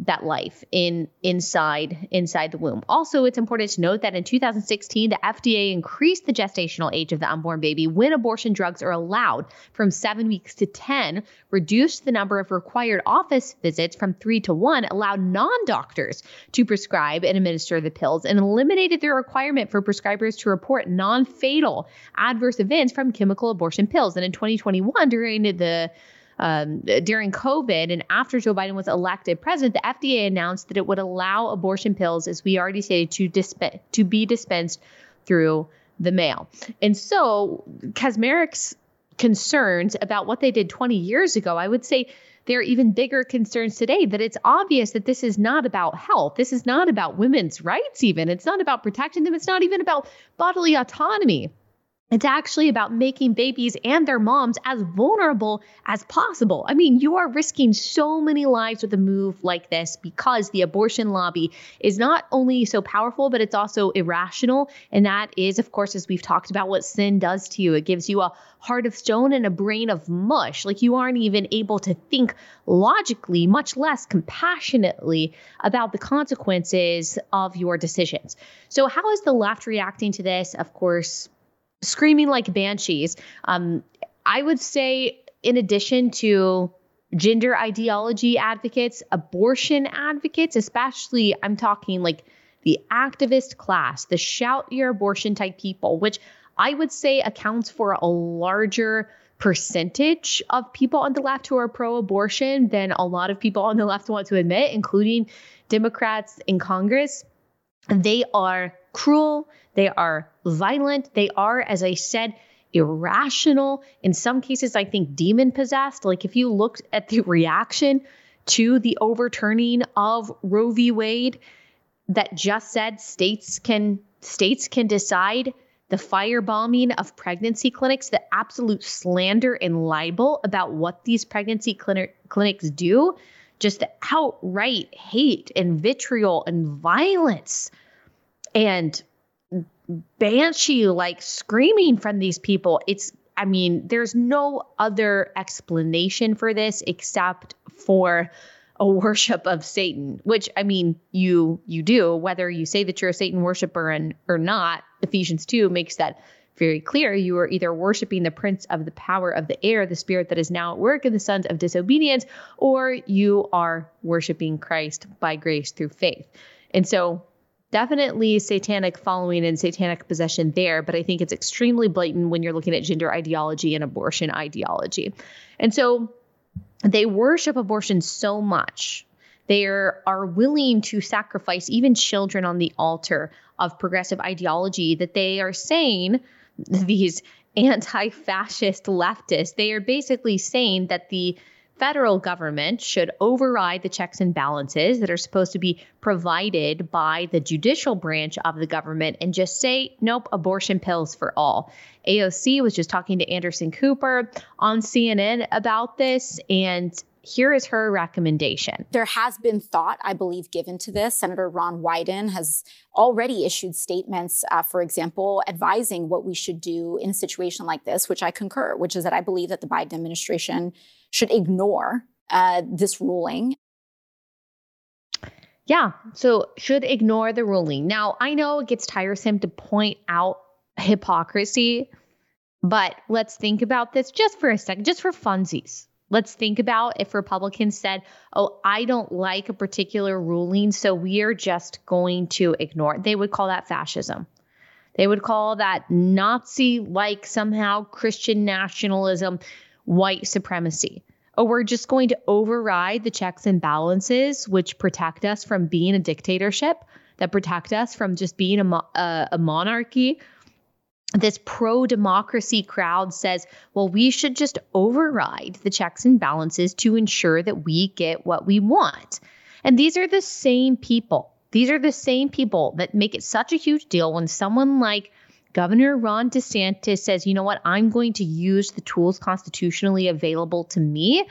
that 0.00 0.24
life 0.24 0.62
in 0.70 1.08
inside 1.22 2.08
inside 2.10 2.52
the 2.52 2.58
womb. 2.58 2.82
Also, 2.88 3.24
it's 3.24 3.38
important 3.38 3.70
to 3.70 3.80
note 3.80 4.02
that 4.02 4.14
in 4.14 4.24
2016, 4.24 5.10
the 5.10 5.18
FDA 5.22 5.72
increased 5.72 6.26
the 6.26 6.32
gestational 6.32 6.90
age 6.92 7.12
of 7.12 7.20
the 7.20 7.30
unborn 7.30 7.60
baby 7.60 7.86
when 7.86 8.12
abortion 8.12 8.52
drugs 8.52 8.82
are 8.82 8.90
allowed 8.90 9.46
from 9.72 9.90
7 9.90 10.28
weeks 10.28 10.54
to 10.56 10.66
10, 10.66 11.22
reduced 11.50 12.04
the 12.04 12.12
number 12.12 12.38
of 12.38 12.50
required 12.50 13.00
office 13.06 13.56
visits 13.62 13.96
from 13.96 14.12
3 14.14 14.40
to 14.40 14.54
1, 14.54 14.84
allowed 14.84 15.20
non-doctors 15.20 16.22
to 16.52 16.64
prescribe 16.64 17.24
and 17.24 17.36
administer 17.36 17.80
the 17.80 17.90
pills 17.90 18.24
and 18.26 18.38
eliminated 18.38 19.00
the 19.00 19.08
requirement 19.08 19.70
for 19.70 19.80
prescribers 19.80 20.38
to 20.38 20.50
report 20.50 20.88
non-fatal 20.88 21.88
adverse 22.16 22.60
events 22.60 22.92
from 22.92 23.12
chemical 23.12 23.50
abortion 23.50 23.86
pills. 23.86 24.16
And 24.16 24.24
in 24.24 24.32
2021 24.32 25.08
during 25.08 25.42
the 25.42 25.90
um, 26.38 26.80
during 26.80 27.32
COVID 27.32 27.92
and 27.92 28.04
after 28.10 28.40
Joe 28.40 28.54
Biden 28.54 28.74
was 28.74 28.88
elected 28.88 29.40
president, 29.40 29.74
the 29.74 29.80
FDA 29.80 30.26
announced 30.26 30.68
that 30.68 30.76
it 30.76 30.86
would 30.86 30.98
allow 30.98 31.48
abortion 31.48 31.94
pills, 31.94 32.28
as 32.28 32.44
we 32.44 32.58
already 32.58 32.82
stated, 32.82 33.10
to 33.12 33.28
disp- 33.28 33.62
to 33.92 34.04
be 34.04 34.26
dispensed 34.26 34.82
through 35.24 35.68
the 35.98 36.12
mail. 36.12 36.48
And 36.82 36.96
so, 36.96 37.64
Kacsmaryk's 37.80 38.76
concerns 39.16 39.96
about 40.00 40.26
what 40.26 40.40
they 40.40 40.50
did 40.50 40.68
20 40.68 40.96
years 40.96 41.36
ago, 41.36 41.56
I 41.56 41.66
would 41.66 41.84
say 41.84 42.08
there 42.44 42.60
are 42.60 42.62
even 42.62 42.92
bigger 42.92 43.24
concerns 43.24 43.76
today 43.76 44.06
that 44.06 44.20
it's 44.20 44.36
obvious 44.44 44.92
that 44.92 45.04
this 45.04 45.24
is 45.24 45.36
not 45.36 45.66
about 45.66 45.96
health. 45.96 46.34
This 46.36 46.52
is 46.52 46.64
not 46.64 46.88
about 46.88 47.16
women's 47.16 47.62
rights, 47.62 48.04
even. 48.04 48.28
It's 48.28 48.46
not 48.46 48.60
about 48.60 48.82
protecting 48.82 49.24
them. 49.24 49.34
It's 49.34 49.48
not 49.48 49.62
even 49.62 49.80
about 49.80 50.08
bodily 50.36 50.74
autonomy. 50.74 51.50
It's 52.08 52.24
actually 52.24 52.68
about 52.68 52.92
making 52.92 53.32
babies 53.32 53.76
and 53.84 54.06
their 54.06 54.20
moms 54.20 54.58
as 54.64 54.80
vulnerable 54.80 55.60
as 55.84 56.04
possible. 56.04 56.64
I 56.68 56.74
mean, 56.74 57.00
you 57.00 57.16
are 57.16 57.28
risking 57.28 57.72
so 57.72 58.20
many 58.20 58.46
lives 58.46 58.82
with 58.82 58.94
a 58.94 58.96
move 58.96 59.42
like 59.42 59.70
this 59.70 59.96
because 59.96 60.50
the 60.50 60.62
abortion 60.62 61.10
lobby 61.10 61.50
is 61.80 61.98
not 61.98 62.24
only 62.30 62.64
so 62.64 62.80
powerful, 62.80 63.28
but 63.28 63.40
it's 63.40 63.56
also 63.56 63.90
irrational. 63.90 64.70
And 64.92 65.06
that 65.06 65.34
is, 65.36 65.58
of 65.58 65.72
course, 65.72 65.96
as 65.96 66.06
we've 66.06 66.22
talked 66.22 66.48
about, 66.52 66.68
what 66.68 66.84
sin 66.84 67.18
does 67.18 67.48
to 67.50 67.62
you. 67.62 67.74
It 67.74 67.84
gives 67.84 68.08
you 68.08 68.20
a 68.20 68.32
heart 68.60 68.86
of 68.86 68.94
stone 68.94 69.32
and 69.32 69.44
a 69.44 69.50
brain 69.50 69.90
of 69.90 70.08
mush. 70.08 70.64
Like 70.64 70.82
you 70.82 70.94
aren't 70.94 71.18
even 71.18 71.48
able 71.50 71.80
to 71.80 71.94
think 71.94 72.36
logically, 72.66 73.48
much 73.48 73.76
less 73.76 74.06
compassionately 74.06 75.34
about 75.58 75.90
the 75.90 75.98
consequences 75.98 77.18
of 77.32 77.56
your 77.56 77.78
decisions. 77.78 78.36
So, 78.68 78.86
how 78.86 79.10
is 79.10 79.22
the 79.22 79.32
left 79.32 79.66
reacting 79.66 80.12
to 80.12 80.22
this? 80.22 80.54
Of 80.54 80.72
course, 80.72 81.28
screaming 81.82 82.28
like 82.28 82.52
banshees. 82.52 83.16
Um, 83.44 83.84
I 84.24 84.42
would 84.42 84.60
say, 84.60 85.20
in 85.42 85.56
addition 85.56 86.10
to 86.12 86.72
gender 87.14 87.56
ideology 87.56 88.38
advocates, 88.38 89.02
abortion 89.12 89.86
advocates, 89.86 90.56
especially, 90.56 91.34
I'm 91.42 91.56
talking 91.56 92.02
like 92.02 92.24
the 92.62 92.80
activist 92.90 93.56
class, 93.56 94.06
the 94.06 94.16
shout 94.16 94.72
your 94.72 94.90
abortion 94.90 95.34
type 95.34 95.58
people, 95.58 95.98
which 95.98 96.18
I 96.58 96.74
would 96.74 96.90
say 96.90 97.20
accounts 97.20 97.70
for 97.70 97.92
a 97.92 98.06
larger 98.06 99.08
percentage 99.38 100.42
of 100.48 100.72
people 100.72 101.00
on 101.00 101.12
the 101.12 101.20
left 101.20 101.46
who 101.46 101.56
are 101.58 101.68
pro 101.68 101.96
abortion 101.96 102.68
than 102.68 102.92
a 102.92 103.04
lot 103.04 103.30
of 103.30 103.38
people 103.38 103.62
on 103.62 103.76
the 103.76 103.84
left 103.84 104.08
want 104.08 104.28
to 104.28 104.36
admit, 104.36 104.72
including 104.72 105.28
Democrats 105.68 106.40
in 106.46 106.58
Congress. 106.58 107.24
They 107.88 108.24
are 108.32 108.74
cruel, 108.96 109.46
they 109.74 109.90
are 109.90 110.30
violent, 110.46 111.12
they 111.12 111.28
are, 111.36 111.60
as 111.60 111.82
I 111.82 111.94
said, 111.94 112.34
irrational. 112.72 113.84
In 114.02 114.14
some 114.14 114.40
cases, 114.40 114.74
I 114.74 114.84
think 114.84 115.14
demon 115.14 115.52
possessed. 115.52 116.06
Like 116.06 116.24
if 116.24 116.34
you 116.34 116.50
looked 116.50 116.80
at 116.94 117.08
the 117.08 117.20
reaction 117.20 118.00
to 118.46 118.78
the 118.78 118.96
overturning 118.98 119.82
of 119.94 120.32
Roe 120.42 120.70
v. 120.70 120.92
Wade 120.92 121.40
that 122.08 122.34
just 122.34 122.72
said 122.72 123.00
states 123.02 123.58
can 123.58 123.98
states 124.22 124.66
can 124.68 124.86
decide 124.86 125.52
the 125.90 125.96
firebombing 125.96 126.94
of 126.96 127.14
pregnancy 127.16 127.70
clinics, 127.70 128.08
the 128.08 128.22
absolute 128.32 128.82
slander 128.82 129.52
and 129.52 129.86
libel 129.86 130.40
about 130.42 130.72
what 130.72 131.04
these 131.04 131.26
pregnancy 131.26 131.74
clinic, 131.74 132.16
clinics 132.30 132.70
do, 132.70 133.14
just 133.58 133.80
the 133.80 133.90
outright 134.10 134.88
hate 134.94 135.52
and 135.54 135.80
vitriol 135.80 136.44
and 136.46 136.66
violence 136.66 137.70
and 138.56 139.02
banshee 140.18 140.88
like 140.88 141.20
screaming 141.20 141.98
from 141.98 142.18
these 142.18 142.38
people. 142.38 142.80
It's, 142.86 143.12
I 143.36 143.44
mean, 143.44 143.86
there's 143.86 144.14
no 144.14 144.62
other 144.78 145.30
explanation 145.36 146.34
for 146.34 146.54
this 146.54 146.82
except 146.86 147.54
for 147.84 148.30
a 148.80 148.86
worship 148.88 149.46
of 149.46 149.64
Satan, 149.64 150.20
which 150.24 150.48
I 150.56 150.62
mean, 150.62 150.98
you 151.12 151.60
you 151.66 151.82
do 151.82 152.16
whether 152.16 152.48
you 152.48 152.66
say 152.66 152.84
that 152.84 153.00
you're 153.00 153.10
a 153.10 153.14
Satan 153.14 153.42
worshiper 153.42 153.90
and 153.90 154.14
or 154.26 154.38
not. 154.38 154.82
Ephesians 155.02 155.44
2 155.44 155.68
makes 155.68 155.96
that 155.96 156.22
very 156.56 156.80
clear. 156.80 157.12
You 157.12 157.36
are 157.36 157.48
either 157.48 157.72
worshiping 157.72 158.22
the 158.22 158.30
prince 158.30 158.64
of 158.70 158.86
the 158.86 158.90
power 158.92 159.30
of 159.30 159.46
the 159.46 159.62
air, 159.64 159.84
the 159.84 159.94
spirit 159.94 160.30
that 160.30 160.38
is 160.38 160.50
now 160.50 160.72
at 160.72 160.78
work 160.78 161.04
in 161.04 161.12
the 161.12 161.18
sons 161.18 161.44
of 161.44 161.58
disobedience, 161.58 162.24
or 162.56 162.92
you 162.92 163.50
are 163.52 163.90
worshiping 164.02 164.56
Christ 164.56 165.06
by 165.20 165.36
grace 165.36 165.72
through 165.72 165.90
faith. 165.90 166.26
And 166.70 166.88
so 166.88 167.22
definitely 167.76 168.38
satanic 168.38 168.96
following 168.96 169.44
and 169.44 169.58
satanic 169.58 170.08
possession 170.08 170.50
there, 170.52 170.80
but 170.80 170.94
I 170.94 171.02
think 171.02 171.20
it's 171.20 171.34
extremely 171.34 171.88
blatant 171.88 172.30
when 172.30 172.42
you're 172.42 172.54
looking 172.54 172.74
at 172.74 172.82
gender 172.82 173.12
ideology 173.12 173.74
and 173.74 173.84
abortion 173.84 174.30
ideology. 174.30 175.12
And 175.60 175.74
so 175.74 176.10
they 176.82 177.04
worship 177.04 177.54
abortion 177.54 178.00
so 178.00 178.40
much. 178.40 179.06
They 179.46 179.66
are, 179.66 180.02
willing 180.24 180.80
to 180.82 181.02
sacrifice 181.02 181.68
even 181.68 181.94
children 181.94 182.46
on 182.46 182.56
the 182.56 182.72
altar 182.78 183.30
of 183.58 183.78
progressive 183.78 184.20
ideology 184.20 184.94
that 184.94 185.12
they 185.12 185.42
are 185.42 185.52
saying 185.52 186.20
these 186.56 187.20
anti 187.58 188.08
fascist 188.08 188.84
leftists, 188.84 189.54
they 189.54 189.72
are 189.72 189.80
basically 189.80 190.38
saying 190.38 190.86
that 190.86 191.10
the 191.10 191.36
federal 191.78 192.18
government 192.18 192.80
should 192.80 193.10
override 193.20 193.82
the 193.82 193.88
checks 193.88 194.20
and 194.20 194.34
balances 194.34 195.00
that 195.00 195.10
are 195.10 195.16
supposed 195.16 195.52
to 195.52 195.58
be 195.58 195.80
provided 196.00 196.90
by 196.90 197.28
the 197.32 197.40
judicial 197.40 197.94
branch 197.94 198.38
of 198.44 198.56
the 198.56 198.66
government 198.66 199.16
and 199.20 199.34
just 199.34 199.60
say, 199.60 199.96
nope, 200.00 200.28
abortion 200.32 200.80
pills 200.80 201.14
for 201.14 201.32
all. 201.36 201.72
AOC 202.08 202.62
was 202.62 202.74
just 202.74 202.90
talking 202.90 203.18
to 203.18 203.30
Anderson 203.30 203.70
Cooper 203.70 204.30
on 204.58 204.78
CNN 204.78 205.46
about 205.52 205.98
this, 205.98 206.40
and 206.48 206.92
here 207.26 207.52
is 207.52 207.66
her 207.66 207.90
recommendation. 207.90 208.86
There 208.92 209.04
has 209.04 209.36
been 209.36 209.58
thought, 209.58 209.98
I 210.02 210.12
believe, 210.12 210.50
given 210.52 210.78
to 210.78 210.92
this. 210.92 211.16
Senator 211.16 211.48
Ron 211.48 211.82
Wyden 211.82 212.30
has 212.30 212.62
already 212.94 213.44
issued 213.44 213.74
statements, 213.74 214.44
uh, 214.52 214.62
for 214.62 214.80
example, 214.80 215.42
advising 215.48 216.08
what 216.08 216.24
we 216.24 216.34
should 216.34 216.60
do 216.60 216.98
in 216.98 217.10
a 217.10 217.14
situation 217.14 217.66
like 217.66 217.84
this, 217.84 218.08
which 218.08 218.22
I 218.22 218.30
concur, 218.30 218.76
which 218.76 218.94
is 218.94 219.02
that 219.02 219.12
I 219.12 219.22
believe 219.22 219.48
that 219.48 219.60
the 219.60 219.66
Biden 219.66 219.94
administration 219.94 220.72
should 221.16 221.32
ignore 221.32 222.04
uh, 222.28 222.60
this 222.70 223.00
ruling. 223.00 223.56
Yeah, 225.64 225.92
so 226.12 226.50
should 226.58 226.84
ignore 226.84 227.32
the 227.32 227.44
ruling. 227.44 227.86
Now, 227.86 228.16
I 228.20 228.34
know 228.34 228.60
it 228.60 228.68
gets 228.68 228.86
tiresome 228.86 229.38
to 229.38 229.48
point 229.48 229.96
out 230.08 230.36
hypocrisy, 230.76 231.90
but 232.62 232.94
let's 233.08 233.36
think 233.36 233.62
about 233.62 233.94
this 233.94 234.10
just 234.10 234.38
for 234.38 234.50
a 234.50 234.58
second, 234.58 234.84
just 234.84 235.00
for 235.00 235.10
funsies. 235.10 235.86
Let's 236.10 236.34
think 236.34 236.58
about 236.58 237.00
if 237.00 237.14
Republicans 237.14 237.78
said, 237.78 238.02
oh, 238.34 238.60
I 238.62 238.84
don't 238.84 239.10
like 239.10 239.48
a 239.48 239.54
particular 239.54 240.20
ruling, 240.20 240.70
so 240.70 240.94
we 240.94 241.22
are 241.22 241.34
just 241.34 241.84
going 241.86 242.28
to 242.28 242.54
ignore 242.60 242.96
it. 242.96 243.04
They 243.04 243.16
would 243.16 243.30
call 243.30 243.48
that 243.48 243.68
fascism. 243.68 244.26
They 244.96 245.06
would 245.06 245.22
call 245.22 245.56
that 245.56 245.90
Nazi 245.90 246.78
like 246.80 247.24
somehow 247.26 247.84
Christian 247.84 248.44
nationalism, 248.44 249.40
white 249.86 250.26
supremacy. 250.26 251.02
Oh, 251.36 251.44
we're 251.44 251.64
just 251.64 251.88
going 251.88 252.08
to 252.08 252.18
override 252.26 253.04
the 253.04 253.10
checks 253.10 253.46
and 253.46 253.60
balances 253.60 254.48
which 254.48 254.78
protect 254.78 255.24
us 255.24 255.44
from 255.44 255.66
being 255.66 255.94
a 255.94 255.98
dictatorship, 255.98 256.78
that 257.18 257.32
protect 257.32 257.72
us 257.72 257.94
from 257.94 258.16
just 258.16 258.36
being 258.36 258.60
a, 258.60 258.74
a, 258.94 259.28
a 259.32 259.38
monarchy 259.38 260.20
this 261.14 261.38
pro 261.44 261.86
democracy 261.86 262.62
crowd 262.62 263.14
says, 263.14 263.46
well, 263.72 263.88
we 263.88 264.10
should 264.10 264.36
just 264.36 264.58
override 264.74 265.58
the 265.62 265.70
checks 265.70 266.04
and 266.04 266.20
balances 266.20 266.74
to 266.74 266.96
ensure 266.96 267.42
that 267.42 267.64
we 267.64 267.88
get 267.88 268.26
what 268.26 268.46
we 268.46 268.60
want. 268.60 269.20
And 269.64 269.78
these 269.78 269.96
are 269.96 270.08
the 270.08 270.20
same 270.20 270.76
people. 270.76 271.32
These 271.52 271.70
are 271.70 271.78
the 271.78 271.92
same 271.92 272.28
people 272.28 272.74
that 272.78 272.94
make 272.94 273.14
it 273.14 273.22
such 273.22 273.52
a 273.52 273.56
huge 273.56 273.86
deal 273.86 274.12
when 274.12 274.26
someone 274.26 274.80
like 274.80 275.12
Governor 275.56 275.96
Ron 275.96 276.28
DeSantis 276.28 276.98
says, 276.98 277.26
you 277.26 277.32
know 277.32 277.42
what, 277.42 277.62
I'm 277.64 277.88
going 277.88 278.12
to 278.12 278.24
use 278.24 278.72
the 278.72 278.82
tools 278.82 279.18
constitutionally 279.18 280.08
available 280.08 280.64
to 280.64 280.80
me 280.80 281.26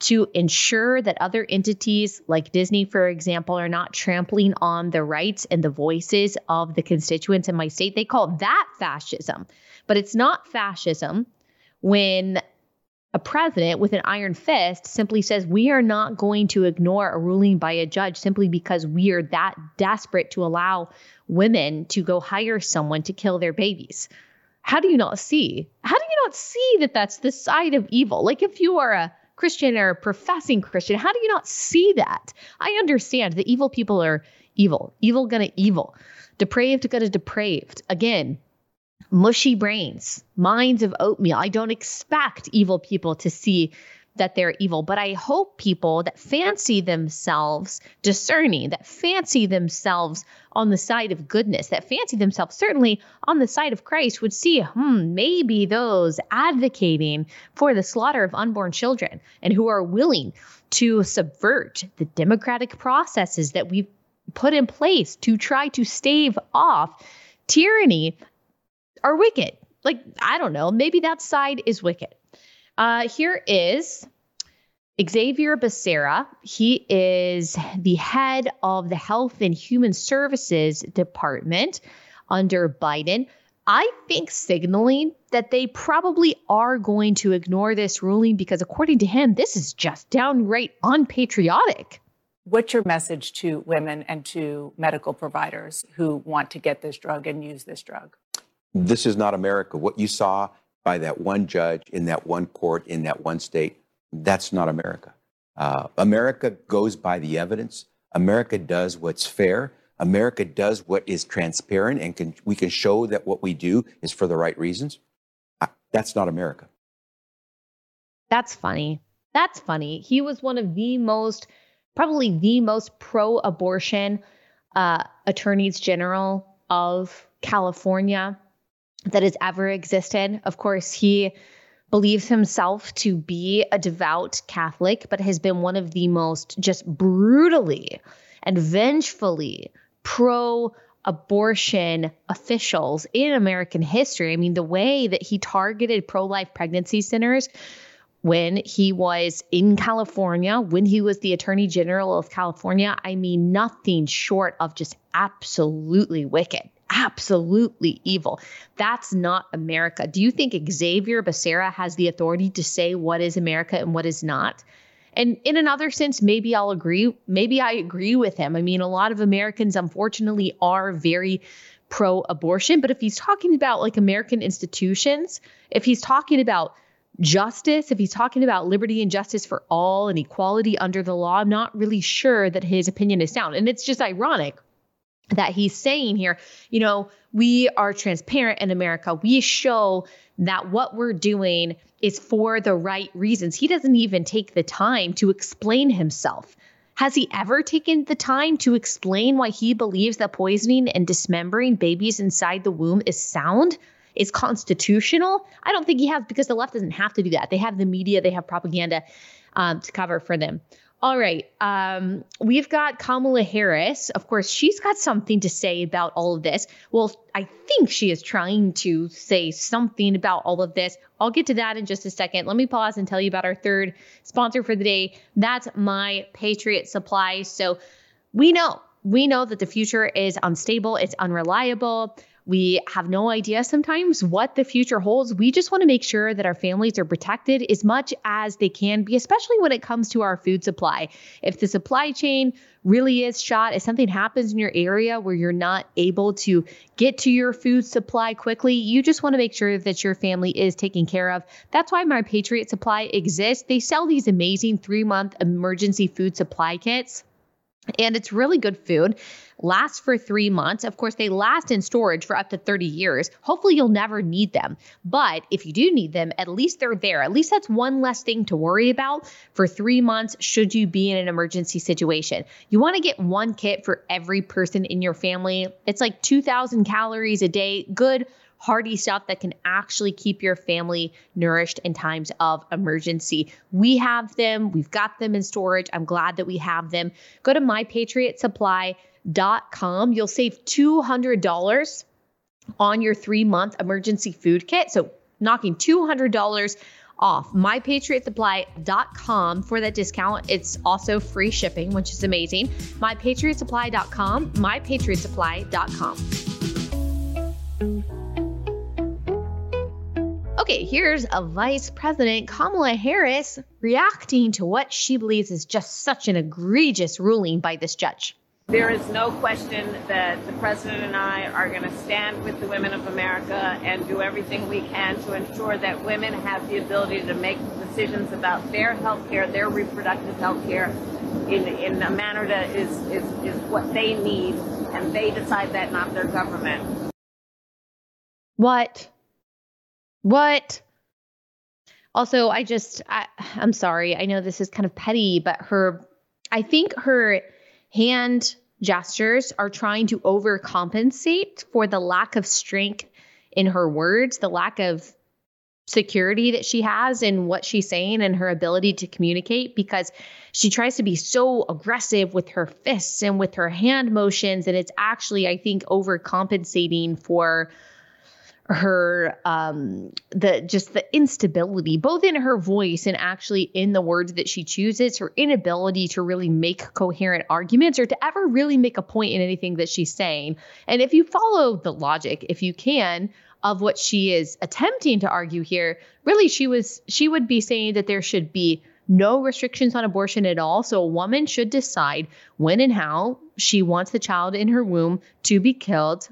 to 0.00 0.28
ensure 0.34 1.00
that 1.00 1.16
other 1.22 1.46
entities 1.48 2.20
like 2.26 2.52
Disney, 2.52 2.84
for 2.84 3.08
example, 3.08 3.58
are 3.58 3.70
not 3.70 3.94
trampling 3.94 4.52
on 4.60 4.90
the 4.90 5.02
rights 5.02 5.46
and 5.50 5.64
the 5.64 5.70
voices 5.70 6.36
of 6.50 6.74
the 6.74 6.82
constituents 6.82 7.48
in 7.48 7.54
my 7.54 7.68
state. 7.68 7.96
They 7.96 8.04
call 8.04 8.36
that 8.40 8.68
fascism. 8.78 9.46
But 9.86 9.96
it's 9.96 10.14
not 10.14 10.48
fascism 10.48 11.26
when 11.80 12.42
a 13.14 13.18
president 13.18 13.78
with 13.78 13.92
an 13.92 14.02
iron 14.04 14.34
fist 14.34 14.86
simply 14.86 15.22
says, 15.22 15.46
We 15.46 15.70
are 15.70 15.82
not 15.82 16.16
going 16.16 16.48
to 16.48 16.64
ignore 16.64 17.10
a 17.10 17.18
ruling 17.18 17.58
by 17.58 17.72
a 17.72 17.86
judge 17.86 18.16
simply 18.16 18.48
because 18.48 18.86
we 18.86 19.10
are 19.10 19.22
that 19.24 19.54
desperate 19.76 20.30
to 20.32 20.44
allow 20.44 20.90
women 21.28 21.84
to 21.86 22.02
go 22.02 22.20
hire 22.20 22.60
someone 22.60 23.02
to 23.04 23.12
kill 23.12 23.38
their 23.38 23.52
babies. 23.52 24.08
How 24.62 24.80
do 24.80 24.88
you 24.88 24.96
not 24.96 25.18
see? 25.18 25.68
How 25.82 25.96
do 25.96 26.04
you 26.04 26.22
not 26.24 26.34
see 26.34 26.76
that 26.80 26.94
that's 26.94 27.18
the 27.18 27.32
side 27.32 27.74
of 27.74 27.86
evil? 27.90 28.24
Like 28.24 28.42
if 28.42 28.60
you 28.60 28.78
are 28.78 28.92
a 28.92 29.12
Christian 29.36 29.76
or 29.76 29.90
a 29.90 29.96
professing 29.96 30.60
Christian. 30.60 30.98
How 30.98 31.12
do 31.12 31.18
you 31.20 31.28
not 31.28 31.48
see 31.48 31.94
that? 31.96 32.32
I 32.60 32.76
understand 32.78 33.34
that 33.34 33.48
evil 33.48 33.68
people 33.68 34.00
are 34.02 34.22
evil, 34.54 34.94
evil 35.00 35.26
gonna 35.26 35.50
evil, 35.56 35.96
depraved 36.38 36.88
gonna 36.88 37.08
depraved. 37.08 37.82
Again, 37.88 38.38
mushy 39.10 39.54
brains, 39.54 40.24
minds 40.36 40.82
of 40.82 40.94
oatmeal. 41.00 41.36
I 41.36 41.48
don't 41.48 41.70
expect 41.70 42.48
evil 42.52 42.78
people 42.78 43.14
to 43.16 43.30
see 43.30 43.72
that 44.16 44.34
they're 44.34 44.54
evil, 44.58 44.82
but 44.82 44.98
I 44.98 45.14
hope 45.14 45.56
people 45.56 46.02
that 46.02 46.18
fancy 46.18 46.82
themselves 46.82 47.80
discerning, 48.02 48.70
that 48.70 48.86
fancy 48.86 49.46
themselves 49.46 50.24
on 50.52 50.68
the 50.68 50.76
side 50.76 51.12
of 51.12 51.28
goodness, 51.28 51.68
that 51.68 51.88
fancy 51.88 52.16
themselves 52.16 52.56
certainly 52.56 53.00
on 53.26 53.38
the 53.38 53.46
side 53.46 53.72
of 53.72 53.84
Christ 53.84 54.20
would 54.20 54.34
see, 54.34 54.60
hmm, 54.60 55.14
maybe 55.14 55.64
those 55.64 56.20
advocating 56.30 57.26
for 57.54 57.72
the 57.72 57.82
slaughter 57.82 58.22
of 58.22 58.34
unborn 58.34 58.72
children 58.72 59.20
and 59.42 59.52
who 59.52 59.68
are 59.68 59.82
willing 59.82 60.34
to 60.70 61.02
subvert 61.02 61.84
the 61.96 62.04
democratic 62.04 62.78
processes 62.78 63.52
that 63.52 63.70
we've 63.70 63.88
put 64.34 64.52
in 64.52 64.66
place 64.66 65.16
to 65.16 65.36
try 65.36 65.68
to 65.68 65.84
stave 65.84 66.38
off 66.52 67.02
tyranny 67.46 68.16
are 69.02 69.16
wicked. 69.16 69.56
Like, 69.84 70.00
I 70.20 70.38
don't 70.38 70.52
know, 70.52 70.70
maybe 70.70 71.00
that 71.00 71.20
side 71.20 71.62
is 71.66 71.82
wicked. 71.82 72.14
Uh, 72.78 73.08
here 73.08 73.40
is 73.46 74.06
Xavier 75.00 75.56
Becerra. 75.56 76.26
He 76.42 76.86
is 76.88 77.56
the 77.78 77.94
head 77.96 78.48
of 78.62 78.88
the 78.88 78.96
Health 78.96 79.40
and 79.40 79.54
Human 79.54 79.92
Services 79.92 80.80
Department 80.80 81.80
under 82.28 82.68
Biden. 82.68 83.26
I 83.66 83.90
think 84.08 84.30
signaling 84.30 85.12
that 85.30 85.50
they 85.50 85.66
probably 85.66 86.36
are 86.48 86.78
going 86.78 87.14
to 87.16 87.32
ignore 87.32 87.74
this 87.74 88.02
ruling 88.02 88.36
because, 88.36 88.60
according 88.60 88.98
to 88.98 89.06
him, 89.06 89.34
this 89.34 89.56
is 89.56 89.72
just 89.72 90.10
downright 90.10 90.72
unpatriotic. 90.82 92.00
What's 92.44 92.72
your 92.72 92.82
message 92.84 93.34
to 93.34 93.60
women 93.60 94.02
and 94.08 94.24
to 94.26 94.72
medical 94.76 95.12
providers 95.12 95.84
who 95.94 96.16
want 96.24 96.50
to 96.50 96.58
get 96.58 96.82
this 96.82 96.98
drug 96.98 97.28
and 97.28 97.44
use 97.44 97.64
this 97.64 97.82
drug? 97.82 98.16
This 98.74 99.06
is 99.06 99.16
not 99.16 99.34
America. 99.34 99.76
What 99.76 99.98
you 99.98 100.08
saw 100.08 100.48
by 100.84 100.98
that 100.98 101.20
one 101.20 101.46
judge 101.46 101.82
in 101.92 102.06
that 102.06 102.26
one 102.26 102.46
court 102.46 102.86
in 102.86 103.02
that 103.04 103.24
one 103.24 103.40
state. 103.40 103.78
That's 104.12 104.52
not 104.52 104.68
America. 104.68 105.14
Uh, 105.56 105.88
America 105.98 106.50
goes 106.68 106.96
by 106.96 107.18
the 107.18 107.38
evidence. 107.38 107.86
America 108.14 108.58
does 108.58 108.96
what's 108.96 109.26
fair. 109.26 109.72
America 109.98 110.44
does 110.44 110.86
what 110.88 111.04
is 111.06 111.24
transparent, 111.24 112.00
and 112.00 112.16
can, 112.16 112.34
we 112.44 112.56
can 112.56 112.68
show 112.68 113.06
that 113.06 113.26
what 113.26 113.42
we 113.42 113.54
do 113.54 113.84
is 114.00 114.10
for 114.10 114.26
the 114.26 114.36
right 114.36 114.58
reasons. 114.58 114.98
Uh, 115.60 115.68
that's 115.92 116.16
not 116.16 116.28
America. 116.28 116.68
That's 118.28 118.54
funny. 118.54 119.00
That's 119.34 119.60
funny. 119.60 120.00
He 120.00 120.20
was 120.20 120.42
one 120.42 120.58
of 120.58 120.74
the 120.74 120.98
most, 120.98 121.46
probably 121.94 122.36
the 122.38 122.60
most 122.60 122.98
pro 122.98 123.38
abortion 123.38 124.22
uh, 124.74 125.04
attorneys 125.26 125.78
general 125.78 126.46
of 126.68 127.28
California 127.42 128.38
that 129.06 129.22
has 129.22 129.36
ever 129.40 129.68
existed. 129.68 130.40
Of 130.44 130.56
course, 130.56 130.92
he 130.92 131.32
believes 131.90 132.26
himself 132.26 132.94
to 132.94 133.16
be 133.16 133.66
a 133.70 133.78
devout 133.78 134.42
Catholic, 134.46 135.06
but 135.10 135.20
has 135.20 135.38
been 135.38 135.60
one 135.60 135.76
of 135.76 135.90
the 135.90 136.08
most 136.08 136.58
just 136.58 136.86
brutally 136.86 138.00
and 138.42 138.58
vengefully 138.58 139.70
pro 140.02 140.74
abortion 141.04 142.12
officials 142.28 143.06
in 143.12 143.32
American 143.32 143.82
history. 143.82 144.32
I 144.32 144.36
mean, 144.36 144.54
the 144.54 144.62
way 144.62 145.08
that 145.08 145.22
he 145.22 145.38
targeted 145.38 146.06
pro 146.06 146.26
life 146.26 146.54
pregnancy 146.54 147.02
centers 147.02 147.48
when 148.22 148.56
he 148.64 148.92
was 148.92 149.42
in 149.50 149.76
California, 149.76 150.60
when 150.60 150.86
he 150.86 151.00
was 151.00 151.18
the 151.18 151.32
Attorney 151.32 151.66
General 151.66 152.16
of 152.16 152.30
California, 152.30 152.96
I 153.04 153.16
mean, 153.16 153.50
nothing 153.50 154.06
short 154.06 154.56
of 154.60 154.76
just 154.76 154.96
absolutely 155.12 156.24
wicked 156.24 156.70
absolutely 156.92 158.00
evil. 158.04 158.38
That's 158.76 159.12
not 159.12 159.46
America. 159.52 160.06
Do 160.06 160.22
you 160.22 160.30
think 160.30 160.54
Xavier 160.70 161.22
Becerra 161.22 161.72
has 161.72 161.96
the 161.96 162.08
authority 162.08 162.50
to 162.50 162.64
say 162.64 162.94
what 162.94 163.20
is 163.20 163.36
America 163.36 163.78
and 163.78 163.94
what 163.94 164.06
is 164.06 164.22
not? 164.22 164.62
And 165.14 165.38
in 165.44 165.56
another 165.56 165.90
sense, 165.90 166.22
maybe 166.22 166.54
I'll 166.54 166.70
agree. 166.70 167.14
Maybe 167.26 167.60
I 167.60 167.72
agree 167.72 168.16
with 168.16 168.36
him. 168.36 168.56
I 168.56 168.62
mean, 168.62 168.80
a 168.80 168.88
lot 168.88 169.12
of 169.12 169.20
Americans, 169.20 169.76
unfortunately, 169.76 170.56
are 170.60 170.92
very 170.92 171.42
pro 171.88 172.20
abortion. 172.20 172.80
But 172.80 172.90
if 172.90 173.00
he's 173.00 173.16
talking 173.16 173.54
about 173.54 173.80
like 173.80 173.96
American 173.96 174.42
institutions, 174.42 175.40
if 175.70 175.84
he's 175.84 176.00
talking 176.00 176.40
about 176.40 176.74
justice, 177.20 177.90
if 177.90 177.98
he's 177.98 178.12
talking 178.12 178.42
about 178.42 178.66
liberty 178.66 179.02
and 179.02 179.10
justice 179.10 179.44
for 179.44 179.62
all 179.68 180.08
and 180.08 180.18
equality 180.18 180.78
under 180.78 181.02
the 181.02 181.14
law, 181.14 181.38
I'm 181.38 181.50
not 181.50 181.76
really 181.76 182.00
sure 182.00 182.48
that 182.48 182.64
his 182.64 182.88
opinion 182.88 183.20
is 183.20 183.32
sound. 183.32 183.54
And 183.54 183.68
it's 183.68 183.84
just 183.84 184.00
ironic 184.00 184.56
that 185.30 185.52
he's 185.52 185.74
saying 185.74 186.16
here, 186.16 186.38
you 186.70 186.80
know, 186.80 187.10
we 187.32 187.68
are 187.70 187.92
transparent 187.92 188.60
in 188.60 188.70
America. 188.70 189.14
We 189.14 189.40
show 189.40 190.06
that 190.38 190.70
what 190.70 190.94
we're 190.94 191.12
doing 191.12 191.76
is 192.00 192.18
for 192.18 192.60
the 192.60 192.74
right 192.74 193.10
reasons. 193.14 193.54
He 193.54 193.68
doesn't 193.68 193.96
even 193.96 194.24
take 194.24 194.54
the 194.54 194.62
time 194.62 195.14
to 195.14 195.30
explain 195.30 195.88
himself. 195.88 196.56
Has 196.94 197.14
he 197.14 197.28
ever 197.32 197.62
taken 197.62 198.04
the 198.04 198.14
time 198.14 198.58
to 198.58 198.74
explain 198.74 199.38
why 199.38 199.48
he 199.48 199.72
believes 199.72 200.18
that 200.18 200.32
poisoning 200.32 200.88
and 200.88 201.06
dismembering 201.06 201.76
babies 201.76 202.20
inside 202.20 202.64
the 202.64 202.70
womb 202.70 203.02
is 203.06 203.20
sound? 203.20 203.78
Is 204.14 204.30
constitutional? 204.30 205.46
I 205.62 205.72
don't 205.72 205.86
think 205.86 206.00
he 206.00 206.08
has 206.08 206.24
because 206.28 206.46
the 206.46 206.54
left 206.54 206.74
doesn't 206.74 206.90
have 206.90 207.14
to 207.14 207.22
do 207.22 207.30
that. 207.30 207.48
They 207.48 207.56
have 207.56 207.78
the 207.78 207.86
media, 207.86 208.20
they 208.20 208.30
have 208.30 208.46
propaganda 208.46 209.04
um, 209.54 209.80
to 209.80 209.92
cover 209.92 210.20
for 210.20 210.36
them. 210.36 210.60
All 211.02 211.18
right. 211.18 211.46
Um, 211.60 212.24
we've 212.40 212.68
got 212.68 213.00
Kamala 213.00 213.42
Harris. 213.42 214.10
Of 214.10 214.28
course, 214.28 214.48
she's 214.48 214.78
got 214.78 214.96
something 214.96 215.40
to 215.40 215.48
say 215.48 215.82
about 215.82 216.12
all 216.14 216.36
of 216.36 216.44
this. 216.44 216.68
Well, 216.92 217.10
I 217.34 217.48
think 217.66 217.90
she 217.90 218.12
is 218.12 218.22
trying 218.22 218.74
to 218.74 219.08
say 219.08 219.50
something 219.50 220.14
about 220.14 220.42
all 220.44 220.62
of 220.62 220.74
this. 220.74 220.96
I'll 221.18 221.32
get 221.32 221.46
to 221.46 221.54
that 221.54 221.76
in 221.76 221.86
just 221.86 222.06
a 222.06 222.10
second. 222.10 222.46
Let 222.46 222.54
me 222.54 222.68
pause 222.68 222.98
and 222.98 223.08
tell 223.08 223.20
you 223.20 223.26
about 223.26 223.44
our 223.44 223.56
third 223.56 223.94
sponsor 224.22 224.62
for 224.62 224.76
the 224.76 224.84
day. 224.84 225.18
That's 225.34 225.66
my 225.74 226.26
Patriot 226.34 226.88
Supply. 226.88 227.42
So 227.42 227.78
we 228.32 228.52
know, 228.52 228.80
we 229.02 229.26
know 229.26 229.44
that 229.44 229.58
the 229.58 229.66
future 229.66 230.06
is 230.06 230.38
unstable, 230.40 230.94
it's 230.94 231.16
unreliable. 231.18 232.16
We 232.44 232.80
have 232.92 233.08
no 233.08 233.30
idea 233.30 233.62
sometimes 233.62 234.22
what 234.24 234.56
the 234.56 234.64
future 234.64 234.98
holds. 234.98 235.32
We 235.32 235.52
just 235.52 235.70
want 235.70 235.82
to 235.82 235.86
make 235.86 236.02
sure 236.02 236.34
that 236.34 236.44
our 236.44 236.54
families 236.54 236.98
are 236.98 237.04
protected 237.04 237.64
as 237.70 237.84
much 237.84 238.12
as 238.24 238.56
they 238.56 238.68
can 238.68 239.04
be, 239.04 239.14
especially 239.14 239.60
when 239.60 239.70
it 239.70 239.82
comes 239.82 240.08
to 240.10 240.22
our 240.22 240.36
food 240.36 240.64
supply. 240.64 241.08
If 241.42 241.60
the 241.60 241.68
supply 241.68 242.10
chain 242.10 242.54
really 242.82 243.24
is 243.24 243.40
shot, 243.40 243.74
if 243.74 243.82
something 243.82 244.08
happens 244.08 244.52
in 244.52 244.58
your 244.58 244.72
area 244.74 245.20
where 245.20 245.34
you're 245.34 245.52
not 245.52 245.86
able 245.96 246.34
to 246.34 246.64
get 246.96 247.18
to 247.18 247.30
your 247.30 247.52
food 247.52 247.86
supply 247.86 248.34
quickly, 248.34 248.74
you 248.74 249.02
just 249.02 249.22
want 249.22 249.34
to 249.34 249.38
make 249.38 249.54
sure 249.54 249.78
that 249.78 250.02
your 250.02 250.16
family 250.16 250.50
is 250.50 250.74
taken 250.74 251.06
care 251.06 251.30
of. 251.30 251.44
That's 251.70 251.92
why 251.92 252.02
My 252.04 252.22
Patriot 252.22 252.70
Supply 252.70 253.02
exists. 253.02 253.64
They 253.68 253.78
sell 253.78 254.06
these 254.06 254.26
amazing 254.26 254.78
three 254.78 255.04
month 255.04 255.36
emergency 255.40 256.08
food 256.08 256.36
supply 256.36 256.76
kits. 256.76 257.22
And 257.98 258.14
it's 258.14 258.32
really 258.32 258.58
good 258.58 258.78
food, 258.78 259.18
lasts 259.58 259.98
for 259.98 260.16
three 260.16 260.50
months. 260.50 260.84
Of 260.84 260.96
course, 260.96 261.16
they 261.16 261.28
last 261.28 261.72
in 261.72 261.82
storage 261.82 262.24
for 262.24 262.36
up 262.36 262.50
to 262.50 262.56
30 262.56 262.86
years. 262.86 263.30
Hopefully, 263.40 263.74
you'll 263.74 263.88
never 263.88 264.22
need 264.22 264.52
them. 264.52 264.76
But 265.04 265.42
if 265.50 265.66
you 265.66 265.72
do 265.72 265.92
need 265.92 266.12
them, 266.12 266.32
at 266.38 266.46
least 266.46 266.78
they're 266.78 266.94
there. 266.94 267.22
At 267.22 267.32
least 267.32 267.50
that's 267.50 267.68
one 267.68 268.00
less 268.00 268.22
thing 268.22 268.44
to 268.46 268.56
worry 268.56 268.90
about 268.90 269.28
for 269.54 269.66
three 269.66 270.00
months 270.00 270.36
should 270.38 270.74
you 270.74 270.86
be 270.86 271.10
in 271.10 271.16
an 271.16 271.28
emergency 271.28 271.80
situation. 271.80 272.44
You 272.70 272.78
want 272.78 272.96
to 272.96 273.02
get 273.02 273.18
one 273.18 273.54
kit 273.54 273.84
for 273.84 274.04
every 274.08 274.42
person 274.42 274.84
in 274.84 275.02
your 275.02 275.14
family. 275.14 275.66
It's 275.84 276.00
like 276.00 276.22
2,000 276.22 276.84
calories 276.84 277.42
a 277.42 277.48
day. 277.48 277.82
Good 277.82 278.26
hearty 278.62 278.96
stuff 278.96 279.26
that 279.26 279.40
can 279.40 279.52
actually 279.64 280.12
keep 280.12 280.40
your 280.40 280.54
family 280.54 281.12
nourished 281.34 281.80
in 281.80 281.92
times 281.94 282.30
of 282.38 282.64
emergency. 282.70 283.52
We 283.72 283.96
have 283.96 284.36
them, 284.36 284.70
we've 284.70 284.88
got 284.88 285.18
them 285.18 285.34
in 285.34 285.42
storage. 285.42 285.88
I'm 285.92 286.04
glad 286.04 286.36
that 286.36 286.46
we 286.46 286.58
have 286.58 286.92
them. 286.92 287.10
Go 287.42 287.52
to 287.52 287.60
mypatriotsupply.com. 287.60 290.12
You'll 290.12 290.28
save 290.28 290.64
$200 290.64 292.04
on 292.78 293.02
your 293.02 293.16
three 293.16 293.42
month 293.42 293.74
emergency 293.80 294.30
food 294.30 294.68
kit. 294.68 294.92
So, 294.92 295.10
knocking 295.40 295.74
$200 295.74 296.76
off 297.18 297.52
mypatriotsupply.com 297.52 299.62
for 299.64 299.80
that 299.80 299.94
discount. 299.94 300.48
It's 300.48 300.78
also 300.84 301.18
free 301.18 301.50
shipping, 301.50 301.90
which 301.90 302.12
is 302.12 302.22
amazing. 302.22 302.68
mypatriotsupply.com, 302.68 304.52
mypatriotsupply.com. 304.52 306.51
Okay, 310.62 310.84
here's 310.84 311.26
a 311.32 311.42
Vice 311.42 311.90
President 311.90 312.46
Kamala 312.46 312.94
Harris 312.94 313.58
reacting 313.80 314.52
to 314.52 314.64
what 314.64 314.92
she 314.92 315.16
believes 315.16 315.50
is 315.50 315.64
just 315.64 316.02
such 316.02 316.28
an 316.28 316.36
egregious 316.36 317.18
ruling 317.18 317.58
by 317.58 317.74
this 317.74 317.96
judge. 317.96 318.36
There 318.68 318.88
is 318.88 319.08
no 319.08 319.32
question 319.32 319.92
that 320.06 320.46
the 320.46 320.52
president 320.52 321.02
and 321.02 321.16
I 321.16 321.46
are 321.46 321.68
going 321.68 321.82
to 321.82 321.98
stand 322.04 322.44
with 322.44 322.60
the 322.60 322.68
women 322.68 322.92
of 322.92 323.08
America 323.08 323.76
and 323.82 324.06
do 324.06 324.22
everything 324.22 324.68
we 324.68 324.82
can 324.82 325.20
to 325.24 325.32
ensure 325.32 325.76
that 325.78 326.04
women 326.04 326.32
have 326.32 326.68
the 326.68 326.78
ability 326.78 327.22
to 327.22 327.34
make 327.34 327.58
decisions 327.80 328.32
about 328.32 328.70
their 328.70 328.94
health 328.94 329.28
care, 329.28 329.48
their 329.48 329.68
reproductive 329.68 330.36
health 330.38 330.64
care, 330.68 330.90
in, 331.48 331.66
in 331.66 332.00
a 332.00 332.10
manner 332.10 332.46
that 332.46 332.70
is, 332.76 332.88
is, 333.08 333.24
is 333.42 333.56
what 333.62 333.92
they 333.92 334.14
need, 334.14 334.54
and 334.92 335.12
they 335.12 335.32
decide 335.32 335.72
that, 335.72 335.90
not 335.90 336.14
their 336.14 336.26
government. 336.26 337.10
What? 338.54 339.08
What? 340.22 340.80
Also, 342.14 342.48
I 342.48 342.62
just, 342.62 343.02
I, 343.08 343.26
I'm 343.56 343.72
sorry. 343.72 344.16
I 344.16 344.26
know 344.26 344.40
this 344.40 344.60
is 344.60 344.68
kind 344.68 344.86
of 344.86 344.94
petty, 344.94 345.40
but 345.40 345.60
her, 345.62 346.06
I 346.50 346.62
think 346.62 346.94
her 346.94 347.40
hand 347.92 348.54
gestures 348.80 349.52
are 349.58 349.70
trying 349.70 350.08
to 350.08 350.18
overcompensate 350.20 351.64
for 351.72 351.86
the 351.86 352.00
lack 352.00 352.36
of 352.36 352.46
strength 352.46 353.04
in 353.52 353.66
her 353.66 353.88
words, 353.88 354.38
the 354.38 354.48
lack 354.48 354.78
of 354.78 355.10
security 355.86 356.52
that 356.52 356.64
she 356.64 356.82
has 356.82 357.22
in 357.22 357.46
what 357.46 357.64
she's 357.64 357.88
saying 357.88 358.22
and 358.22 358.36
her 358.36 358.48
ability 358.48 358.92
to 358.94 359.06
communicate 359.06 359.74
because 359.74 360.12
she 360.52 360.70
tries 360.70 360.96
to 360.96 361.02
be 361.02 361.16
so 361.16 361.64
aggressive 361.68 362.34
with 362.34 362.50
her 362.50 362.66
fists 362.66 363.22
and 363.22 363.38
with 363.38 363.56
her 363.56 363.68
hand 363.68 364.12
motions 364.12 364.68
and 364.68 364.76
it's 364.76 364.92
actually 364.96 365.48
i 365.48 365.56
think 365.56 365.82
overcompensating 365.86 367.20
for 367.20 367.68
her 368.66 369.38
um 369.44 370.12
the 370.30 370.60
just 370.60 370.94
the 370.94 371.04
instability 371.14 371.96
both 371.96 372.22
in 372.22 372.36
her 372.36 372.56
voice 372.56 373.06
and 373.06 373.16
actually 373.16 373.62
in 373.62 373.92
the 373.92 374.00
words 374.00 374.34
that 374.34 374.48
she 374.48 374.62
chooses 374.62 375.18
her 375.18 375.32
inability 375.36 376.06
to 376.06 376.22
really 376.22 376.48
make 376.48 376.94
coherent 376.94 377.44
arguments 377.50 377.98
or 377.98 378.06
to 378.06 378.24
ever 378.24 378.46
really 378.46 378.76
make 378.76 378.98
a 378.98 379.02
point 379.02 379.32
in 379.32 379.40
anything 379.40 379.76
that 379.76 379.88
she's 379.88 380.14
saying. 380.14 380.56
And 380.86 381.02
if 381.02 381.12
you 381.12 381.24
follow 381.24 381.76
the 381.76 381.92
logic 381.92 382.46
if 382.48 382.62
you 382.62 382.72
can 382.72 383.30
of 383.64 383.80
what 383.80 383.98
she 383.98 384.32
is 384.32 384.56
attempting 384.62 385.20
to 385.20 385.28
argue 385.28 385.62
here 385.62 385.98
really 386.24 386.48
she 386.48 386.68
was 386.68 387.02
she 387.08 387.26
would 387.26 387.48
be 387.48 387.60
saying 387.60 387.94
that 387.94 388.06
there 388.06 388.22
should 388.22 388.52
be 388.52 388.82
no 389.08 389.42
restrictions 389.42 389.96
on 389.96 390.04
abortion 390.04 390.46
at 390.46 390.60
all. 390.60 390.84
So 390.84 391.02
a 391.02 391.06
woman 391.06 391.46
should 391.46 391.70
decide 391.70 392.28
when 392.56 392.80
and 392.80 392.92
how 392.92 393.38
she 393.56 393.82
wants 393.82 394.12
the 394.12 394.20
child 394.20 394.54
in 394.54 394.68
her 394.68 394.84
womb 394.84 395.20
to 395.44 395.58
be 395.58 395.74
killed 395.74 396.28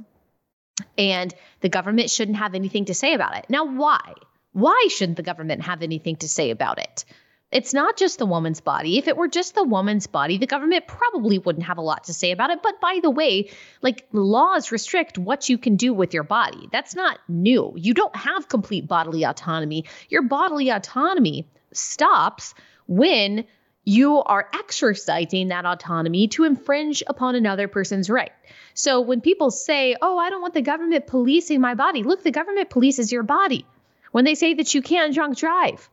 and 0.98 1.34
the 1.60 1.68
government 1.68 2.10
shouldn't 2.10 2.38
have 2.38 2.54
anything 2.54 2.86
to 2.86 2.94
say 2.94 3.14
about 3.14 3.36
it. 3.36 3.46
Now, 3.48 3.64
why? 3.64 4.14
Why 4.52 4.88
shouldn't 4.90 5.16
the 5.16 5.22
government 5.22 5.62
have 5.62 5.82
anything 5.82 6.16
to 6.16 6.28
say 6.28 6.50
about 6.50 6.78
it? 6.78 7.04
It's 7.52 7.74
not 7.74 7.96
just 7.96 8.18
the 8.18 8.26
woman's 8.26 8.60
body. 8.60 8.96
If 8.98 9.08
it 9.08 9.16
were 9.16 9.26
just 9.26 9.56
the 9.56 9.64
woman's 9.64 10.06
body, 10.06 10.38
the 10.38 10.46
government 10.46 10.86
probably 10.86 11.38
wouldn't 11.38 11.66
have 11.66 11.78
a 11.78 11.82
lot 11.82 12.04
to 12.04 12.14
say 12.14 12.30
about 12.30 12.50
it. 12.50 12.62
But 12.62 12.80
by 12.80 13.00
the 13.02 13.10
way, 13.10 13.50
like 13.82 14.06
laws 14.12 14.70
restrict 14.70 15.18
what 15.18 15.48
you 15.48 15.58
can 15.58 15.74
do 15.74 15.92
with 15.92 16.14
your 16.14 16.22
body. 16.22 16.68
That's 16.70 16.94
not 16.94 17.18
new. 17.28 17.72
You 17.76 17.92
don't 17.92 18.14
have 18.14 18.48
complete 18.48 18.86
bodily 18.86 19.24
autonomy. 19.24 19.86
Your 20.08 20.22
bodily 20.22 20.70
autonomy 20.70 21.48
stops 21.72 22.54
when 22.86 23.46
you 23.90 24.22
are 24.22 24.48
exercising 24.54 25.48
that 25.48 25.66
autonomy 25.66 26.28
to 26.28 26.44
infringe 26.44 27.02
upon 27.08 27.34
another 27.34 27.66
person's 27.66 28.08
right. 28.08 28.30
So 28.72 29.00
when 29.00 29.20
people 29.20 29.50
say, 29.50 29.96
oh, 30.00 30.16
I 30.16 30.30
don't 30.30 30.40
want 30.40 30.54
the 30.54 30.62
government 30.62 31.08
policing 31.08 31.60
my 31.60 31.74
body, 31.74 32.04
look, 32.04 32.22
the 32.22 32.30
government 32.30 32.70
polices 32.70 33.10
your 33.10 33.24
body. 33.24 33.66
When 34.12 34.24
they 34.24 34.36
say 34.36 34.54
that 34.54 34.74
you 34.74 34.82
can't 34.82 35.12
drunk 35.12 35.36
drive, 35.36 35.90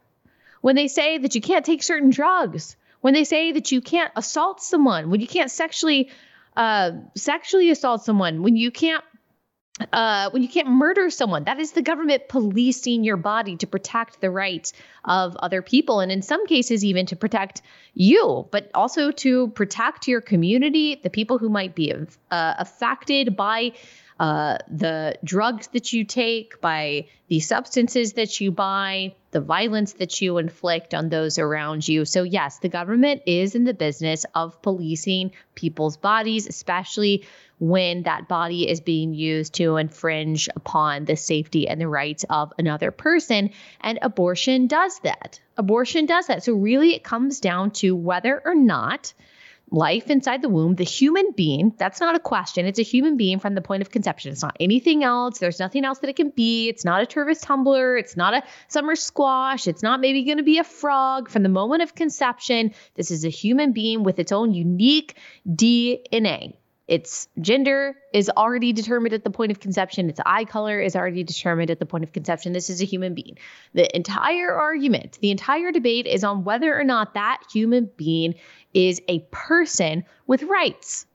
when 0.62 0.76
they 0.76 0.88
say 0.88 1.18
that 1.18 1.34
you 1.34 1.42
can't 1.42 1.66
take 1.66 1.82
certain 1.82 2.12
drugs, 2.12 2.76
when 3.02 3.16
they 3.16 3.24
say 3.24 3.52
that 3.54 3.72
you 3.72 3.82
can't 3.82 4.12
assault 4.16 4.62
someone, 4.62 5.10
when 5.10 5.20
you 5.20 5.28
can't 5.28 5.50
sexually 5.50 6.12
uh, 6.56 6.92
sexually 7.16 7.72
assault 7.72 8.04
someone, 8.04 8.44
when 8.44 8.56
you 8.56 8.70
can't 8.70 9.04
uh, 9.94 10.30
when 10.32 10.42
you 10.42 10.50
can't 10.50 10.70
murder 10.70 11.10
someone, 11.10 11.44
that 11.44 11.60
is 11.60 11.72
the 11.72 11.82
government 11.82 12.28
policing 12.28 13.04
your 13.04 13.18
body 13.18 13.56
to 13.58 13.68
protect 13.68 14.22
the 14.22 14.30
rights 14.30 14.74
of 15.06 15.36
other 15.38 15.62
people, 15.62 16.00
and 16.00 16.12
in 16.12 16.22
some 16.22 16.48
cases, 16.48 16.84
even 16.84 17.06
to 17.06 17.16
protect 17.16 17.62
you, 17.94 18.48
but 18.52 18.72
also 18.74 19.12
to 19.12 19.50
protect 19.50 20.08
your 20.08 20.22
community, 20.22 21.00
the 21.02 21.10
people 21.10 21.38
who 21.38 21.50
might 21.50 21.76
be 21.76 21.94
uh, 21.94 22.06
affected 22.32 23.36
by 23.36 23.74
uh, 24.20 24.58
the 24.68 25.16
drugs 25.24 25.68
that 25.74 25.94
you 25.94 26.04
take, 26.04 26.60
by 26.60 27.08
the 27.28 27.40
substances 27.40 28.14
that 28.14 28.42
you 28.42 28.52
buy, 28.52 29.14
the 29.30 29.42
violence 29.42 29.94
that 29.94 30.22
you 30.22 30.40
inflict 30.40 30.96
on 30.96 31.10
those 31.10 31.38
around 31.38 31.88
you. 31.88 32.04
So, 32.04 32.24
yes, 32.24 32.58
the 32.58 32.70
government 32.70 33.22
is 33.28 33.54
in 33.54 33.64
the 33.64 33.76
business 33.76 34.26
of 34.34 34.60
policing 34.64 35.34
people's 35.54 35.98
bodies, 35.98 36.48
especially 36.48 37.26
when 37.60 38.04
that 38.04 38.28
body 38.28 38.70
is 38.70 38.82
being 38.82 39.14
used 39.14 39.56
to 39.56 39.78
infringe 39.78 40.48
upon 40.56 41.06
the 41.06 41.16
safety 41.16 41.68
and 41.68 41.82
the 41.82 41.88
rights 41.88 42.26
of 42.30 42.54
another 42.58 42.92
person. 42.92 43.50
And 43.82 44.00
abortion 44.02 44.68
does 44.68 45.00
that. 45.00 45.40
Abortion 45.58 46.06
does 46.06 46.28
that. 46.28 46.44
So, 46.44 46.54
really, 46.54 46.94
it 46.94 47.04
comes 47.04 47.40
down 47.40 47.72
to 47.72 47.96
whether 47.96 48.42
or 48.46 48.56
not 48.56 49.14
life 49.70 50.10
inside 50.10 50.42
the 50.42 50.50
womb, 50.50 50.76
the 50.76 50.84
human 50.84 51.32
being, 51.32 51.74
that's 51.78 52.00
not 52.00 52.16
a 52.16 52.20
question. 52.20 52.66
It's 52.66 52.80
a 52.80 52.84
human 52.84 53.18
being 53.18 53.40
from 53.40 53.54
the 53.54 53.62
point 53.62 53.82
of 53.82 53.92
conception. 53.92 54.32
It's 54.32 54.42
not 54.42 54.56
anything 54.60 55.04
else. 55.04 55.40
There's 55.40 55.60
nothing 55.60 55.84
else 55.84 56.00
that 56.00 56.10
it 56.10 56.16
can 56.16 56.30
be. 56.30 56.70
It's 56.70 56.86
not 56.86 57.04
a 57.04 57.06
Tervis 57.06 57.42
tumbler. 57.42 57.98
It's 57.98 58.16
not 58.16 58.34
a 58.34 58.44
summer 58.70 58.96
squash. 58.96 59.68
It's 59.68 59.84
not 59.84 60.00
maybe 60.00 60.24
going 60.24 60.38
to 60.38 60.44
be 60.44 60.60
a 60.60 60.64
frog. 60.64 61.30
From 61.30 61.44
the 61.44 61.50
moment 61.50 61.84
of 61.84 61.96
conception, 61.96 62.74
this 62.96 63.12
is 63.12 63.26
a 63.26 63.30
human 63.30 63.74
being 63.74 64.04
with 64.04 64.20
its 64.20 64.32
own 64.32 64.54
unique 64.54 65.18
DNA. 65.48 66.56
Its 66.88 67.28
gender 67.42 67.98
is 68.14 68.30
already 68.30 68.72
determined 68.72 69.14
at 69.14 69.24
the 69.24 69.30
point 69.30 69.52
of 69.52 69.60
conception. 69.60 70.10
Its 70.10 70.22
eye 70.26 70.46
color 70.46 70.80
is 70.80 70.96
already 70.96 71.24
determined 71.24 71.70
at 71.70 71.80
the 71.80 71.86
point 71.86 72.06
of 72.06 72.14
conception. 72.14 72.54
This 72.54 72.70
is 72.70 72.82
a 72.82 72.86
human 72.86 73.14
being. 73.14 73.38
The 73.74 73.94
entire 73.94 74.54
argument, 74.54 75.18
the 75.22 75.32
entire 75.32 75.74
debate 75.74 76.08
is 76.08 76.24
on 76.24 76.46
whether 76.46 76.78
or 76.80 76.86
not 76.86 77.16
that 77.16 77.44
human 77.52 77.90
being 77.98 78.36
is 78.74 79.02
a 79.10 79.20
person 79.32 80.06
with 80.28 80.44
rights 80.44 81.06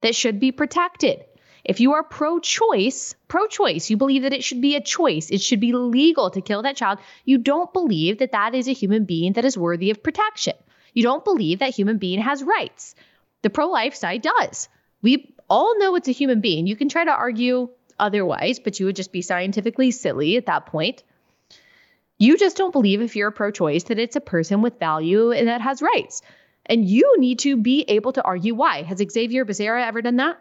that 0.00 0.16
should 0.16 0.40
be 0.40 0.50
protected. 0.50 1.24
If 1.62 1.78
you 1.78 1.92
are 1.92 2.02
pro 2.02 2.40
choice, 2.40 3.14
pro 3.28 3.46
choice, 3.46 3.90
you 3.90 3.96
believe 3.96 4.22
that 4.22 4.32
it 4.32 4.42
should 4.42 4.60
be 4.60 4.74
a 4.74 4.80
choice, 4.80 5.30
it 5.30 5.42
should 5.42 5.60
be 5.60 5.72
legal 5.72 6.30
to 6.30 6.40
kill 6.40 6.62
that 6.62 6.76
child, 6.76 6.98
you 7.24 7.38
don't 7.38 7.72
believe 7.72 8.18
that 8.18 8.32
that 8.32 8.54
is 8.54 8.66
a 8.66 8.72
human 8.72 9.04
being 9.04 9.34
that 9.34 9.44
is 9.44 9.56
worthy 9.56 9.90
of 9.90 10.02
protection. 10.02 10.54
You 10.94 11.04
don't 11.04 11.24
believe 11.24 11.60
that 11.60 11.74
human 11.74 11.98
being 11.98 12.20
has 12.20 12.42
rights. 12.42 12.96
The 13.42 13.50
pro 13.50 13.68
life 13.68 13.94
side 13.94 14.22
does 14.22 14.68
we 15.02 15.34
all 15.48 15.78
know 15.78 15.96
it's 15.96 16.08
a 16.08 16.12
human 16.12 16.40
being. 16.40 16.66
You 16.66 16.76
can 16.76 16.88
try 16.88 17.04
to 17.04 17.10
argue 17.10 17.70
otherwise, 17.98 18.58
but 18.58 18.78
you 18.80 18.86
would 18.86 18.96
just 18.96 19.12
be 19.12 19.22
scientifically 19.22 19.90
silly 19.90 20.36
at 20.36 20.46
that 20.46 20.66
point. 20.66 21.02
You 22.18 22.36
just 22.36 22.56
don't 22.56 22.72
believe 22.72 23.00
if 23.00 23.16
you're 23.16 23.30
pro 23.30 23.50
choice 23.50 23.84
that 23.84 23.98
it's 23.98 24.16
a 24.16 24.20
person 24.20 24.62
with 24.62 24.78
value 24.78 25.32
and 25.32 25.48
that 25.48 25.60
has 25.60 25.80
rights. 25.82 26.22
And 26.66 26.86
you 26.86 27.16
need 27.18 27.40
to 27.40 27.56
be 27.56 27.84
able 27.88 28.12
to 28.12 28.22
argue 28.22 28.54
why. 28.54 28.82
Has 28.82 28.98
Xavier 28.98 29.44
Becerra 29.44 29.86
ever 29.86 30.02
done 30.02 30.16
that? 30.16 30.38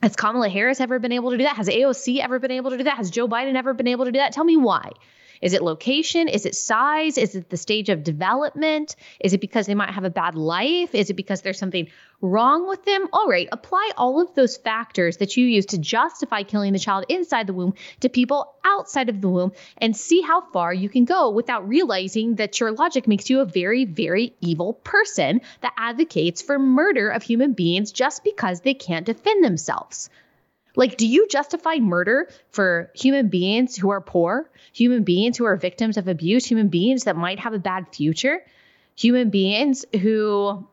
Has 0.00 0.14
Kamala 0.14 0.48
Harris 0.48 0.80
ever 0.80 0.98
been 1.00 1.12
able 1.12 1.32
to 1.32 1.36
do 1.36 1.44
that? 1.44 1.56
Has 1.56 1.68
AOC 1.68 2.20
ever 2.20 2.38
been 2.38 2.52
able 2.52 2.70
to 2.70 2.78
do 2.78 2.84
that? 2.84 2.96
Has 2.96 3.10
Joe 3.10 3.26
Biden 3.26 3.56
ever 3.56 3.74
been 3.74 3.88
able 3.88 4.04
to 4.04 4.12
do 4.12 4.20
that? 4.20 4.32
Tell 4.32 4.44
me 4.44 4.56
why. 4.56 4.92
Is 5.40 5.52
it 5.52 5.62
location? 5.62 6.28
Is 6.28 6.46
it 6.46 6.54
size? 6.54 7.18
Is 7.18 7.34
it 7.34 7.50
the 7.50 7.56
stage 7.56 7.88
of 7.88 8.02
development? 8.02 8.96
Is 9.20 9.32
it 9.32 9.40
because 9.40 9.66
they 9.66 9.74
might 9.74 9.90
have 9.90 10.04
a 10.04 10.10
bad 10.10 10.34
life? 10.34 10.94
Is 10.94 11.10
it 11.10 11.14
because 11.14 11.42
there's 11.42 11.58
something 11.58 11.88
wrong 12.20 12.68
with 12.68 12.84
them? 12.84 13.08
All 13.12 13.28
right, 13.28 13.48
apply 13.52 13.90
all 13.96 14.20
of 14.20 14.34
those 14.34 14.56
factors 14.56 15.18
that 15.18 15.36
you 15.36 15.46
use 15.46 15.66
to 15.66 15.78
justify 15.78 16.42
killing 16.42 16.72
the 16.72 16.78
child 16.78 17.04
inside 17.08 17.46
the 17.46 17.54
womb 17.54 17.74
to 18.00 18.08
people 18.08 18.54
outside 18.64 19.08
of 19.08 19.20
the 19.20 19.28
womb 19.28 19.52
and 19.78 19.96
see 19.96 20.20
how 20.20 20.40
far 20.40 20.72
you 20.72 20.88
can 20.88 21.04
go 21.04 21.30
without 21.30 21.68
realizing 21.68 22.36
that 22.36 22.60
your 22.60 22.72
logic 22.72 23.06
makes 23.06 23.30
you 23.30 23.40
a 23.40 23.44
very, 23.44 23.84
very 23.84 24.34
evil 24.40 24.74
person 24.74 25.40
that 25.60 25.74
advocates 25.76 26.42
for 26.42 26.58
murder 26.58 27.08
of 27.08 27.22
human 27.22 27.52
beings 27.52 27.92
just 27.92 28.24
because 28.24 28.60
they 28.60 28.74
can't 28.74 29.06
defend 29.06 29.44
themselves. 29.44 30.10
Like, 30.76 30.96
do 30.96 31.06
you 31.06 31.26
justify 31.28 31.76
murder 31.76 32.28
for 32.50 32.90
human 32.94 33.28
beings 33.28 33.76
who 33.76 33.90
are 33.90 34.00
poor, 34.00 34.50
human 34.72 35.02
beings 35.02 35.36
who 35.36 35.44
are 35.44 35.56
victims 35.56 35.96
of 35.96 36.08
abuse, 36.08 36.46
human 36.46 36.68
beings 36.68 37.04
that 37.04 37.16
might 37.16 37.40
have 37.40 37.52
a 37.52 37.58
bad 37.58 37.88
future, 37.92 38.44
human 38.94 39.30
beings 39.30 39.84
who 40.00 40.66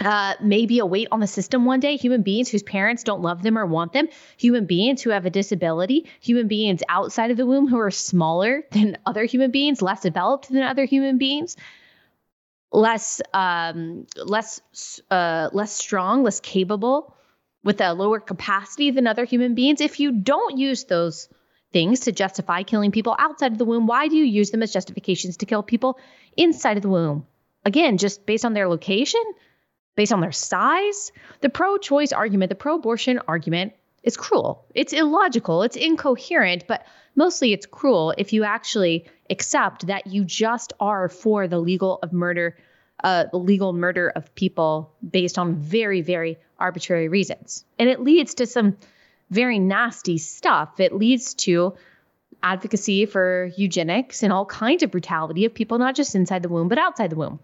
uh, 0.00 0.34
maybe 0.42 0.78
a 0.80 0.86
weight 0.86 1.08
on 1.12 1.20
the 1.20 1.26
system 1.26 1.64
one 1.64 1.80
day, 1.80 1.96
human 1.96 2.22
beings 2.22 2.48
whose 2.48 2.62
parents 2.62 3.04
don't 3.04 3.22
love 3.22 3.42
them 3.42 3.56
or 3.56 3.66
want 3.66 3.92
them, 3.92 4.08
human 4.36 4.66
beings 4.66 5.02
who 5.02 5.10
have 5.10 5.24
a 5.24 5.30
disability, 5.30 6.06
human 6.20 6.48
beings 6.48 6.82
outside 6.88 7.30
of 7.30 7.36
the 7.36 7.46
womb 7.46 7.68
who 7.68 7.78
are 7.78 7.90
smaller 7.90 8.64
than 8.72 8.98
other 9.06 9.24
human 9.24 9.50
beings, 9.50 9.80
less 9.82 10.00
developed 10.00 10.48
than 10.48 10.62
other 10.62 10.84
human 10.84 11.18
beings, 11.18 11.56
less 12.72 13.22
um, 13.32 14.06
less 14.16 14.60
uh, 15.10 15.48
less 15.52 15.72
strong, 15.72 16.22
less 16.22 16.40
capable 16.40 17.16
with 17.64 17.80
a 17.80 17.94
lower 17.94 18.20
capacity 18.20 18.90
than 18.90 19.06
other 19.06 19.24
human 19.24 19.54
beings, 19.54 19.80
if 19.80 19.98
you 19.98 20.12
don't 20.12 20.58
use 20.58 20.84
those 20.84 21.28
things 21.72 22.00
to 22.00 22.12
justify 22.12 22.62
killing 22.62 22.92
people 22.92 23.16
outside 23.18 23.52
of 23.52 23.58
the 23.58 23.64
womb, 23.64 23.86
why 23.86 24.06
do 24.06 24.16
you 24.16 24.24
use 24.24 24.50
them 24.50 24.62
as 24.62 24.72
justifications 24.72 25.38
to 25.38 25.46
kill 25.46 25.62
people 25.62 25.98
inside 26.36 26.76
of 26.76 26.82
the 26.82 26.88
womb? 26.88 27.26
Again, 27.64 27.98
just 27.98 28.26
based 28.26 28.44
on 28.44 28.52
their 28.52 28.68
location, 28.68 29.22
based 29.96 30.12
on 30.12 30.20
their 30.20 30.32
size. 30.32 31.10
The 31.40 31.48
pro 31.48 31.78
choice 31.78 32.12
argument, 32.12 32.50
the 32.50 32.54
pro 32.54 32.76
abortion 32.76 33.20
argument 33.26 33.72
is 34.02 34.16
cruel. 34.16 34.66
It's 34.74 34.92
illogical, 34.92 35.62
it's 35.62 35.76
incoherent, 35.76 36.66
but 36.68 36.84
mostly 37.16 37.52
it's 37.52 37.66
cruel 37.66 38.14
if 38.16 38.32
you 38.32 38.44
actually 38.44 39.06
accept 39.30 39.86
that 39.86 40.06
you 40.06 40.24
just 40.24 40.74
are 40.78 41.08
for 41.08 41.48
the 41.48 41.58
legal 41.58 41.98
of 42.02 42.12
murder 42.12 42.56
uh, 43.04 43.26
legal 43.32 43.72
murder 43.74 44.08
of 44.08 44.34
people 44.34 44.90
based 45.08 45.38
on 45.38 45.54
very, 45.56 46.00
very 46.00 46.38
arbitrary 46.58 47.08
reasons. 47.08 47.64
And 47.78 47.88
it 47.90 48.00
leads 48.00 48.36
to 48.36 48.46
some 48.46 48.78
very 49.30 49.58
nasty 49.58 50.16
stuff. 50.18 50.80
It 50.80 50.94
leads 50.94 51.34
to 51.34 51.74
advocacy 52.42 53.04
for 53.06 53.50
eugenics 53.56 54.22
and 54.22 54.32
all 54.32 54.46
kinds 54.46 54.82
of 54.82 54.90
brutality 54.90 55.44
of 55.44 55.54
people, 55.54 55.78
not 55.78 55.94
just 55.94 56.14
inside 56.14 56.42
the 56.42 56.48
womb, 56.48 56.68
but 56.68 56.78
outside 56.78 57.10
the 57.10 57.16
womb. 57.16 57.40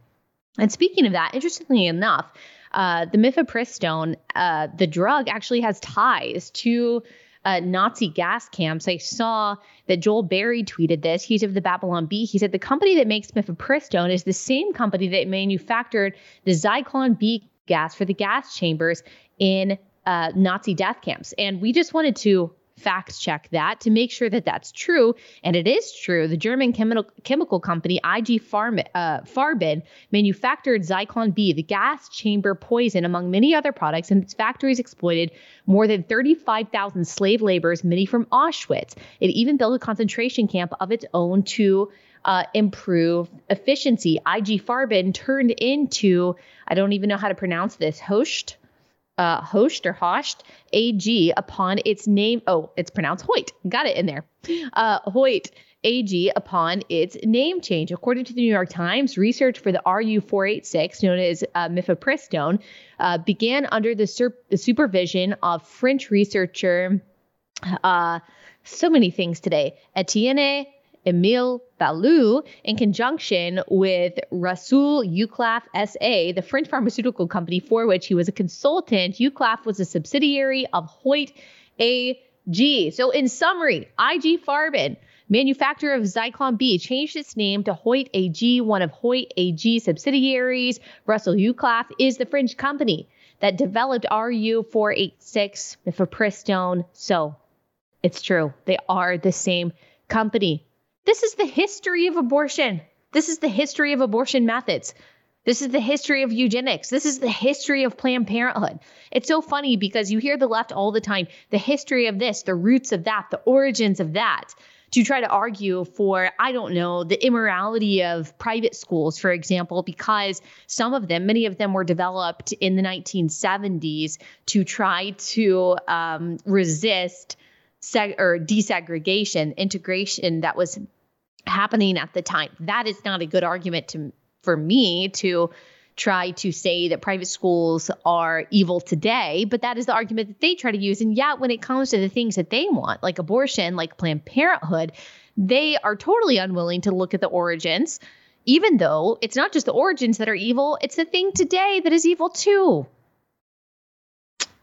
And 0.58 0.72
speaking 0.72 1.06
of 1.06 1.12
that, 1.12 1.34
interestingly 1.34 1.86
enough, 1.86 2.26
uh, 2.72 3.04
the 3.06 3.18
mifepristone, 3.18 4.16
uh, 4.34 4.68
the 4.74 4.86
drug 4.86 5.28
actually 5.28 5.60
has 5.60 5.78
ties 5.80 6.50
to 6.50 7.02
uh, 7.44 7.60
Nazi 7.60 8.08
gas 8.08 8.48
camps. 8.48 8.86
I 8.88 8.98
saw 8.98 9.56
that 9.86 9.98
Joel 9.98 10.22
Berry 10.22 10.62
tweeted 10.62 11.02
this. 11.02 11.22
He's 11.22 11.42
of 11.42 11.54
the 11.54 11.60
Babylon 11.60 12.06
Bee. 12.06 12.24
He 12.24 12.38
said 12.38 12.52
the 12.52 12.58
company 12.58 12.96
that 12.96 13.06
makes 13.06 13.30
mifepristone 13.30 14.12
is 14.12 14.24
the 14.24 14.32
same 14.32 14.72
company 14.72 15.08
that 15.08 15.28
manufactured 15.28 16.16
the 16.44 16.52
Zyklon 16.52 17.18
B 17.18 17.48
gas 17.66 17.94
for 17.94 18.04
the 18.04 18.14
gas 18.14 18.56
chambers 18.56 19.02
in 19.38 19.78
uh, 20.06 20.32
Nazi 20.34 20.74
death 20.74 21.00
camps. 21.02 21.32
And 21.38 21.60
we 21.60 21.72
just 21.72 21.94
wanted 21.94 22.16
to 22.16 22.52
fact 22.80 23.20
check 23.20 23.48
that 23.52 23.80
to 23.80 23.90
make 23.90 24.10
sure 24.10 24.28
that 24.28 24.44
that's 24.44 24.72
true. 24.72 25.14
And 25.44 25.54
it 25.54 25.66
is 25.66 25.92
true. 25.92 26.26
The 26.28 26.36
German 26.36 26.72
chemical, 26.72 27.04
chemical 27.24 27.60
company 27.60 28.00
IG 28.04 28.42
Farm, 28.42 28.80
uh, 28.94 29.20
Farben 29.20 29.82
manufactured 30.10 30.82
Zyklon 30.82 31.34
B, 31.34 31.52
the 31.52 31.62
gas 31.62 32.08
chamber 32.08 32.54
poison, 32.54 33.04
among 33.04 33.30
many 33.30 33.54
other 33.54 33.72
products, 33.72 34.10
and 34.10 34.22
its 34.22 34.34
factories 34.34 34.78
exploited 34.78 35.30
more 35.66 35.86
than 35.86 36.02
35,000 36.02 37.06
slave 37.06 37.42
laborers, 37.42 37.84
many 37.84 38.06
from 38.06 38.24
Auschwitz. 38.26 38.94
It 39.20 39.30
even 39.30 39.56
built 39.56 39.74
a 39.74 39.78
concentration 39.78 40.48
camp 40.48 40.72
of 40.80 40.92
its 40.92 41.04
own 41.14 41.42
to 41.42 41.90
uh, 42.24 42.44
improve 42.54 43.28
efficiency. 43.48 44.16
IG 44.16 44.64
Farben 44.64 45.14
turned 45.14 45.50
into, 45.52 46.36
I 46.66 46.74
don't 46.74 46.92
even 46.92 47.08
know 47.08 47.16
how 47.16 47.28
to 47.28 47.34
pronounce 47.34 47.76
this, 47.76 47.98
uh, 49.20 49.44
or 49.84 49.92
Hosht 49.92 50.42
AG 50.72 51.32
upon 51.36 51.78
its 51.84 52.06
name. 52.06 52.40
Oh, 52.46 52.70
it's 52.76 52.90
pronounced 52.90 53.26
Hoyt. 53.26 53.52
Got 53.68 53.86
it 53.86 53.96
in 53.96 54.06
there. 54.06 54.24
Uh, 54.72 55.00
Hoyt 55.00 55.50
AG 55.84 56.32
upon 56.34 56.82
its 56.88 57.18
name 57.22 57.60
change. 57.60 57.92
According 57.92 58.24
to 58.24 58.32
the 58.32 58.40
New 58.40 58.52
York 58.52 58.70
Times, 58.70 59.18
research 59.18 59.58
for 59.58 59.72
the 59.72 59.82
RU486, 59.84 61.02
known 61.02 61.18
as 61.18 61.44
uh, 61.54 61.68
mifepristone, 61.68 62.60
uh, 62.98 63.18
began 63.18 63.66
under 63.70 63.94
the, 63.94 64.06
sur- 64.06 64.36
the, 64.48 64.56
supervision 64.56 65.34
of 65.42 65.66
French 65.66 66.10
researcher. 66.10 67.02
Uh, 67.84 68.20
so 68.64 68.88
many 68.88 69.10
things 69.10 69.40
today. 69.40 69.76
Etienne 69.94 70.64
Emile 71.06 71.62
Baulieu 71.80 72.46
in 72.64 72.76
conjunction 72.76 73.60
with 73.68 74.18
Roussel 74.30 75.02
Uclaf 75.02 75.62
SA, 75.74 76.32
the 76.34 76.44
French 76.46 76.68
pharmaceutical 76.68 77.26
company 77.26 77.60
for 77.60 77.86
which 77.86 78.06
he 78.06 78.14
was 78.14 78.28
a 78.28 78.32
consultant. 78.32 79.16
Uclaf 79.16 79.64
was 79.64 79.80
a 79.80 79.84
subsidiary 79.84 80.66
of 80.72 80.86
Hoyt 80.86 81.32
AG. 81.78 82.90
So, 82.90 83.10
in 83.10 83.28
summary, 83.28 83.88
IG 83.98 84.44
Farben, 84.44 84.96
manufacturer 85.28 85.94
of 85.94 86.02
Zyklon 86.02 86.58
B, 86.58 86.78
changed 86.78 87.16
its 87.16 87.36
name 87.36 87.64
to 87.64 87.72
Hoyt 87.72 88.10
AG, 88.12 88.60
one 88.60 88.82
of 88.82 88.90
Hoyt 88.90 89.32
AG 89.36 89.78
subsidiaries. 89.78 90.80
Roussel 91.06 91.34
Uclaf 91.34 91.86
is 91.98 92.18
the 92.18 92.26
French 92.26 92.56
company 92.56 93.08
that 93.40 93.56
developed 93.56 94.06
RU486 94.10 95.76
mifepristone. 95.86 96.84
So, 96.92 97.36
it's 98.02 98.20
true. 98.20 98.52
They 98.66 98.78
are 98.88 99.16
the 99.16 99.32
same 99.32 99.72
company. 100.08 100.66
This 101.04 101.22
is 101.22 101.34
the 101.34 101.46
history 101.46 102.06
of 102.06 102.16
abortion. 102.16 102.82
This 103.12 103.28
is 103.28 103.38
the 103.38 103.48
history 103.48 103.92
of 103.92 104.00
abortion 104.00 104.46
methods. 104.46 104.94
This 105.44 105.62
is 105.62 105.68
the 105.68 105.80
history 105.80 106.22
of 106.22 106.32
eugenics. 106.32 106.90
This 106.90 107.06
is 107.06 107.18
the 107.18 107.30
history 107.30 107.84
of 107.84 107.96
Planned 107.96 108.26
Parenthood. 108.26 108.80
It's 109.10 109.26
so 109.26 109.40
funny 109.40 109.76
because 109.76 110.12
you 110.12 110.18
hear 110.18 110.36
the 110.36 110.46
left 110.46 110.70
all 110.70 110.92
the 110.92 111.00
time 111.00 111.28
the 111.48 111.58
history 111.58 112.08
of 112.08 112.18
this, 112.18 112.42
the 112.42 112.54
roots 112.54 112.92
of 112.92 113.04
that, 113.04 113.28
the 113.30 113.40
origins 113.46 114.00
of 114.00 114.12
that, 114.12 114.54
to 114.90 115.02
try 115.02 115.20
to 115.20 115.28
argue 115.28 115.84
for, 115.84 116.30
I 116.38 116.52
don't 116.52 116.74
know, 116.74 117.04
the 117.04 117.24
immorality 117.24 118.04
of 118.04 118.36
private 118.38 118.74
schools, 118.74 119.18
for 119.18 119.30
example, 119.30 119.82
because 119.82 120.42
some 120.66 120.92
of 120.92 121.08
them, 121.08 121.26
many 121.26 121.46
of 121.46 121.56
them 121.56 121.72
were 121.72 121.84
developed 121.84 122.52
in 122.52 122.76
the 122.76 122.82
1970s 122.82 124.18
to 124.46 124.64
try 124.64 125.10
to 125.10 125.78
um, 125.88 126.38
resist 126.44 127.36
seg- 127.82 128.18
or 128.18 128.38
desegregation, 128.38 129.56
integration 129.56 130.42
that 130.42 130.56
was 130.56 130.78
happening 131.46 131.98
at 131.98 132.12
the 132.12 132.22
time. 132.22 132.50
That 132.60 132.86
is 132.86 133.04
not 133.04 133.22
a 133.22 133.26
good 133.26 133.44
argument 133.44 133.88
to 133.88 134.12
for 134.42 134.56
me 134.56 135.08
to 135.08 135.50
try 135.96 136.30
to 136.30 136.50
say 136.50 136.88
that 136.88 137.02
private 137.02 137.26
schools 137.26 137.90
are 138.06 138.46
evil 138.50 138.80
today, 138.80 139.44
but 139.44 139.62
that 139.62 139.76
is 139.76 139.86
the 139.86 139.92
argument 139.92 140.28
that 140.28 140.40
they 140.40 140.54
try 140.54 140.70
to 140.72 140.78
use. 140.78 141.00
And 141.00 141.14
yet, 141.14 141.40
when 141.40 141.50
it 141.50 141.60
comes 141.60 141.90
to 141.90 141.98
the 141.98 142.08
things 142.08 142.36
that 142.36 142.48
they 142.48 142.66
want, 142.70 143.02
like 143.02 143.18
abortion, 143.18 143.76
like 143.76 143.98
Planned 143.98 144.24
Parenthood, 144.24 144.92
they 145.36 145.76
are 145.76 145.96
totally 145.96 146.38
unwilling 146.38 146.82
to 146.82 146.90
look 146.90 147.12
at 147.12 147.20
the 147.20 147.26
origins, 147.26 148.00
even 148.46 148.78
though 148.78 149.18
it's 149.20 149.36
not 149.36 149.52
just 149.52 149.66
the 149.66 149.72
origins 149.72 150.18
that 150.18 150.28
are 150.28 150.34
evil, 150.34 150.78
it's 150.80 150.96
the 150.96 151.04
thing 151.04 151.32
today 151.32 151.80
that 151.84 151.92
is 151.92 152.06
evil 152.06 152.30
too. 152.30 152.86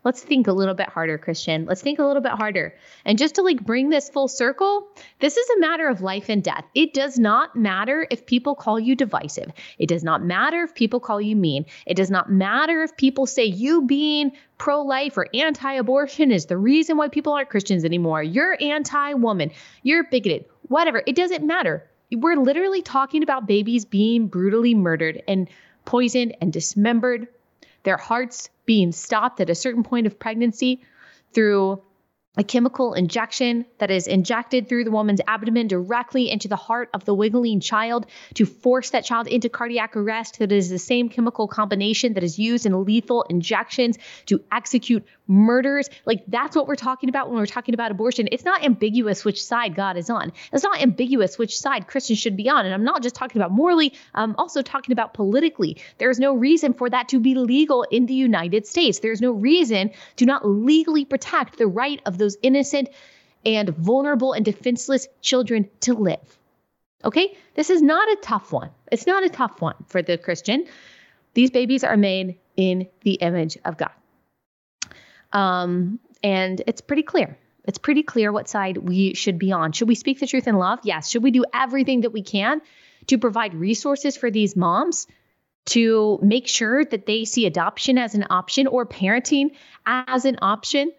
Let's 0.07 0.23
think 0.23 0.47
a 0.47 0.53
little 0.53 0.73
bit 0.73 0.87
harder, 0.87 1.17
Christian. 1.17 1.65
Let's 1.65 1.81
think 1.81 1.99
a 1.99 2.05
little 2.05 2.21
bit 2.21 2.31
harder. 2.31 2.73
And 3.03 3.17
just 3.17 3.35
to 3.35 3.41
like 3.41 3.65
bring 3.65 3.89
this 3.89 4.09
full 4.09 4.29
circle, 4.29 4.87
this 5.19 5.35
is 5.35 5.49
a 5.49 5.59
matter 5.59 5.89
of 5.89 5.99
life 5.99 6.29
and 6.29 6.41
death. 6.41 6.63
It 6.73 6.93
does 6.93 7.19
not 7.19 7.57
matter 7.57 8.07
if 8.09 8.25
people 8.25 8.55
call 8.55 8.79
you 8.79 8.95
divisive. 8.95 9.51
It 9.77 9.89
does 9.89 10.05
not 10.05 10.23
matter 10.23 10.63
if 10.63 10.73
people 10.73 11.01
call 11.01 11.19
you 11.19 11.35
mean. 11.35 11.65
It 11.85 11.97
does 11.97 12.09
not 12.09 12.31
matter 12.31 12.83
if 12.83 12.95
people 12.95 13.25
say 13.25 13.43
you 13.43 13.81
being 13.81 14.31
pro 14.57 14.81
life 14.81 15.17
or 15.17 15.27
anti 15.33 15.73
abortion 15.73 16.31
is 16.31 16.45
the 16.45 16.55
reason 16.55 16.95
why 16.95 17.09
people 17.09 17.33
aren't 17.33 17.49
Christians 17.49 17.83
anymore. 17.83 18.23
You're 18.23 18.55
anti 18.61 19.13
woman. 19.15 19.51
You're 19.83 20.05
bigoted. 20.05 20.45
Whatever. 20.69 21.03
It 21.05 21.17
doesn't 21.17 21.45
matter. 21.45 21.85
We're 22.13 22.37
literally 22.37 22.81
talking 22.81 23.23
about 23.23 23.45
babies 23.45 23.83
being 23.83 24.29
brutally 24.29 24.73
murdered 24.73 25.21
and 25.27 25.49
poisoned 25.83 26.37
and 26.39 26.53
dismembered 26.53 27.27
their 27.83 27.97
hearts 27.97 28.49
being 28.65 28.91
stopped 28.91 29.39
at 29.39 29.49
a 29.49 29.55
certain 29.55 29.83
point 29.83 30.07
of 30.07 30.19
pregnancy 30.19 30.81
through 31.33 31.81
a 32.37 32.43
chemical 32.43 32.93
injection 32.93 33.65
that 33.79 33.91
is 33.91 34.07
injected 34.07 34.69
through 34.69 34.83
the 34.83 34.91
woman's 34.91 35.21
abdomen 35.27 35.67
directly 35.67 36.29
into 36.29 36.47
the 36.47 36.55
heart 36.55 36.89
of 36.93 37.03
the 37.03 37.13
wiggling 37.13 37.59
child 37.59 38.05
to 38.35 38.45
force 38.45 38.91
that 38.91 39.03
child 39.03 39.27
into 39.27 39.49
cardiac 39.49 39.95
arrest. 39.95 40.39
That 40.39 40.51
is 40.51 40.69
the 40.69 40.79
same 40.79 41.09
chemical 41.09 41.47
combination 41.47 42.13
that 42.13 42.23
is 42.23 42.37
used 42.37 42.65
in 42.65 42.85
lethal 42.85 43.23
injections 43.23 43.97
to 44.27 44.43
execute 44.51 45.05
murders. 45.27 45.89
Like 46.05 46.23
that's 46.27 46.55
what 46.55 46.67
we're 46.67 46.75
talking 46.75 47.09
about 47.09 47.29
when 47.29 47.37
we're 47.37 47.45
talking 47.45 47.73
about 47.73 47.91
abortion. 47.91 48.29
It's 48.31 48.45
not 48.45 48.63
ambiguous 48.63 49.25
which 49.25 49.43
side 49.43 49.75
God 49.75 49.97
is 49.97 50.09
on. 50.09 50.31
It's 50.53 50.63
not 50.63 50.81
ambiguous 50.81 51.37
which 51.37 51.57
side 51.57 51.87
Christians 51.87 52.19
should 52.19 52.37
be 52.37 52.49
on. 52.49 52.65
And 52.65 52.73
I'm 52.73 52.83
not 52.83 53.03
just 53.03 53.15
talking 53.15 53.41
about 53.41 53.51
morally, 53.51 53.93
I'm 54.13 54.35
also 54.37 54.61
talking 54.61 54.93
about 54.93 55.13
politically. 55.13 55.77
There's 55.97 56.19
no 56.19 56.33
reason 56.35 56.73
for 56.73 56.89
that 56.89 57.09
to 57.09 57.19
be 57.19 57.35
legal 57.35 57.83
in 57.83 58.05
the 58.05 58.13
United 58.13 58.67
States. 58.67 58.99
There's 58.99 59.21
no 59.21 59.31
reason 59.31 59.91
to 60.17 60.25
not 60.25 60.47
legally 60.47 61.03
protect 61.03 61.57
the 61.57 61.67
right 61.67 62.01
of 62.05 62.17
those 62.17 62.26
innocent 62.41 62.89
and 63.45 63.69
vulnerable 63.69 64.33
and 64.33 64.43
defenseless 64.43 65.07
children 65.21 65.69
to 65.81 65.93
live. 65.93 66.37
Okay? 67.05 67.37
This 67.55 67.69
is 67.69 67.81
not 67.81 68.09
a 68.09 68.17
tough 68.21 68.51
one. 68.51 68.71
It's 68.91 69.07
not 69.07 69.23
a 69.23 69.29
tough 69.29 69.61
one 69.61 69.75
for 69.87 70.01
the 70.01 70.17
Christian. 70.17 70.65
These 71.33 71.51
babies 71.51 71.83
are 71.83 71.97
made 71.97 72.37
in 72.55 72.87
the 73.01 73.13
image 73.13 73.57
of 73.63 73.77
God. 73.77 73.91
Um, 75.31 75.99
and 76.23 76.61
it's 76.65 76.81
pretty 76.81 77.03
clear. 77.03 77.37
It's 77.65 77.77
pretty 77.77 78.03
clear 78.03 78.31
what 78.31 78.47
side 78.47 78.77
we 78.77 79.13
should 79.13 79.37
be 79.37 79.51
on. 79.51 79.73
Should 79.73 79.87
we 79.87 79.95
speak 79.95 80.19
the 80.19 80.27
truth 80.27 80.47
in 80.47 80.55
love? 80.55 80.79
Yes. 80.83 81.09
Should 81.09 81.23
we 81.23 81.31
do 81.31 81.45
everything 81.53 82.01
that 82.01 82.11
we 82.11 82.23
can 82.23 82.61
to 83.07 83.17
provide 83.17 83.53
resources 83.53 84.17
for 84.17 84.31
these 84.31 84.55
moms 84.55 85.05
to 85.65 86.17
make 86.21 86.47
sure 86.47 86.83
that 86.85 87.05
they 87.05 87.25
see 87.25 87.45
adoption 87.45 87.97
as 87.97 88.15
an 88.15 88.25
option 88.29 88.67
or 88.67 88.85
parenting 88.85 89.51
as 89.85 90.25
an 90.25 90.37
option? 90.41 90.91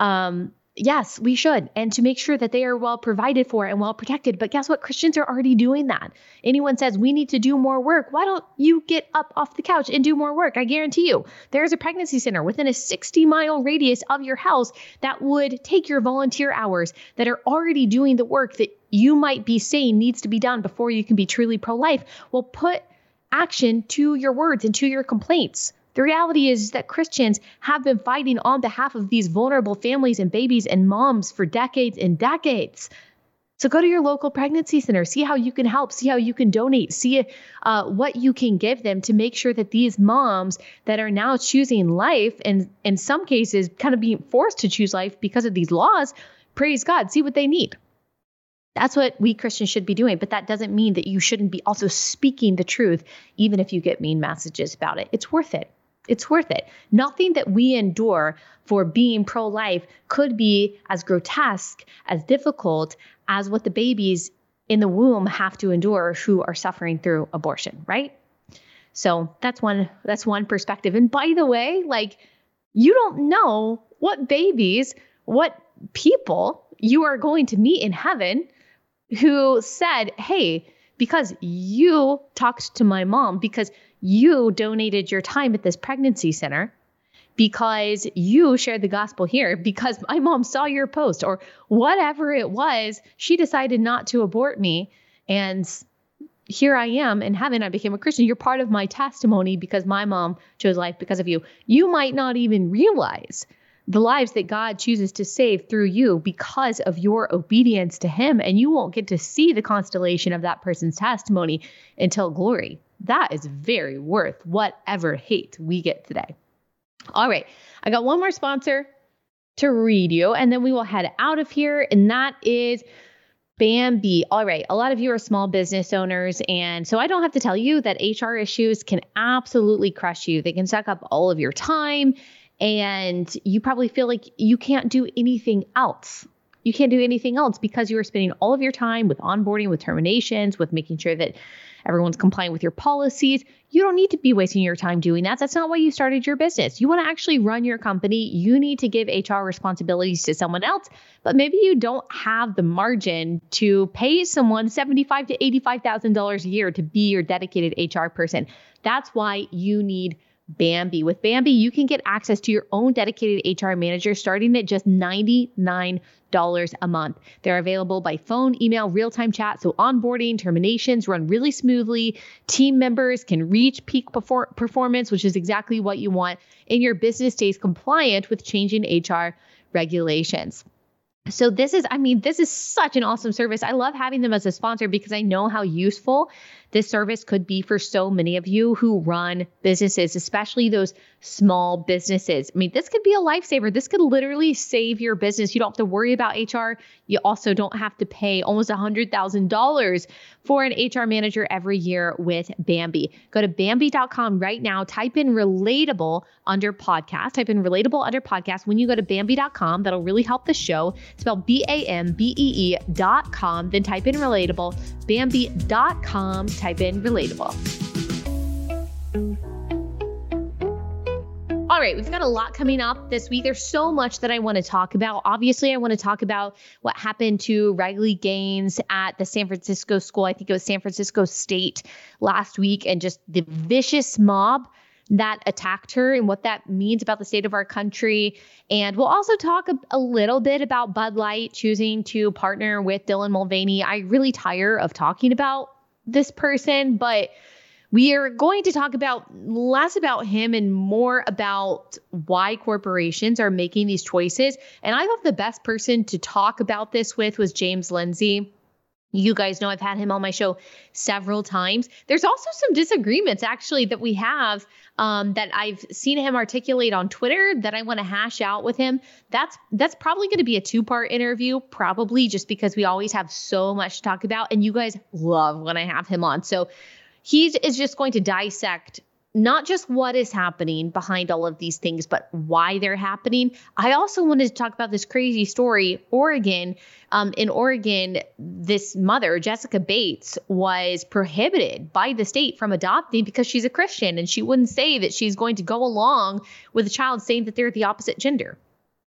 Um, 0.00 0.52
Yes, 0.80 1.18
we 1.18 1.34
should. 1.34 1.70
And 1.74 1.92
to 1.94 2.02
make 2.02 2.18
sure 2.18 2.38
that 2.38 2.52
they 2.52 2.64
are 2.64 2.76
well 2.76 2.98
provided 2.98 3.48
for 3.48 3.66
and 3.66 3.80
well 3.80 3.94
protected. 3.94 4.38
But 4.38 4.52
guess 4.52 4.68
what? 4.68 4.80
Christians 4.80 5.16
are 5.16 5.28
already 5.28 5.56
doing 5.56 5.88
that. 5.88 6.12
Anyone 6.44 6.76
says 6.76 6.96
we 6.96 7.12
need 7.12 7.30
to 7.30 7.40
do 7.40 7.58
more 7.58 7.80
work. 7.80 8.08
Why 8.12 8.24
don't 8.24 8.44
you 8.56 8.84
get 8.86 9.08
up 9.12 9.32
off 9.36 9.56
the 9.56 9.62
couch 9.62 9.90
and 9.90 10.04
do 10.04 10.14
more 10.14 10.34
work? 10.34 10.56
I 10.56 10.64
guarantee 10.64 11.08
you, 11.08 11.24
there's 11.50 11.72
a 11.72 11.76
pregnancy 11.76 12.20
center 12.20 12.44
within 12.44 12.68
a 12.68 12.72
60 12.72 13.26
mile 13.26 13.62
radius 13.64 14.04
of 14.08 14.22
your 14.22 14.36
house 14.36 14.70
that 15.00 15.20
would 15.20 15.64
take 15.64 15.88
your 15.88 16.00
volunteer 16.00 16.52
hours 16.52 16.92
that 17.16 17.26
are 17.26 17.40
already 17.44 17.86
doing 17.86 18.14
the 18.14 18.24
work 18.24 18.56
that 18.58 18.70
you 18.90 19.16
might 19.16 19.44
be 19.44 19.58
saying 19.58 19.98
needs 19.98 20.20
to 20.20 20.28
be 20.28 20.38
done 20.38 20.62
before 20.62 20.92
you 20.92 21.02
can 21.02 21.16
be 21.16 21.26
truly 21.26 21.58
pro 21.58 21.74
life. 21.74 22.04
Well, 22.30 22.44
put 22.44 22.82
action 23.32 23.82
to 23.88 24.14
your 24.14 24.32
words 24.32 24.64
and 24.64 24.74
to 24.76 24.86
your 24.86 25.02
complaints. 25.02 25.72
The 25.98 26.04
reality 26.04 26.48
is 26.48 26.70
that 26.70 26.86
Christians 26.86 27.40
have 27.58 27.82
been 27.82 27.98
fighting 27.98 28.38
on 28.38 28.60
behalf 28.60 28.94
of 28.94 29.10
these 29.10 29.26
vulnerable 29.26 29.74
families 29.74 30.20
and 30.20 30.30
babies 30.30 30.64
and 30.64 30.88
moms 30.88 31.32
for 31.32 31.44
decades 31.44 31.98
and 31.98 32.16
decades. 32.16 32.88
So 33.58 33.68
go 33.68 33.80
to 33.80 33.86
your 33.88 34.00
local 34.00 34.30
pregnancy 34.30 34.78
center, 34.80 35.04
see 35.04 35.24
how 35.24 35.34
you 35.34 35.50
can 35.50 35.66
help, 35.66 35.90
see 35.90 36.06
how 36.06 36.14
you 36.14 36.34
can 36.34 36.52
donate, 36.52 36.92
see 36.92 37.26
uh, 37.64 37.86
what 37.86 38.14
you 38.14 38.32
can 38.32 38.58
give 38.58 38.84
them 38.84 39.00
to 39.00 39.12
make 39.12 39.34
sure 39.34 39.52
that 39.52 39.72
these 39.72 39.98
moms 39.98 40.60
that 40.84 41.00
are 41.00 41.10
now 41.10 41.36
choosing 41.36 41.88
life 41.88 42.40
and 42.44 42.70
in 42.84 42.96
some 42.96 43.26
cases 43.26 43.68
kind 43.76 43.92
of 43.92 44.00
being 44.00 44.22
forced 44.30 44.58
to 44.58 44.68
choose 44.68 44.94
life 44.94 45.20
because 45.20 45.46
of 45.46 45.54
these 45.54 45.72
laws, 45.72 46.14
praise 46.54 46.84
God, 46.84 47.10
see 47.10 47.22
what 47.22 47.34
they 47.34 47.48
need. 47.48 47.76
That's 48.76 48.94
what 48.94 49.20
we 49.20 49.34
Christians 49.34 49.70
should 49.70 49.84
be 49.84 49.94
doing. 49.94 50.18
But 50.18 50.30
that 50.30 50.46
doesn't 50.46 50.72
mean 50.72 50.94
that 50.94 51.08
you 51.08 51.18
shouldn't 51.18 51.50
be 51.50 51.62
also 51.66 51.88
speaking 51.88 52.54
the 52.54 52.62
truth, 52.62 53.02
even 53.36 53.58
if 53.58 53.72
you 53.72 53.80
get 53.80 54.00
mean 54.00 54.20
messages 54.20 54.76
about 54.76 55.00
it. 55.00 55.08
It's 55.10 55.32
worth 55.32 55.54
it. 55.54 55.68
It's 56.08 56.28
worth 56.28 56.50
it. 56.50 56.66
Nothing 56.90 57.34
that 57.34 57.50
we 57.50 57.74
endure 57.74 58.36
for 58.64 58.84
being 58.84 59.24
pro 59.24 59.48
life 59.48 59.86
could 60.08 60.36
be 60.36 60.78
as 60.88 61.04
grotesque, 61.04 61.84
as 62.06 62.24
difficult 62.24 62.96
as 63.28 63.48
what 63.48 63.64
the 63.64 63.70
babies 63.70 64.30
in 64.68 64.80
the 64.80 64.88
womb 64.88 65.26
have 65.26 65.56
to 65.58 65.70
endure 65.70 66.14
who 66.14 66.42
are 66.42 66.54
suffering 66.54 66.98
through 66.98 67.28
abortion, 67.32 67.84
right? 67.86 68.12
So 68.92 69.34
that's 69.40 69.62
one 69.62 69.88
that's 70.04 70.26
one 70.26 70.46
perspective. 70.46 70.94
And 70.94 71.10
by 71.10 71.34
the 71.36 71.46
way, 71.46 71.82
like 71.86 72.18
you 72.72 72.94
don't 72.94 73.28
know 73.28 73.82
what 73.98 74.28
babies, 74.28 74.94
what 75.24 75.56
people 75.92 76.66
you 76.78 77.04
are 77.04 77.16
going 77.16 77.46
to 77.46 77.56
meet 77.56 77.82
in 77.82 77.92
heaven 77.92 78.48
who 79.20 79.60
said, 79.62 80.12
"Hey, 80.18 80.66
because 80.96 81.34
you 81.40 82.20
talked 82.34 82.76
to 82.76 82.84
my 82.84 83.04
mom 83.04 83.38
because 83.38 83.70
you 84.00 84.50
donated 84.50 85.10
your 85.10 85.22
time 85.22 85.54
at 85.54 85.62
this 85.62 85.76
pregnancy 85.76 86.32
center 86.32 86.72
because 87.36 88.06
you 88.14 88.56
shared 88.56 88.82
the 88.82 88.88
gospel 88.88 89.24
here 89.24 89.56
because 89.56 89.98
my 90.08 90.18
mom 90.18 90.42
saw 90.44 90.64
your 90.64 90.86
post 90.86 91.22
or 91.24 91.40
whatever 91.68 92.32
it 92.32 92.50
was 92.50 93.00
she 93.16 93.36
decided 93.36 93.80
not 93.80 94.08
to 94.08 94.22
abort 94.22 94.58
me 94.58 94.90
and 95.28 95.68
here 96.48 96.74
I 96.74 96.86
am 96.86 97.22
in 97.22 97.34
heaven. 97.34 97.62
I 97.62 97.68
became 97.68 97.92
a 97.92 97.98
Christian. 97.98 98.24
You're 98.24 98.34
part 98.34 98.60
of 98.60 98.70
my 98.70 98.86
testimony 98.86 99.58
because 99.58 99.84
my 99.84 100.06
mom 100.06 100.38
chose 100.56 100.78
life 100.78 100.98
because 100.98 101.20
of 101.20 101.28
you. 101.28 101.42
You 101.66 101.90
might 101.90 102.14
not 102.14 102.38
even 102.38 102.70
realize 102.70 103.46
the 103.86 104.00
lives 104.00 104.32
that 104.32 104.46
God 104.46 104.78
chooses 104.78 105.12
to 105.12 105.26
save 105.26 105.68
through 105.68 105.86
you 105.86 106.18
because 106.18 106.80
of 106.80 106.98
your 106.98 107.34
obedience 107.34 107.98
to 107.98 108.08
Him. 108.08 108.40
And 108.40 108.58
you 108.58 108.70
won't 108.70 108.94
get 108.94 109.08
to 109.08 109.18
see 109.18 109.52
the 109.52 109.62
constellation 109.62 110.32
of 110.32 110.42
that 110.42 110.62
person's 110.62 110.96
testimony 110.96 111.60
until 111.98 112.30
glory 112.30 112.80
that 113.00 113.32
is 113.32 113.46
very 113.46 113.98
worth 113.98 114.44
whatever 114.44 115.14
hate 115.14 115.56
we 115.60 115.82
get 115.82 116.06
today. 116.06 116.36
All 117.14 117.28
right, 117.28 117.46
I 117.82 117.90
got 117.90 118.04
one 118.04 118.18
more 118.18 118.30
sponsor 118.30 118.86
to 119.56 119.68
read 119.68 120.12
you, 120.12 120.34
and 120.34 120.52
then 120.52 120.62
we 120.62 120.72
will 120.72 120.84
head 120.84 121.10
out 121.18 121.38
of 121.38 121.50
here, 121.50 121.86
and 121.90 122.10
that 122.10 122.34
is 122.42 122.82
Bambee. 123.58 124.24
All 124.30 124.44
right, 124.44 124.64
a 124.68 124.76
lot 124.76 124.92
of 124.92 125.00
you 125.00 125.12
are 125.12 125.18
small 125.18 125.48
business 125.48 125.92
owners, 125.92 126.40
and 126.48 126.86
so 126.86 126.98
I 126.98 127.06
don't 127.06 127.22
have 127.22 127.32
to 127.32 127.40
tell 127.40 127.56
you 127.56 127.80
that 127.80 127.98
HR 128.00 128.36
issues 128.36 128.82
can 128.82 129.00
absolutely 129.16 129.90
crush 129.90 130.28
you. 130.28 130.42
They 130.42 130.52
can 130.52 130.66
suck 130.66 130.88
up 130.88 131.06
all 131.10 131.30
of 131.30 131.40
your 131.40 131.52
time, 131.52 132.14
and 132.60 133.34
you 133.44 133.60
probably 133.60 133.88
feel 133.88 134.06
like 134.06 134.24
you 134.36 134.56
can't 134.56 134.88
do 134.88 135.08
anything 135.16 135.64
else. 135.74 136.26
You 136.62 136.72
can't 136.72 136.90
do 136.90 137.02
anything 137.02 137.36
else 137.36 137.58
because 137.58 137.90
you 137.90 137.98
are 137.98 138.04
spending 138.04 138.32
all 138.32 138.52
of 138.52 138.60
your 138.60 138.72
time 138.72 139.08
with 139.08 139.18
onboarding, 139.18 139.70
with 139.70 139.80
terminations, 139.80 140.58
with 140.58 140.72
making 140.72 140.98
sure 140.98 141.16
that 141.16 141.36
everyone's 141.86 142.16
complying 142.16 142.52
with 142.52 142.62
your 142.62 142.72
policies. 142.72 143.44
You 143.70 143.82
don't 143.82 143.96
need 143.96 144.10
to 144.10 144.16
be 144.16 144.32
wasting 144.32 144.62
your 144.62 144.76
time 144.76 145.00
doing 145.00 145.24
that. 145.24 145.38
That's 145.38 145.54
not 145.54 145.68
why 145.68 145.76
you 145.76 145.90
started 145.90 146.26
your 146.26 146.36
business. 146.36 146.80
You 146.80 146.88
want 146.88 147.04
to 147.04 147.10
actually 147.10 147.38
run 147.38 147.64
your 147.64 147.78
company. 147.78 148.28
You 148.28 148.58
need 148.58 148.78
to 148.80 148.88
give 148.88 149.08
HR 149.08 149.42
responsibilities 149.42 150.22
to 150.24 150.34
someone 150.34 150.64
else, 150.64 150.88
but 151.22 151.36
maybe 151.36 151.58
you 151.60 151.76
don't 151.76 152.04
have 152.12 152.56
the 152.56 152.62
margin 152.62 153.40
to 153.52 153.88
pay 153.88 154.24
someone 154.24 154.68
seventy-five 154.68 155.26
to 155.26 155.44
eighty-five 155.44 155.82
thousand 155.82 156.14
dollars 156.14 156.44
a 156.44 156.48
year 156.48 156.70
to 156.70 156.82
be 156.82 157.10
your 157.10 157.22
dedicated 157.22 157.94
HR 157.94 158.08
person. 158.08 158.46
That's 158.82 159.10
why 159.10 159.46
you 159.50 159.82
need 159.82 160.18
Bambee. 160.48 161.02
With 161.02 161.20
Bambee, 161.20 161.50
you 161.50 161.70
can 161.70 161.86
get 161.86 162.00
access 162.06 162.40
to 162.40 162.52
your 162.52 162.66
own 162.72 162.94
dedicated 162.94 163.60
HR 163.60 163.74
manager 163.74 164.14
starting 164.14 164.56
at 164.56 164.64
just 164.64 164.88
$99 164.88 166.00
a 166.80 166.88
month. 166.88 167.18
They're 167.42 167.58
available 167.58 168.00
by 168.00 168.16
phone, 168.16 168.60
email, 168.62 168.88
real 168.88 169.10
time 169.10 169.30
chat. 169.30 169.60
So 169.60 169.74
onboarding, 169.74 170.38
terminations 170.38 171.06
run 171.06 171.26
really 171.26 171.50
smoothly. 171.50 172.18
Team 172.46 172.78
members 172.78 173.24
can 173.24 173.50
reach 173.50 173.84
peak 173.84 174.06
performance, 174.10 175.10
which 175.10 175.24
is 175.24 175.36
exactly 175.36 175.80
what 175.80 175.98
you 175.98 176.10
want, 176.10 176.38
and 176.68 176.82
your 176.82 176.94
business 176.94 177.34
stays 177.34 177.58
compliant 177.58 178.30
with 178.30 178.42
changing 178.44 179.02
HR 179.06 179.36
regulations. 179.72 180.64
So 181.30 181.50
this 181.50 181.74
is, 181.74 181.84
I 181.90 181.98
mean, 181.98 182.20
this 182.20 182.38
is 182.38 182.50
such 182.50 182.96
an 182.96 183.04
awesome 183.04 183.32
service. 183.32 183.62
I 183.62 183.72
love 183.72 183.94
having 183.94 184.22
them 184.22 184.32
as 184.32 184.46
a 184.46 184.52
sponsor 184.52 184.88
because 184.88 185.12
I 185.12 185.20
know 185.20 185.48
how 185.48 185.60
useful 185.60 186.30
this 186.70 186.88
service 186.88 187.24
could 187.24 187.46
be 187.46 187.62
for 187.62 187.78
so 187.78 188.10
many 188.10 188.36
of 188.36 188.46
you 188.46 188.74
who 188.74 189.00
run 189.00 189.46
businesses, 189.62 190.16
especially 190.16 190.68
those 190.68 190.94
small 191.20 191.78
businesses. 191.78 192.50
I 192.54 192.58
mean, 192.58 192.70
this 192.72 192.88
could 192.88 193.02
be 193.02 193.14
a 193.14 193.18
lifesaver. 193.18 193.72
This 193.72 193.88
could 193.88 194.00
literally 194.00 194.54
save 194.54 195.00
your 195.00 195.14
business. 195.14 195.54
You 195.54 195.58
don't 195.60 195.70
have 195.70 195.78
to 195.78 195.84
worry 195.84 196.12
about 196.12 196.36
HR. 196.36 196.78
You 197.06 197.18
also 197.24 197.54
don't 197.54 197.76
have 197.76 197.96
to 197.98 198.06
pay 198.06 198.42
almost 198.42 198.70
$100,000 198.70 200.06
for 200.44 200.64
an 200.64 200.72
HR 200.72 201.06
manager 201.06 201.46
every 201.50 201.78
year 201.78 202.14
with 202.18 202.50
Bambee. 202.58 203.10
Go 203.30 203.40
to 203.40 203.48
Bambee.com 203.48 204.38
right 204.38 204.62
now, 204.62 204.84
type 204.84 205.16
in 205.16 205.28
relatable 205.30 206.22
under 206.46 206.72
podcast, 206.72 207.32
type 207.32 207.48
in 207.48 207.62
relatable 207.62 208.06
under 208.06 208.20
podcast. 208.20 208.66
When 208.66 208.78
you 208.78 208.86
go 208.86 208.94
to 208.94 209.02
Bambee.com, 209.02 209.82
that'll 209.82 210.02
really 210.02 210.22
help 210.22 210.46
the 210.46 210.54
show. 210.54 210.94
Spell 211.16 211.36
B 211.36 211.64
A 211.68 211.84
M 211.86 212.12
B 212.12 212.34
E 212.36 212.74
E.com, 212.74 213.70
then 213.70 213.82
type 213.82 214.06
in 214.06 214.16
relatable, 214.16 214.76
Bambee.com 215.06 216.46
type 216.58 216.80
in 216.80 217.02
relatable. 217.02 217.54
All 221.70 221.80
right, 221.84 221.94
we've 221.94 222.10
got 222.10 222.22
a 222.22 222.26
lot 222.26 222.54
coming 222.54 222.80
up 222.80 223.08
this 223.08 223.30
week. 223.30 223.44
There's 223.44 223.62
so 223.62 223.92
much 223.92 224.18
that 224.20 224.32
I 224.32 224.40
want 224.40 224.56
to 224.56 224.62
talk 224.62 224.96
about. 224.96 225.22
Obviously, 225.24 225.72
I 225.72 225.76
want 225.76 225.92
to 225.92 225.96
talk 225.96 226.22
about 226.22 226.56
what 226.80 226.96
happened 226.96 227.38
to 227.40 227.74
Riley 227.74 228.14
Gaines 228.14 228.80
at 228.90 229.16
the 229.16 229.24
San 229.24 229.46
Francisco 229.46 230.00
school. 230.00 230.24
I 230.24 230.32
think 230.32 230.50
it 230.50 230.52
was 230.52 230.64
San 230.64 230.80
Francisco 230.80 231.24
State 231.24 231.84
last 232.20 232.58
week, 232.58 232.84
and 232.84 233.00
just 233.00 233.20
the 233.28 233.44
vicious 233.46 234.18
mob 234.18 234.66
that 235.10 235.40
attacked 235.46 235.92
her 235.92 236.14
and 236.14 236.26
what 236.26 236.42
that 236.42 236.68
means 236.68 237.00
about 237.00 237.18
the 237.18 237.24
state 237.24 237.46
of 237.46 237.54
our 237.54 237.64
country. 237.64 238.38
And 238.70 238.96
we'll 238.96 239.06
also 239.06 239.36
talk 239.36 239.68
a, 239.68 239.74
a 239.90 239.98
little 239.98 240.40
bit 240.40 240.62
about 240.62 240.94
Bud 240.94 241.14
Light 241.14 241.52
choosing 241.52 242.02
to 242.04 242.32
partner 242.32 242.82
with 242.82 243.06
Dylan 243.06 243.30
Mulvaney. 243.30 243.82
I 243.82 243.98
really 243.98 244.32
tire 244.32 244.76
of 244.76 244.92
talking 244.92 245.32
about 245.32 245.68
this 246.12 246.30
person, 246.30 246.96
but 246.96 247.30
we 247.90 248.14
are 248.14 248.28
going 248.28 248.64
to 248.64 248.72
talk 248.72 248.94
about 248.94 249.26
less 249.34 249.96
about 249.96 250.26
him 250.26 250.52
and 250.52 250.72
more 250.72 251.24
about 251.26 251.96
why 252.10 252.56
corporations 252.56 253.40
are 253.40 253.50
making 253.50 253.86
these 253.86 254.02
choices. 254.02 254.58
And 254.82 254.94
I 254.94 255.06
thought 255.06 255.22
the 255.24 255.32
best 255.32 255.64
person 255.64 256.04
to 256.04 256.18
talk 256.18 256.60
about 256.60 256.92
this 256.92 257.16
with 257.16 257.38
was 257.38 257.52
James 257.52 257.90
Lindsay. 257.90 258.52
You 259.10 259.34
guys 259.34 259.60
know 259.60 259.70
I've 259.70 259.80
had 259.80 259.96
him 259.96 260.10
on 260.10 260.20
my 260.20 260.30
show 260.30 260.58
several 260.92 261.42
times. 261.42 261.88
There's 262.06 262.24
also 262.24 262.50
some 262.52 262.74
disagreements 262.74 263.42
actually 263.42 263.86
that 263.86 264.00
we 264.00 264.14
have 264.14 264.66
um, 264.98 265.32
that 265.34 265.48
I've 265.54 265.84
seen 265.90 266.18
him 266.18 266.36
articulate 266.36 266.92
on 266.92 267.08
Twitter 267.08 267.54
that 267.62 267.74
I 267.74 267.82
want 267.82 268.00
to 268.00 268.04
hash 268.04 268.40
out 268.40 268.64
with 268.64 268.76
him. 268.76 269.00
That's 269.30 269.56
that's 269.72 269.94
probably 269.94 270.28
going 270.28 270.38
to 270.38 270.44
be 270.44 270.56
a 270.56 270.60
two 270.60 270.82
part 270.82 271.10
interview, 271.10 271.60
probably 271.60 272.28
just 272.28 272.48
because 272.48 272.76
we 272.76 272.84
always 272.84 273.12
have 273.12 273.30
so 273.30 273.74
much 273.74 273.96
to 273.98 274.02
talk 274.02 274.24
about, 274.24 274.52
and 274.52 274.62
you 274.62 274.72
guys 274.72 274.96
love 275.12 275.60
when 275.60 275.76
I 275.76 275.86
have 275.86 276.06
him 276.06 276.22
on. 276.22 276.42
So 276.42 276.68
he 277.22 277.46
is 277.46 277.76
just 277.76 277.96
going 277.96 278.12
to 278.12 278.20
dissect 278.20 279.00
not 279.34 279.66
just 279.66 279.90
what 279.90 280.16
is 280.16 280.32
happening 280.32 280.90
behind 280.90 281.30
all 281.30 281.46
of 281.46 281.58
these 281.58 281.76
things, 281.76 282.06
but 282.06 282.28
why 282.32 282.78
they're 282.78 282.96
happening. 282.96 283.52
I 283.76 283.92
also 283.92 284.24
wanted 284.24 284.48
to 284.48 284.54
talk 284.54 284.72
about 284.74 284.90
this 284.90 285.04
crazy 285.04 285.44
story. 285.44 286.04
Oregon, 286.10 286.76
um, 287.12 287.34
in 287.36 287.48
Oregon, 287.48 288.18
this 288.38 288.96
mother, 288.96 289.38
Jessica 289.38 289.80
Bates, 289.80 290.38
was 290.48 291.04
prohibited 291.04 291.92
by 291.92 292.14
the 292.14 292.24
state 292.24 292.58
from 292.58 292.72
adopting 292.72 293.24
because 293.24 293.46
she's 293.46 293.64
a 293.64 293.70
Christian 293.70 294.18
and 294.18 294.28
she 294.28 294.42
wouldn't 294.42 294.70
say 294.70 294.98
that 295.00 295.12
she's 295.12 295.36
going 295.36 295.56
to 295.56 295.62
go 295.62 295.84
along 295.84 296.40
with 296.72 296.86
a 296.86 296.90
child 296.90 297.22
saying 297.22 297.44
that 297.44 297.54
they're 297.54 297.70
the 297.70 297.84
opposite 297.84 298.18
gender. 298.18 298.58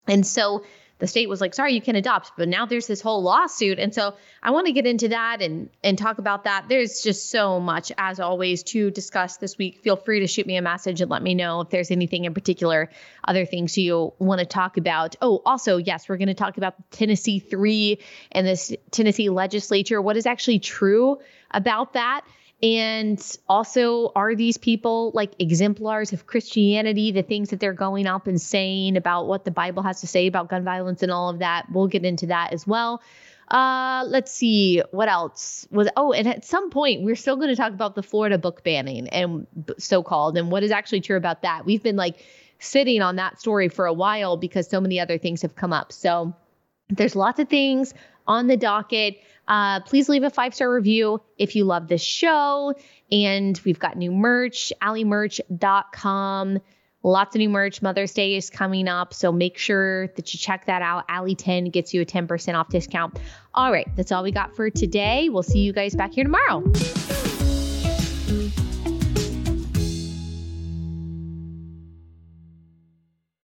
And 0.06 0.26
so 0.26 0.64
the 0.98 1.06
state 1.06 1.28
was 1.28 1.40
like, 1.40 1.54
sorry, 1.54 1.74
you 1.74 1.80
can 1.80 1.96
adopt. 1.96 2.32
But 2.36 2.48
now 2.48 2.66
there's 2.66 2.86
this 2.86 3.00
whole 3.00 3.22
lawsuit. 3.22 3.78
And 3.78 3.94
so 3.94 4.14
I 4.42 4.50
want 4.50 4.66
to 4.66 4.72
get 4.72 4.86
into 4.86 5.08
that 5.08 5.42
and 5.42 5.70
and 5.82 5.96
talk 5.96 6.18
about 6.18 6.44
that. 6.44 6.66
There's 6.68 7.02
just 7.02 7.30
so 7.30 7.60
much, 7.60 7.92
as 7.96 8.20
always, 8.20 8.62
to 8.64 8.90
discuss 8.90 9.36
this 9.36 9.56
week. 9.58 9.78
Feel 9.82 9.96
free 9.96 10.20
to 10.20 10.26
shoot 10.26 10.46
me 10.46 10.56
a 10.56 10.62
message 10.62 11.00
and 11.00 11.10
let 11.10 11.22
me 11.22 11.34
know 11.34 11.60
if 11.60 11.70
there's 11.70 11.90
anything 11.90 12.24
in 12.24 12.34
particular, 12.34 12.90
other 13.24 13.46
things 13.46 13.78
you 13.78 14.12
want 14.18 14.40
to 14.40 14.46
talk 14.46 14.76
about. 14.76 15.16
Oh, 15.22 15.40
also, 15.44 15.76
yes, 15.76 16.08
we're 16.08 16.16
going 16.16 16.28
to 16.28 16.34
talk 16.34 16.56
about 16.56 16.74
Tennessee 16.90 17.38
3 17.38 17.98
and 18.32 18.46
this 18.46 18.72
Tennessee 18.90 19.28
legislature. 19.28 20.02
What 20.02 20.16
is 20.16 20.26
actually 20.26 20.58
true 20.58 21.18
about 21.50 21.94
that? 21.94 22.24
And 22.60 23.24
also, 23.48 24.10
are 24.16 24.34
these 24.34 24.58
people 24.58 25.12
like 25.14 25.32
exemplars 25.38 26.12
of 26.12 26.26
Christianity, 26.26 27.12
the 27.12 27.22
things 27.22 27.50
that 27.50 27.60
they're 27.60 27.72
going 27.72 28.06
up 28.08 28.26
and 28.26 28.40
saying 28.40 28.96
about 28.96 29.28
what 29.28 29.44
the 29.44 29.52
Bible 29.52 29.84
has 29.84 30.00
to 30.00 30.08
say 30.08 30.26
about 30.26 30.48
gun 30.48 30.64
violence 30.64 31.02
and 31.02 31.12
all 31.12 31.28
of 31.28 31.38
that? 31.38 31.66
We'll 31.70 31.86
get 31.86 32.04
into 32.04 32.26
that 32.26 32.52
as 32.52 32.66
well. 32.66 33.00
Uh, 33.48 34.04
let's 34.08 34.32
see 34.32 34.82
what 34.90 35.08
else 35.08 35.68
was. 35.70 35.88
Oh, 35.96 36.12
and 36.12 36.26
at 36.26 36.44
some 36.44 36.68
point, 36.70 37.02
we're 37.02 37.16
still 37.16 37.36
going 37.36 37.48
to 37.48 37.56
talk 37.56 37.72
about 37.72 37.94
the 37.94 38.02
Florida 38.02 38.38
book 38.38 38.64
banning 38.64 39.08
and 39.08 39.46
so 39.78 40.02
called 40.02 40.36
and 40.36 40.50
what 40.50 40.62
is 40.62 40.70
actually 40.72 41.00
true 41.00 41.16
about 41.16 41.42
that. 41.42 41.64
We've 41.64 41.82
been 41.82 41.96
like 41.96 42.24
sitting 42.58 43.02
on 43.02 43.16
that 43.16 43.40
story 43.40 43.68
for 43.68 43.86
a 43.86 43.92
while 43.92 44.36
because 44.36 44.68
so 44.68 44.80
many 44.80 44.98
other 44.98 45.16
things 45.16 45.42
have 45.42 45.54
come 45.54 45.72
up. 45.72 45.92
So 45.92 46.34
there's 46.90 47.14
lots 47.14 47.38
of 47.38 47.48
things 47.48 47.94
on 48.28 48.46
the 48.46 48.56
docket. 48.56 49.18
Uh, 49.48 49.80
please 49.80 50.08
leave 50.08 50.22
a 50.22 50.30
five 50.30 50.54
star 50.54 50.72
review 50.72 51.20
if 51.38 51.56
you 51.56 51.64
love 51.64 51.88
this 51.88 52.02
show. 52.02 52.74
And 53.10 53.60
we've 53.64 53.78
got 53.78 53.96
new 53.96 54.12
merch, 54.12 54.72
alliemerch.com. 54.82 56.58
Lots 57.04 57.34
of 57.34 57.38
new 57.38 57.48
merch. 57.48 57.80
Mother's 57.80 58.12
Day 58.12 58.36
is 58.36 58.50
coming 58.50 58.88
up. 58.88 59.14
So 59.14 59.32
make 59.32 59.56
sure 59.56 60.08
that 60.08 60.34
you 60.34 60.38
check 60.38 60.66
that 60.66 60.82
out. 60.82 61.04
Allie 61.08 61.36
10 61.36 61.70
gets 61.70 61.94
you 61.94 62.02
a 62.02 62.04
10% 62.04 62.54
off 62.54 62.68
discount. 62.68 63.18
All 63.54 63.72
right. 63.72 63.88
That's 63.96 64.12
all 64.12 64.22
we 64.22 64.32
got 64.32 64.54
for 64.54 64.68
today. 64.68 65.28
We'll 65.28 65.42
see 65.42 65.60
you 65.60 65.72
guys 65.72 65.94
back 65.94 66.12
here 66.12 66.24
tomorrow. 66.24 66.62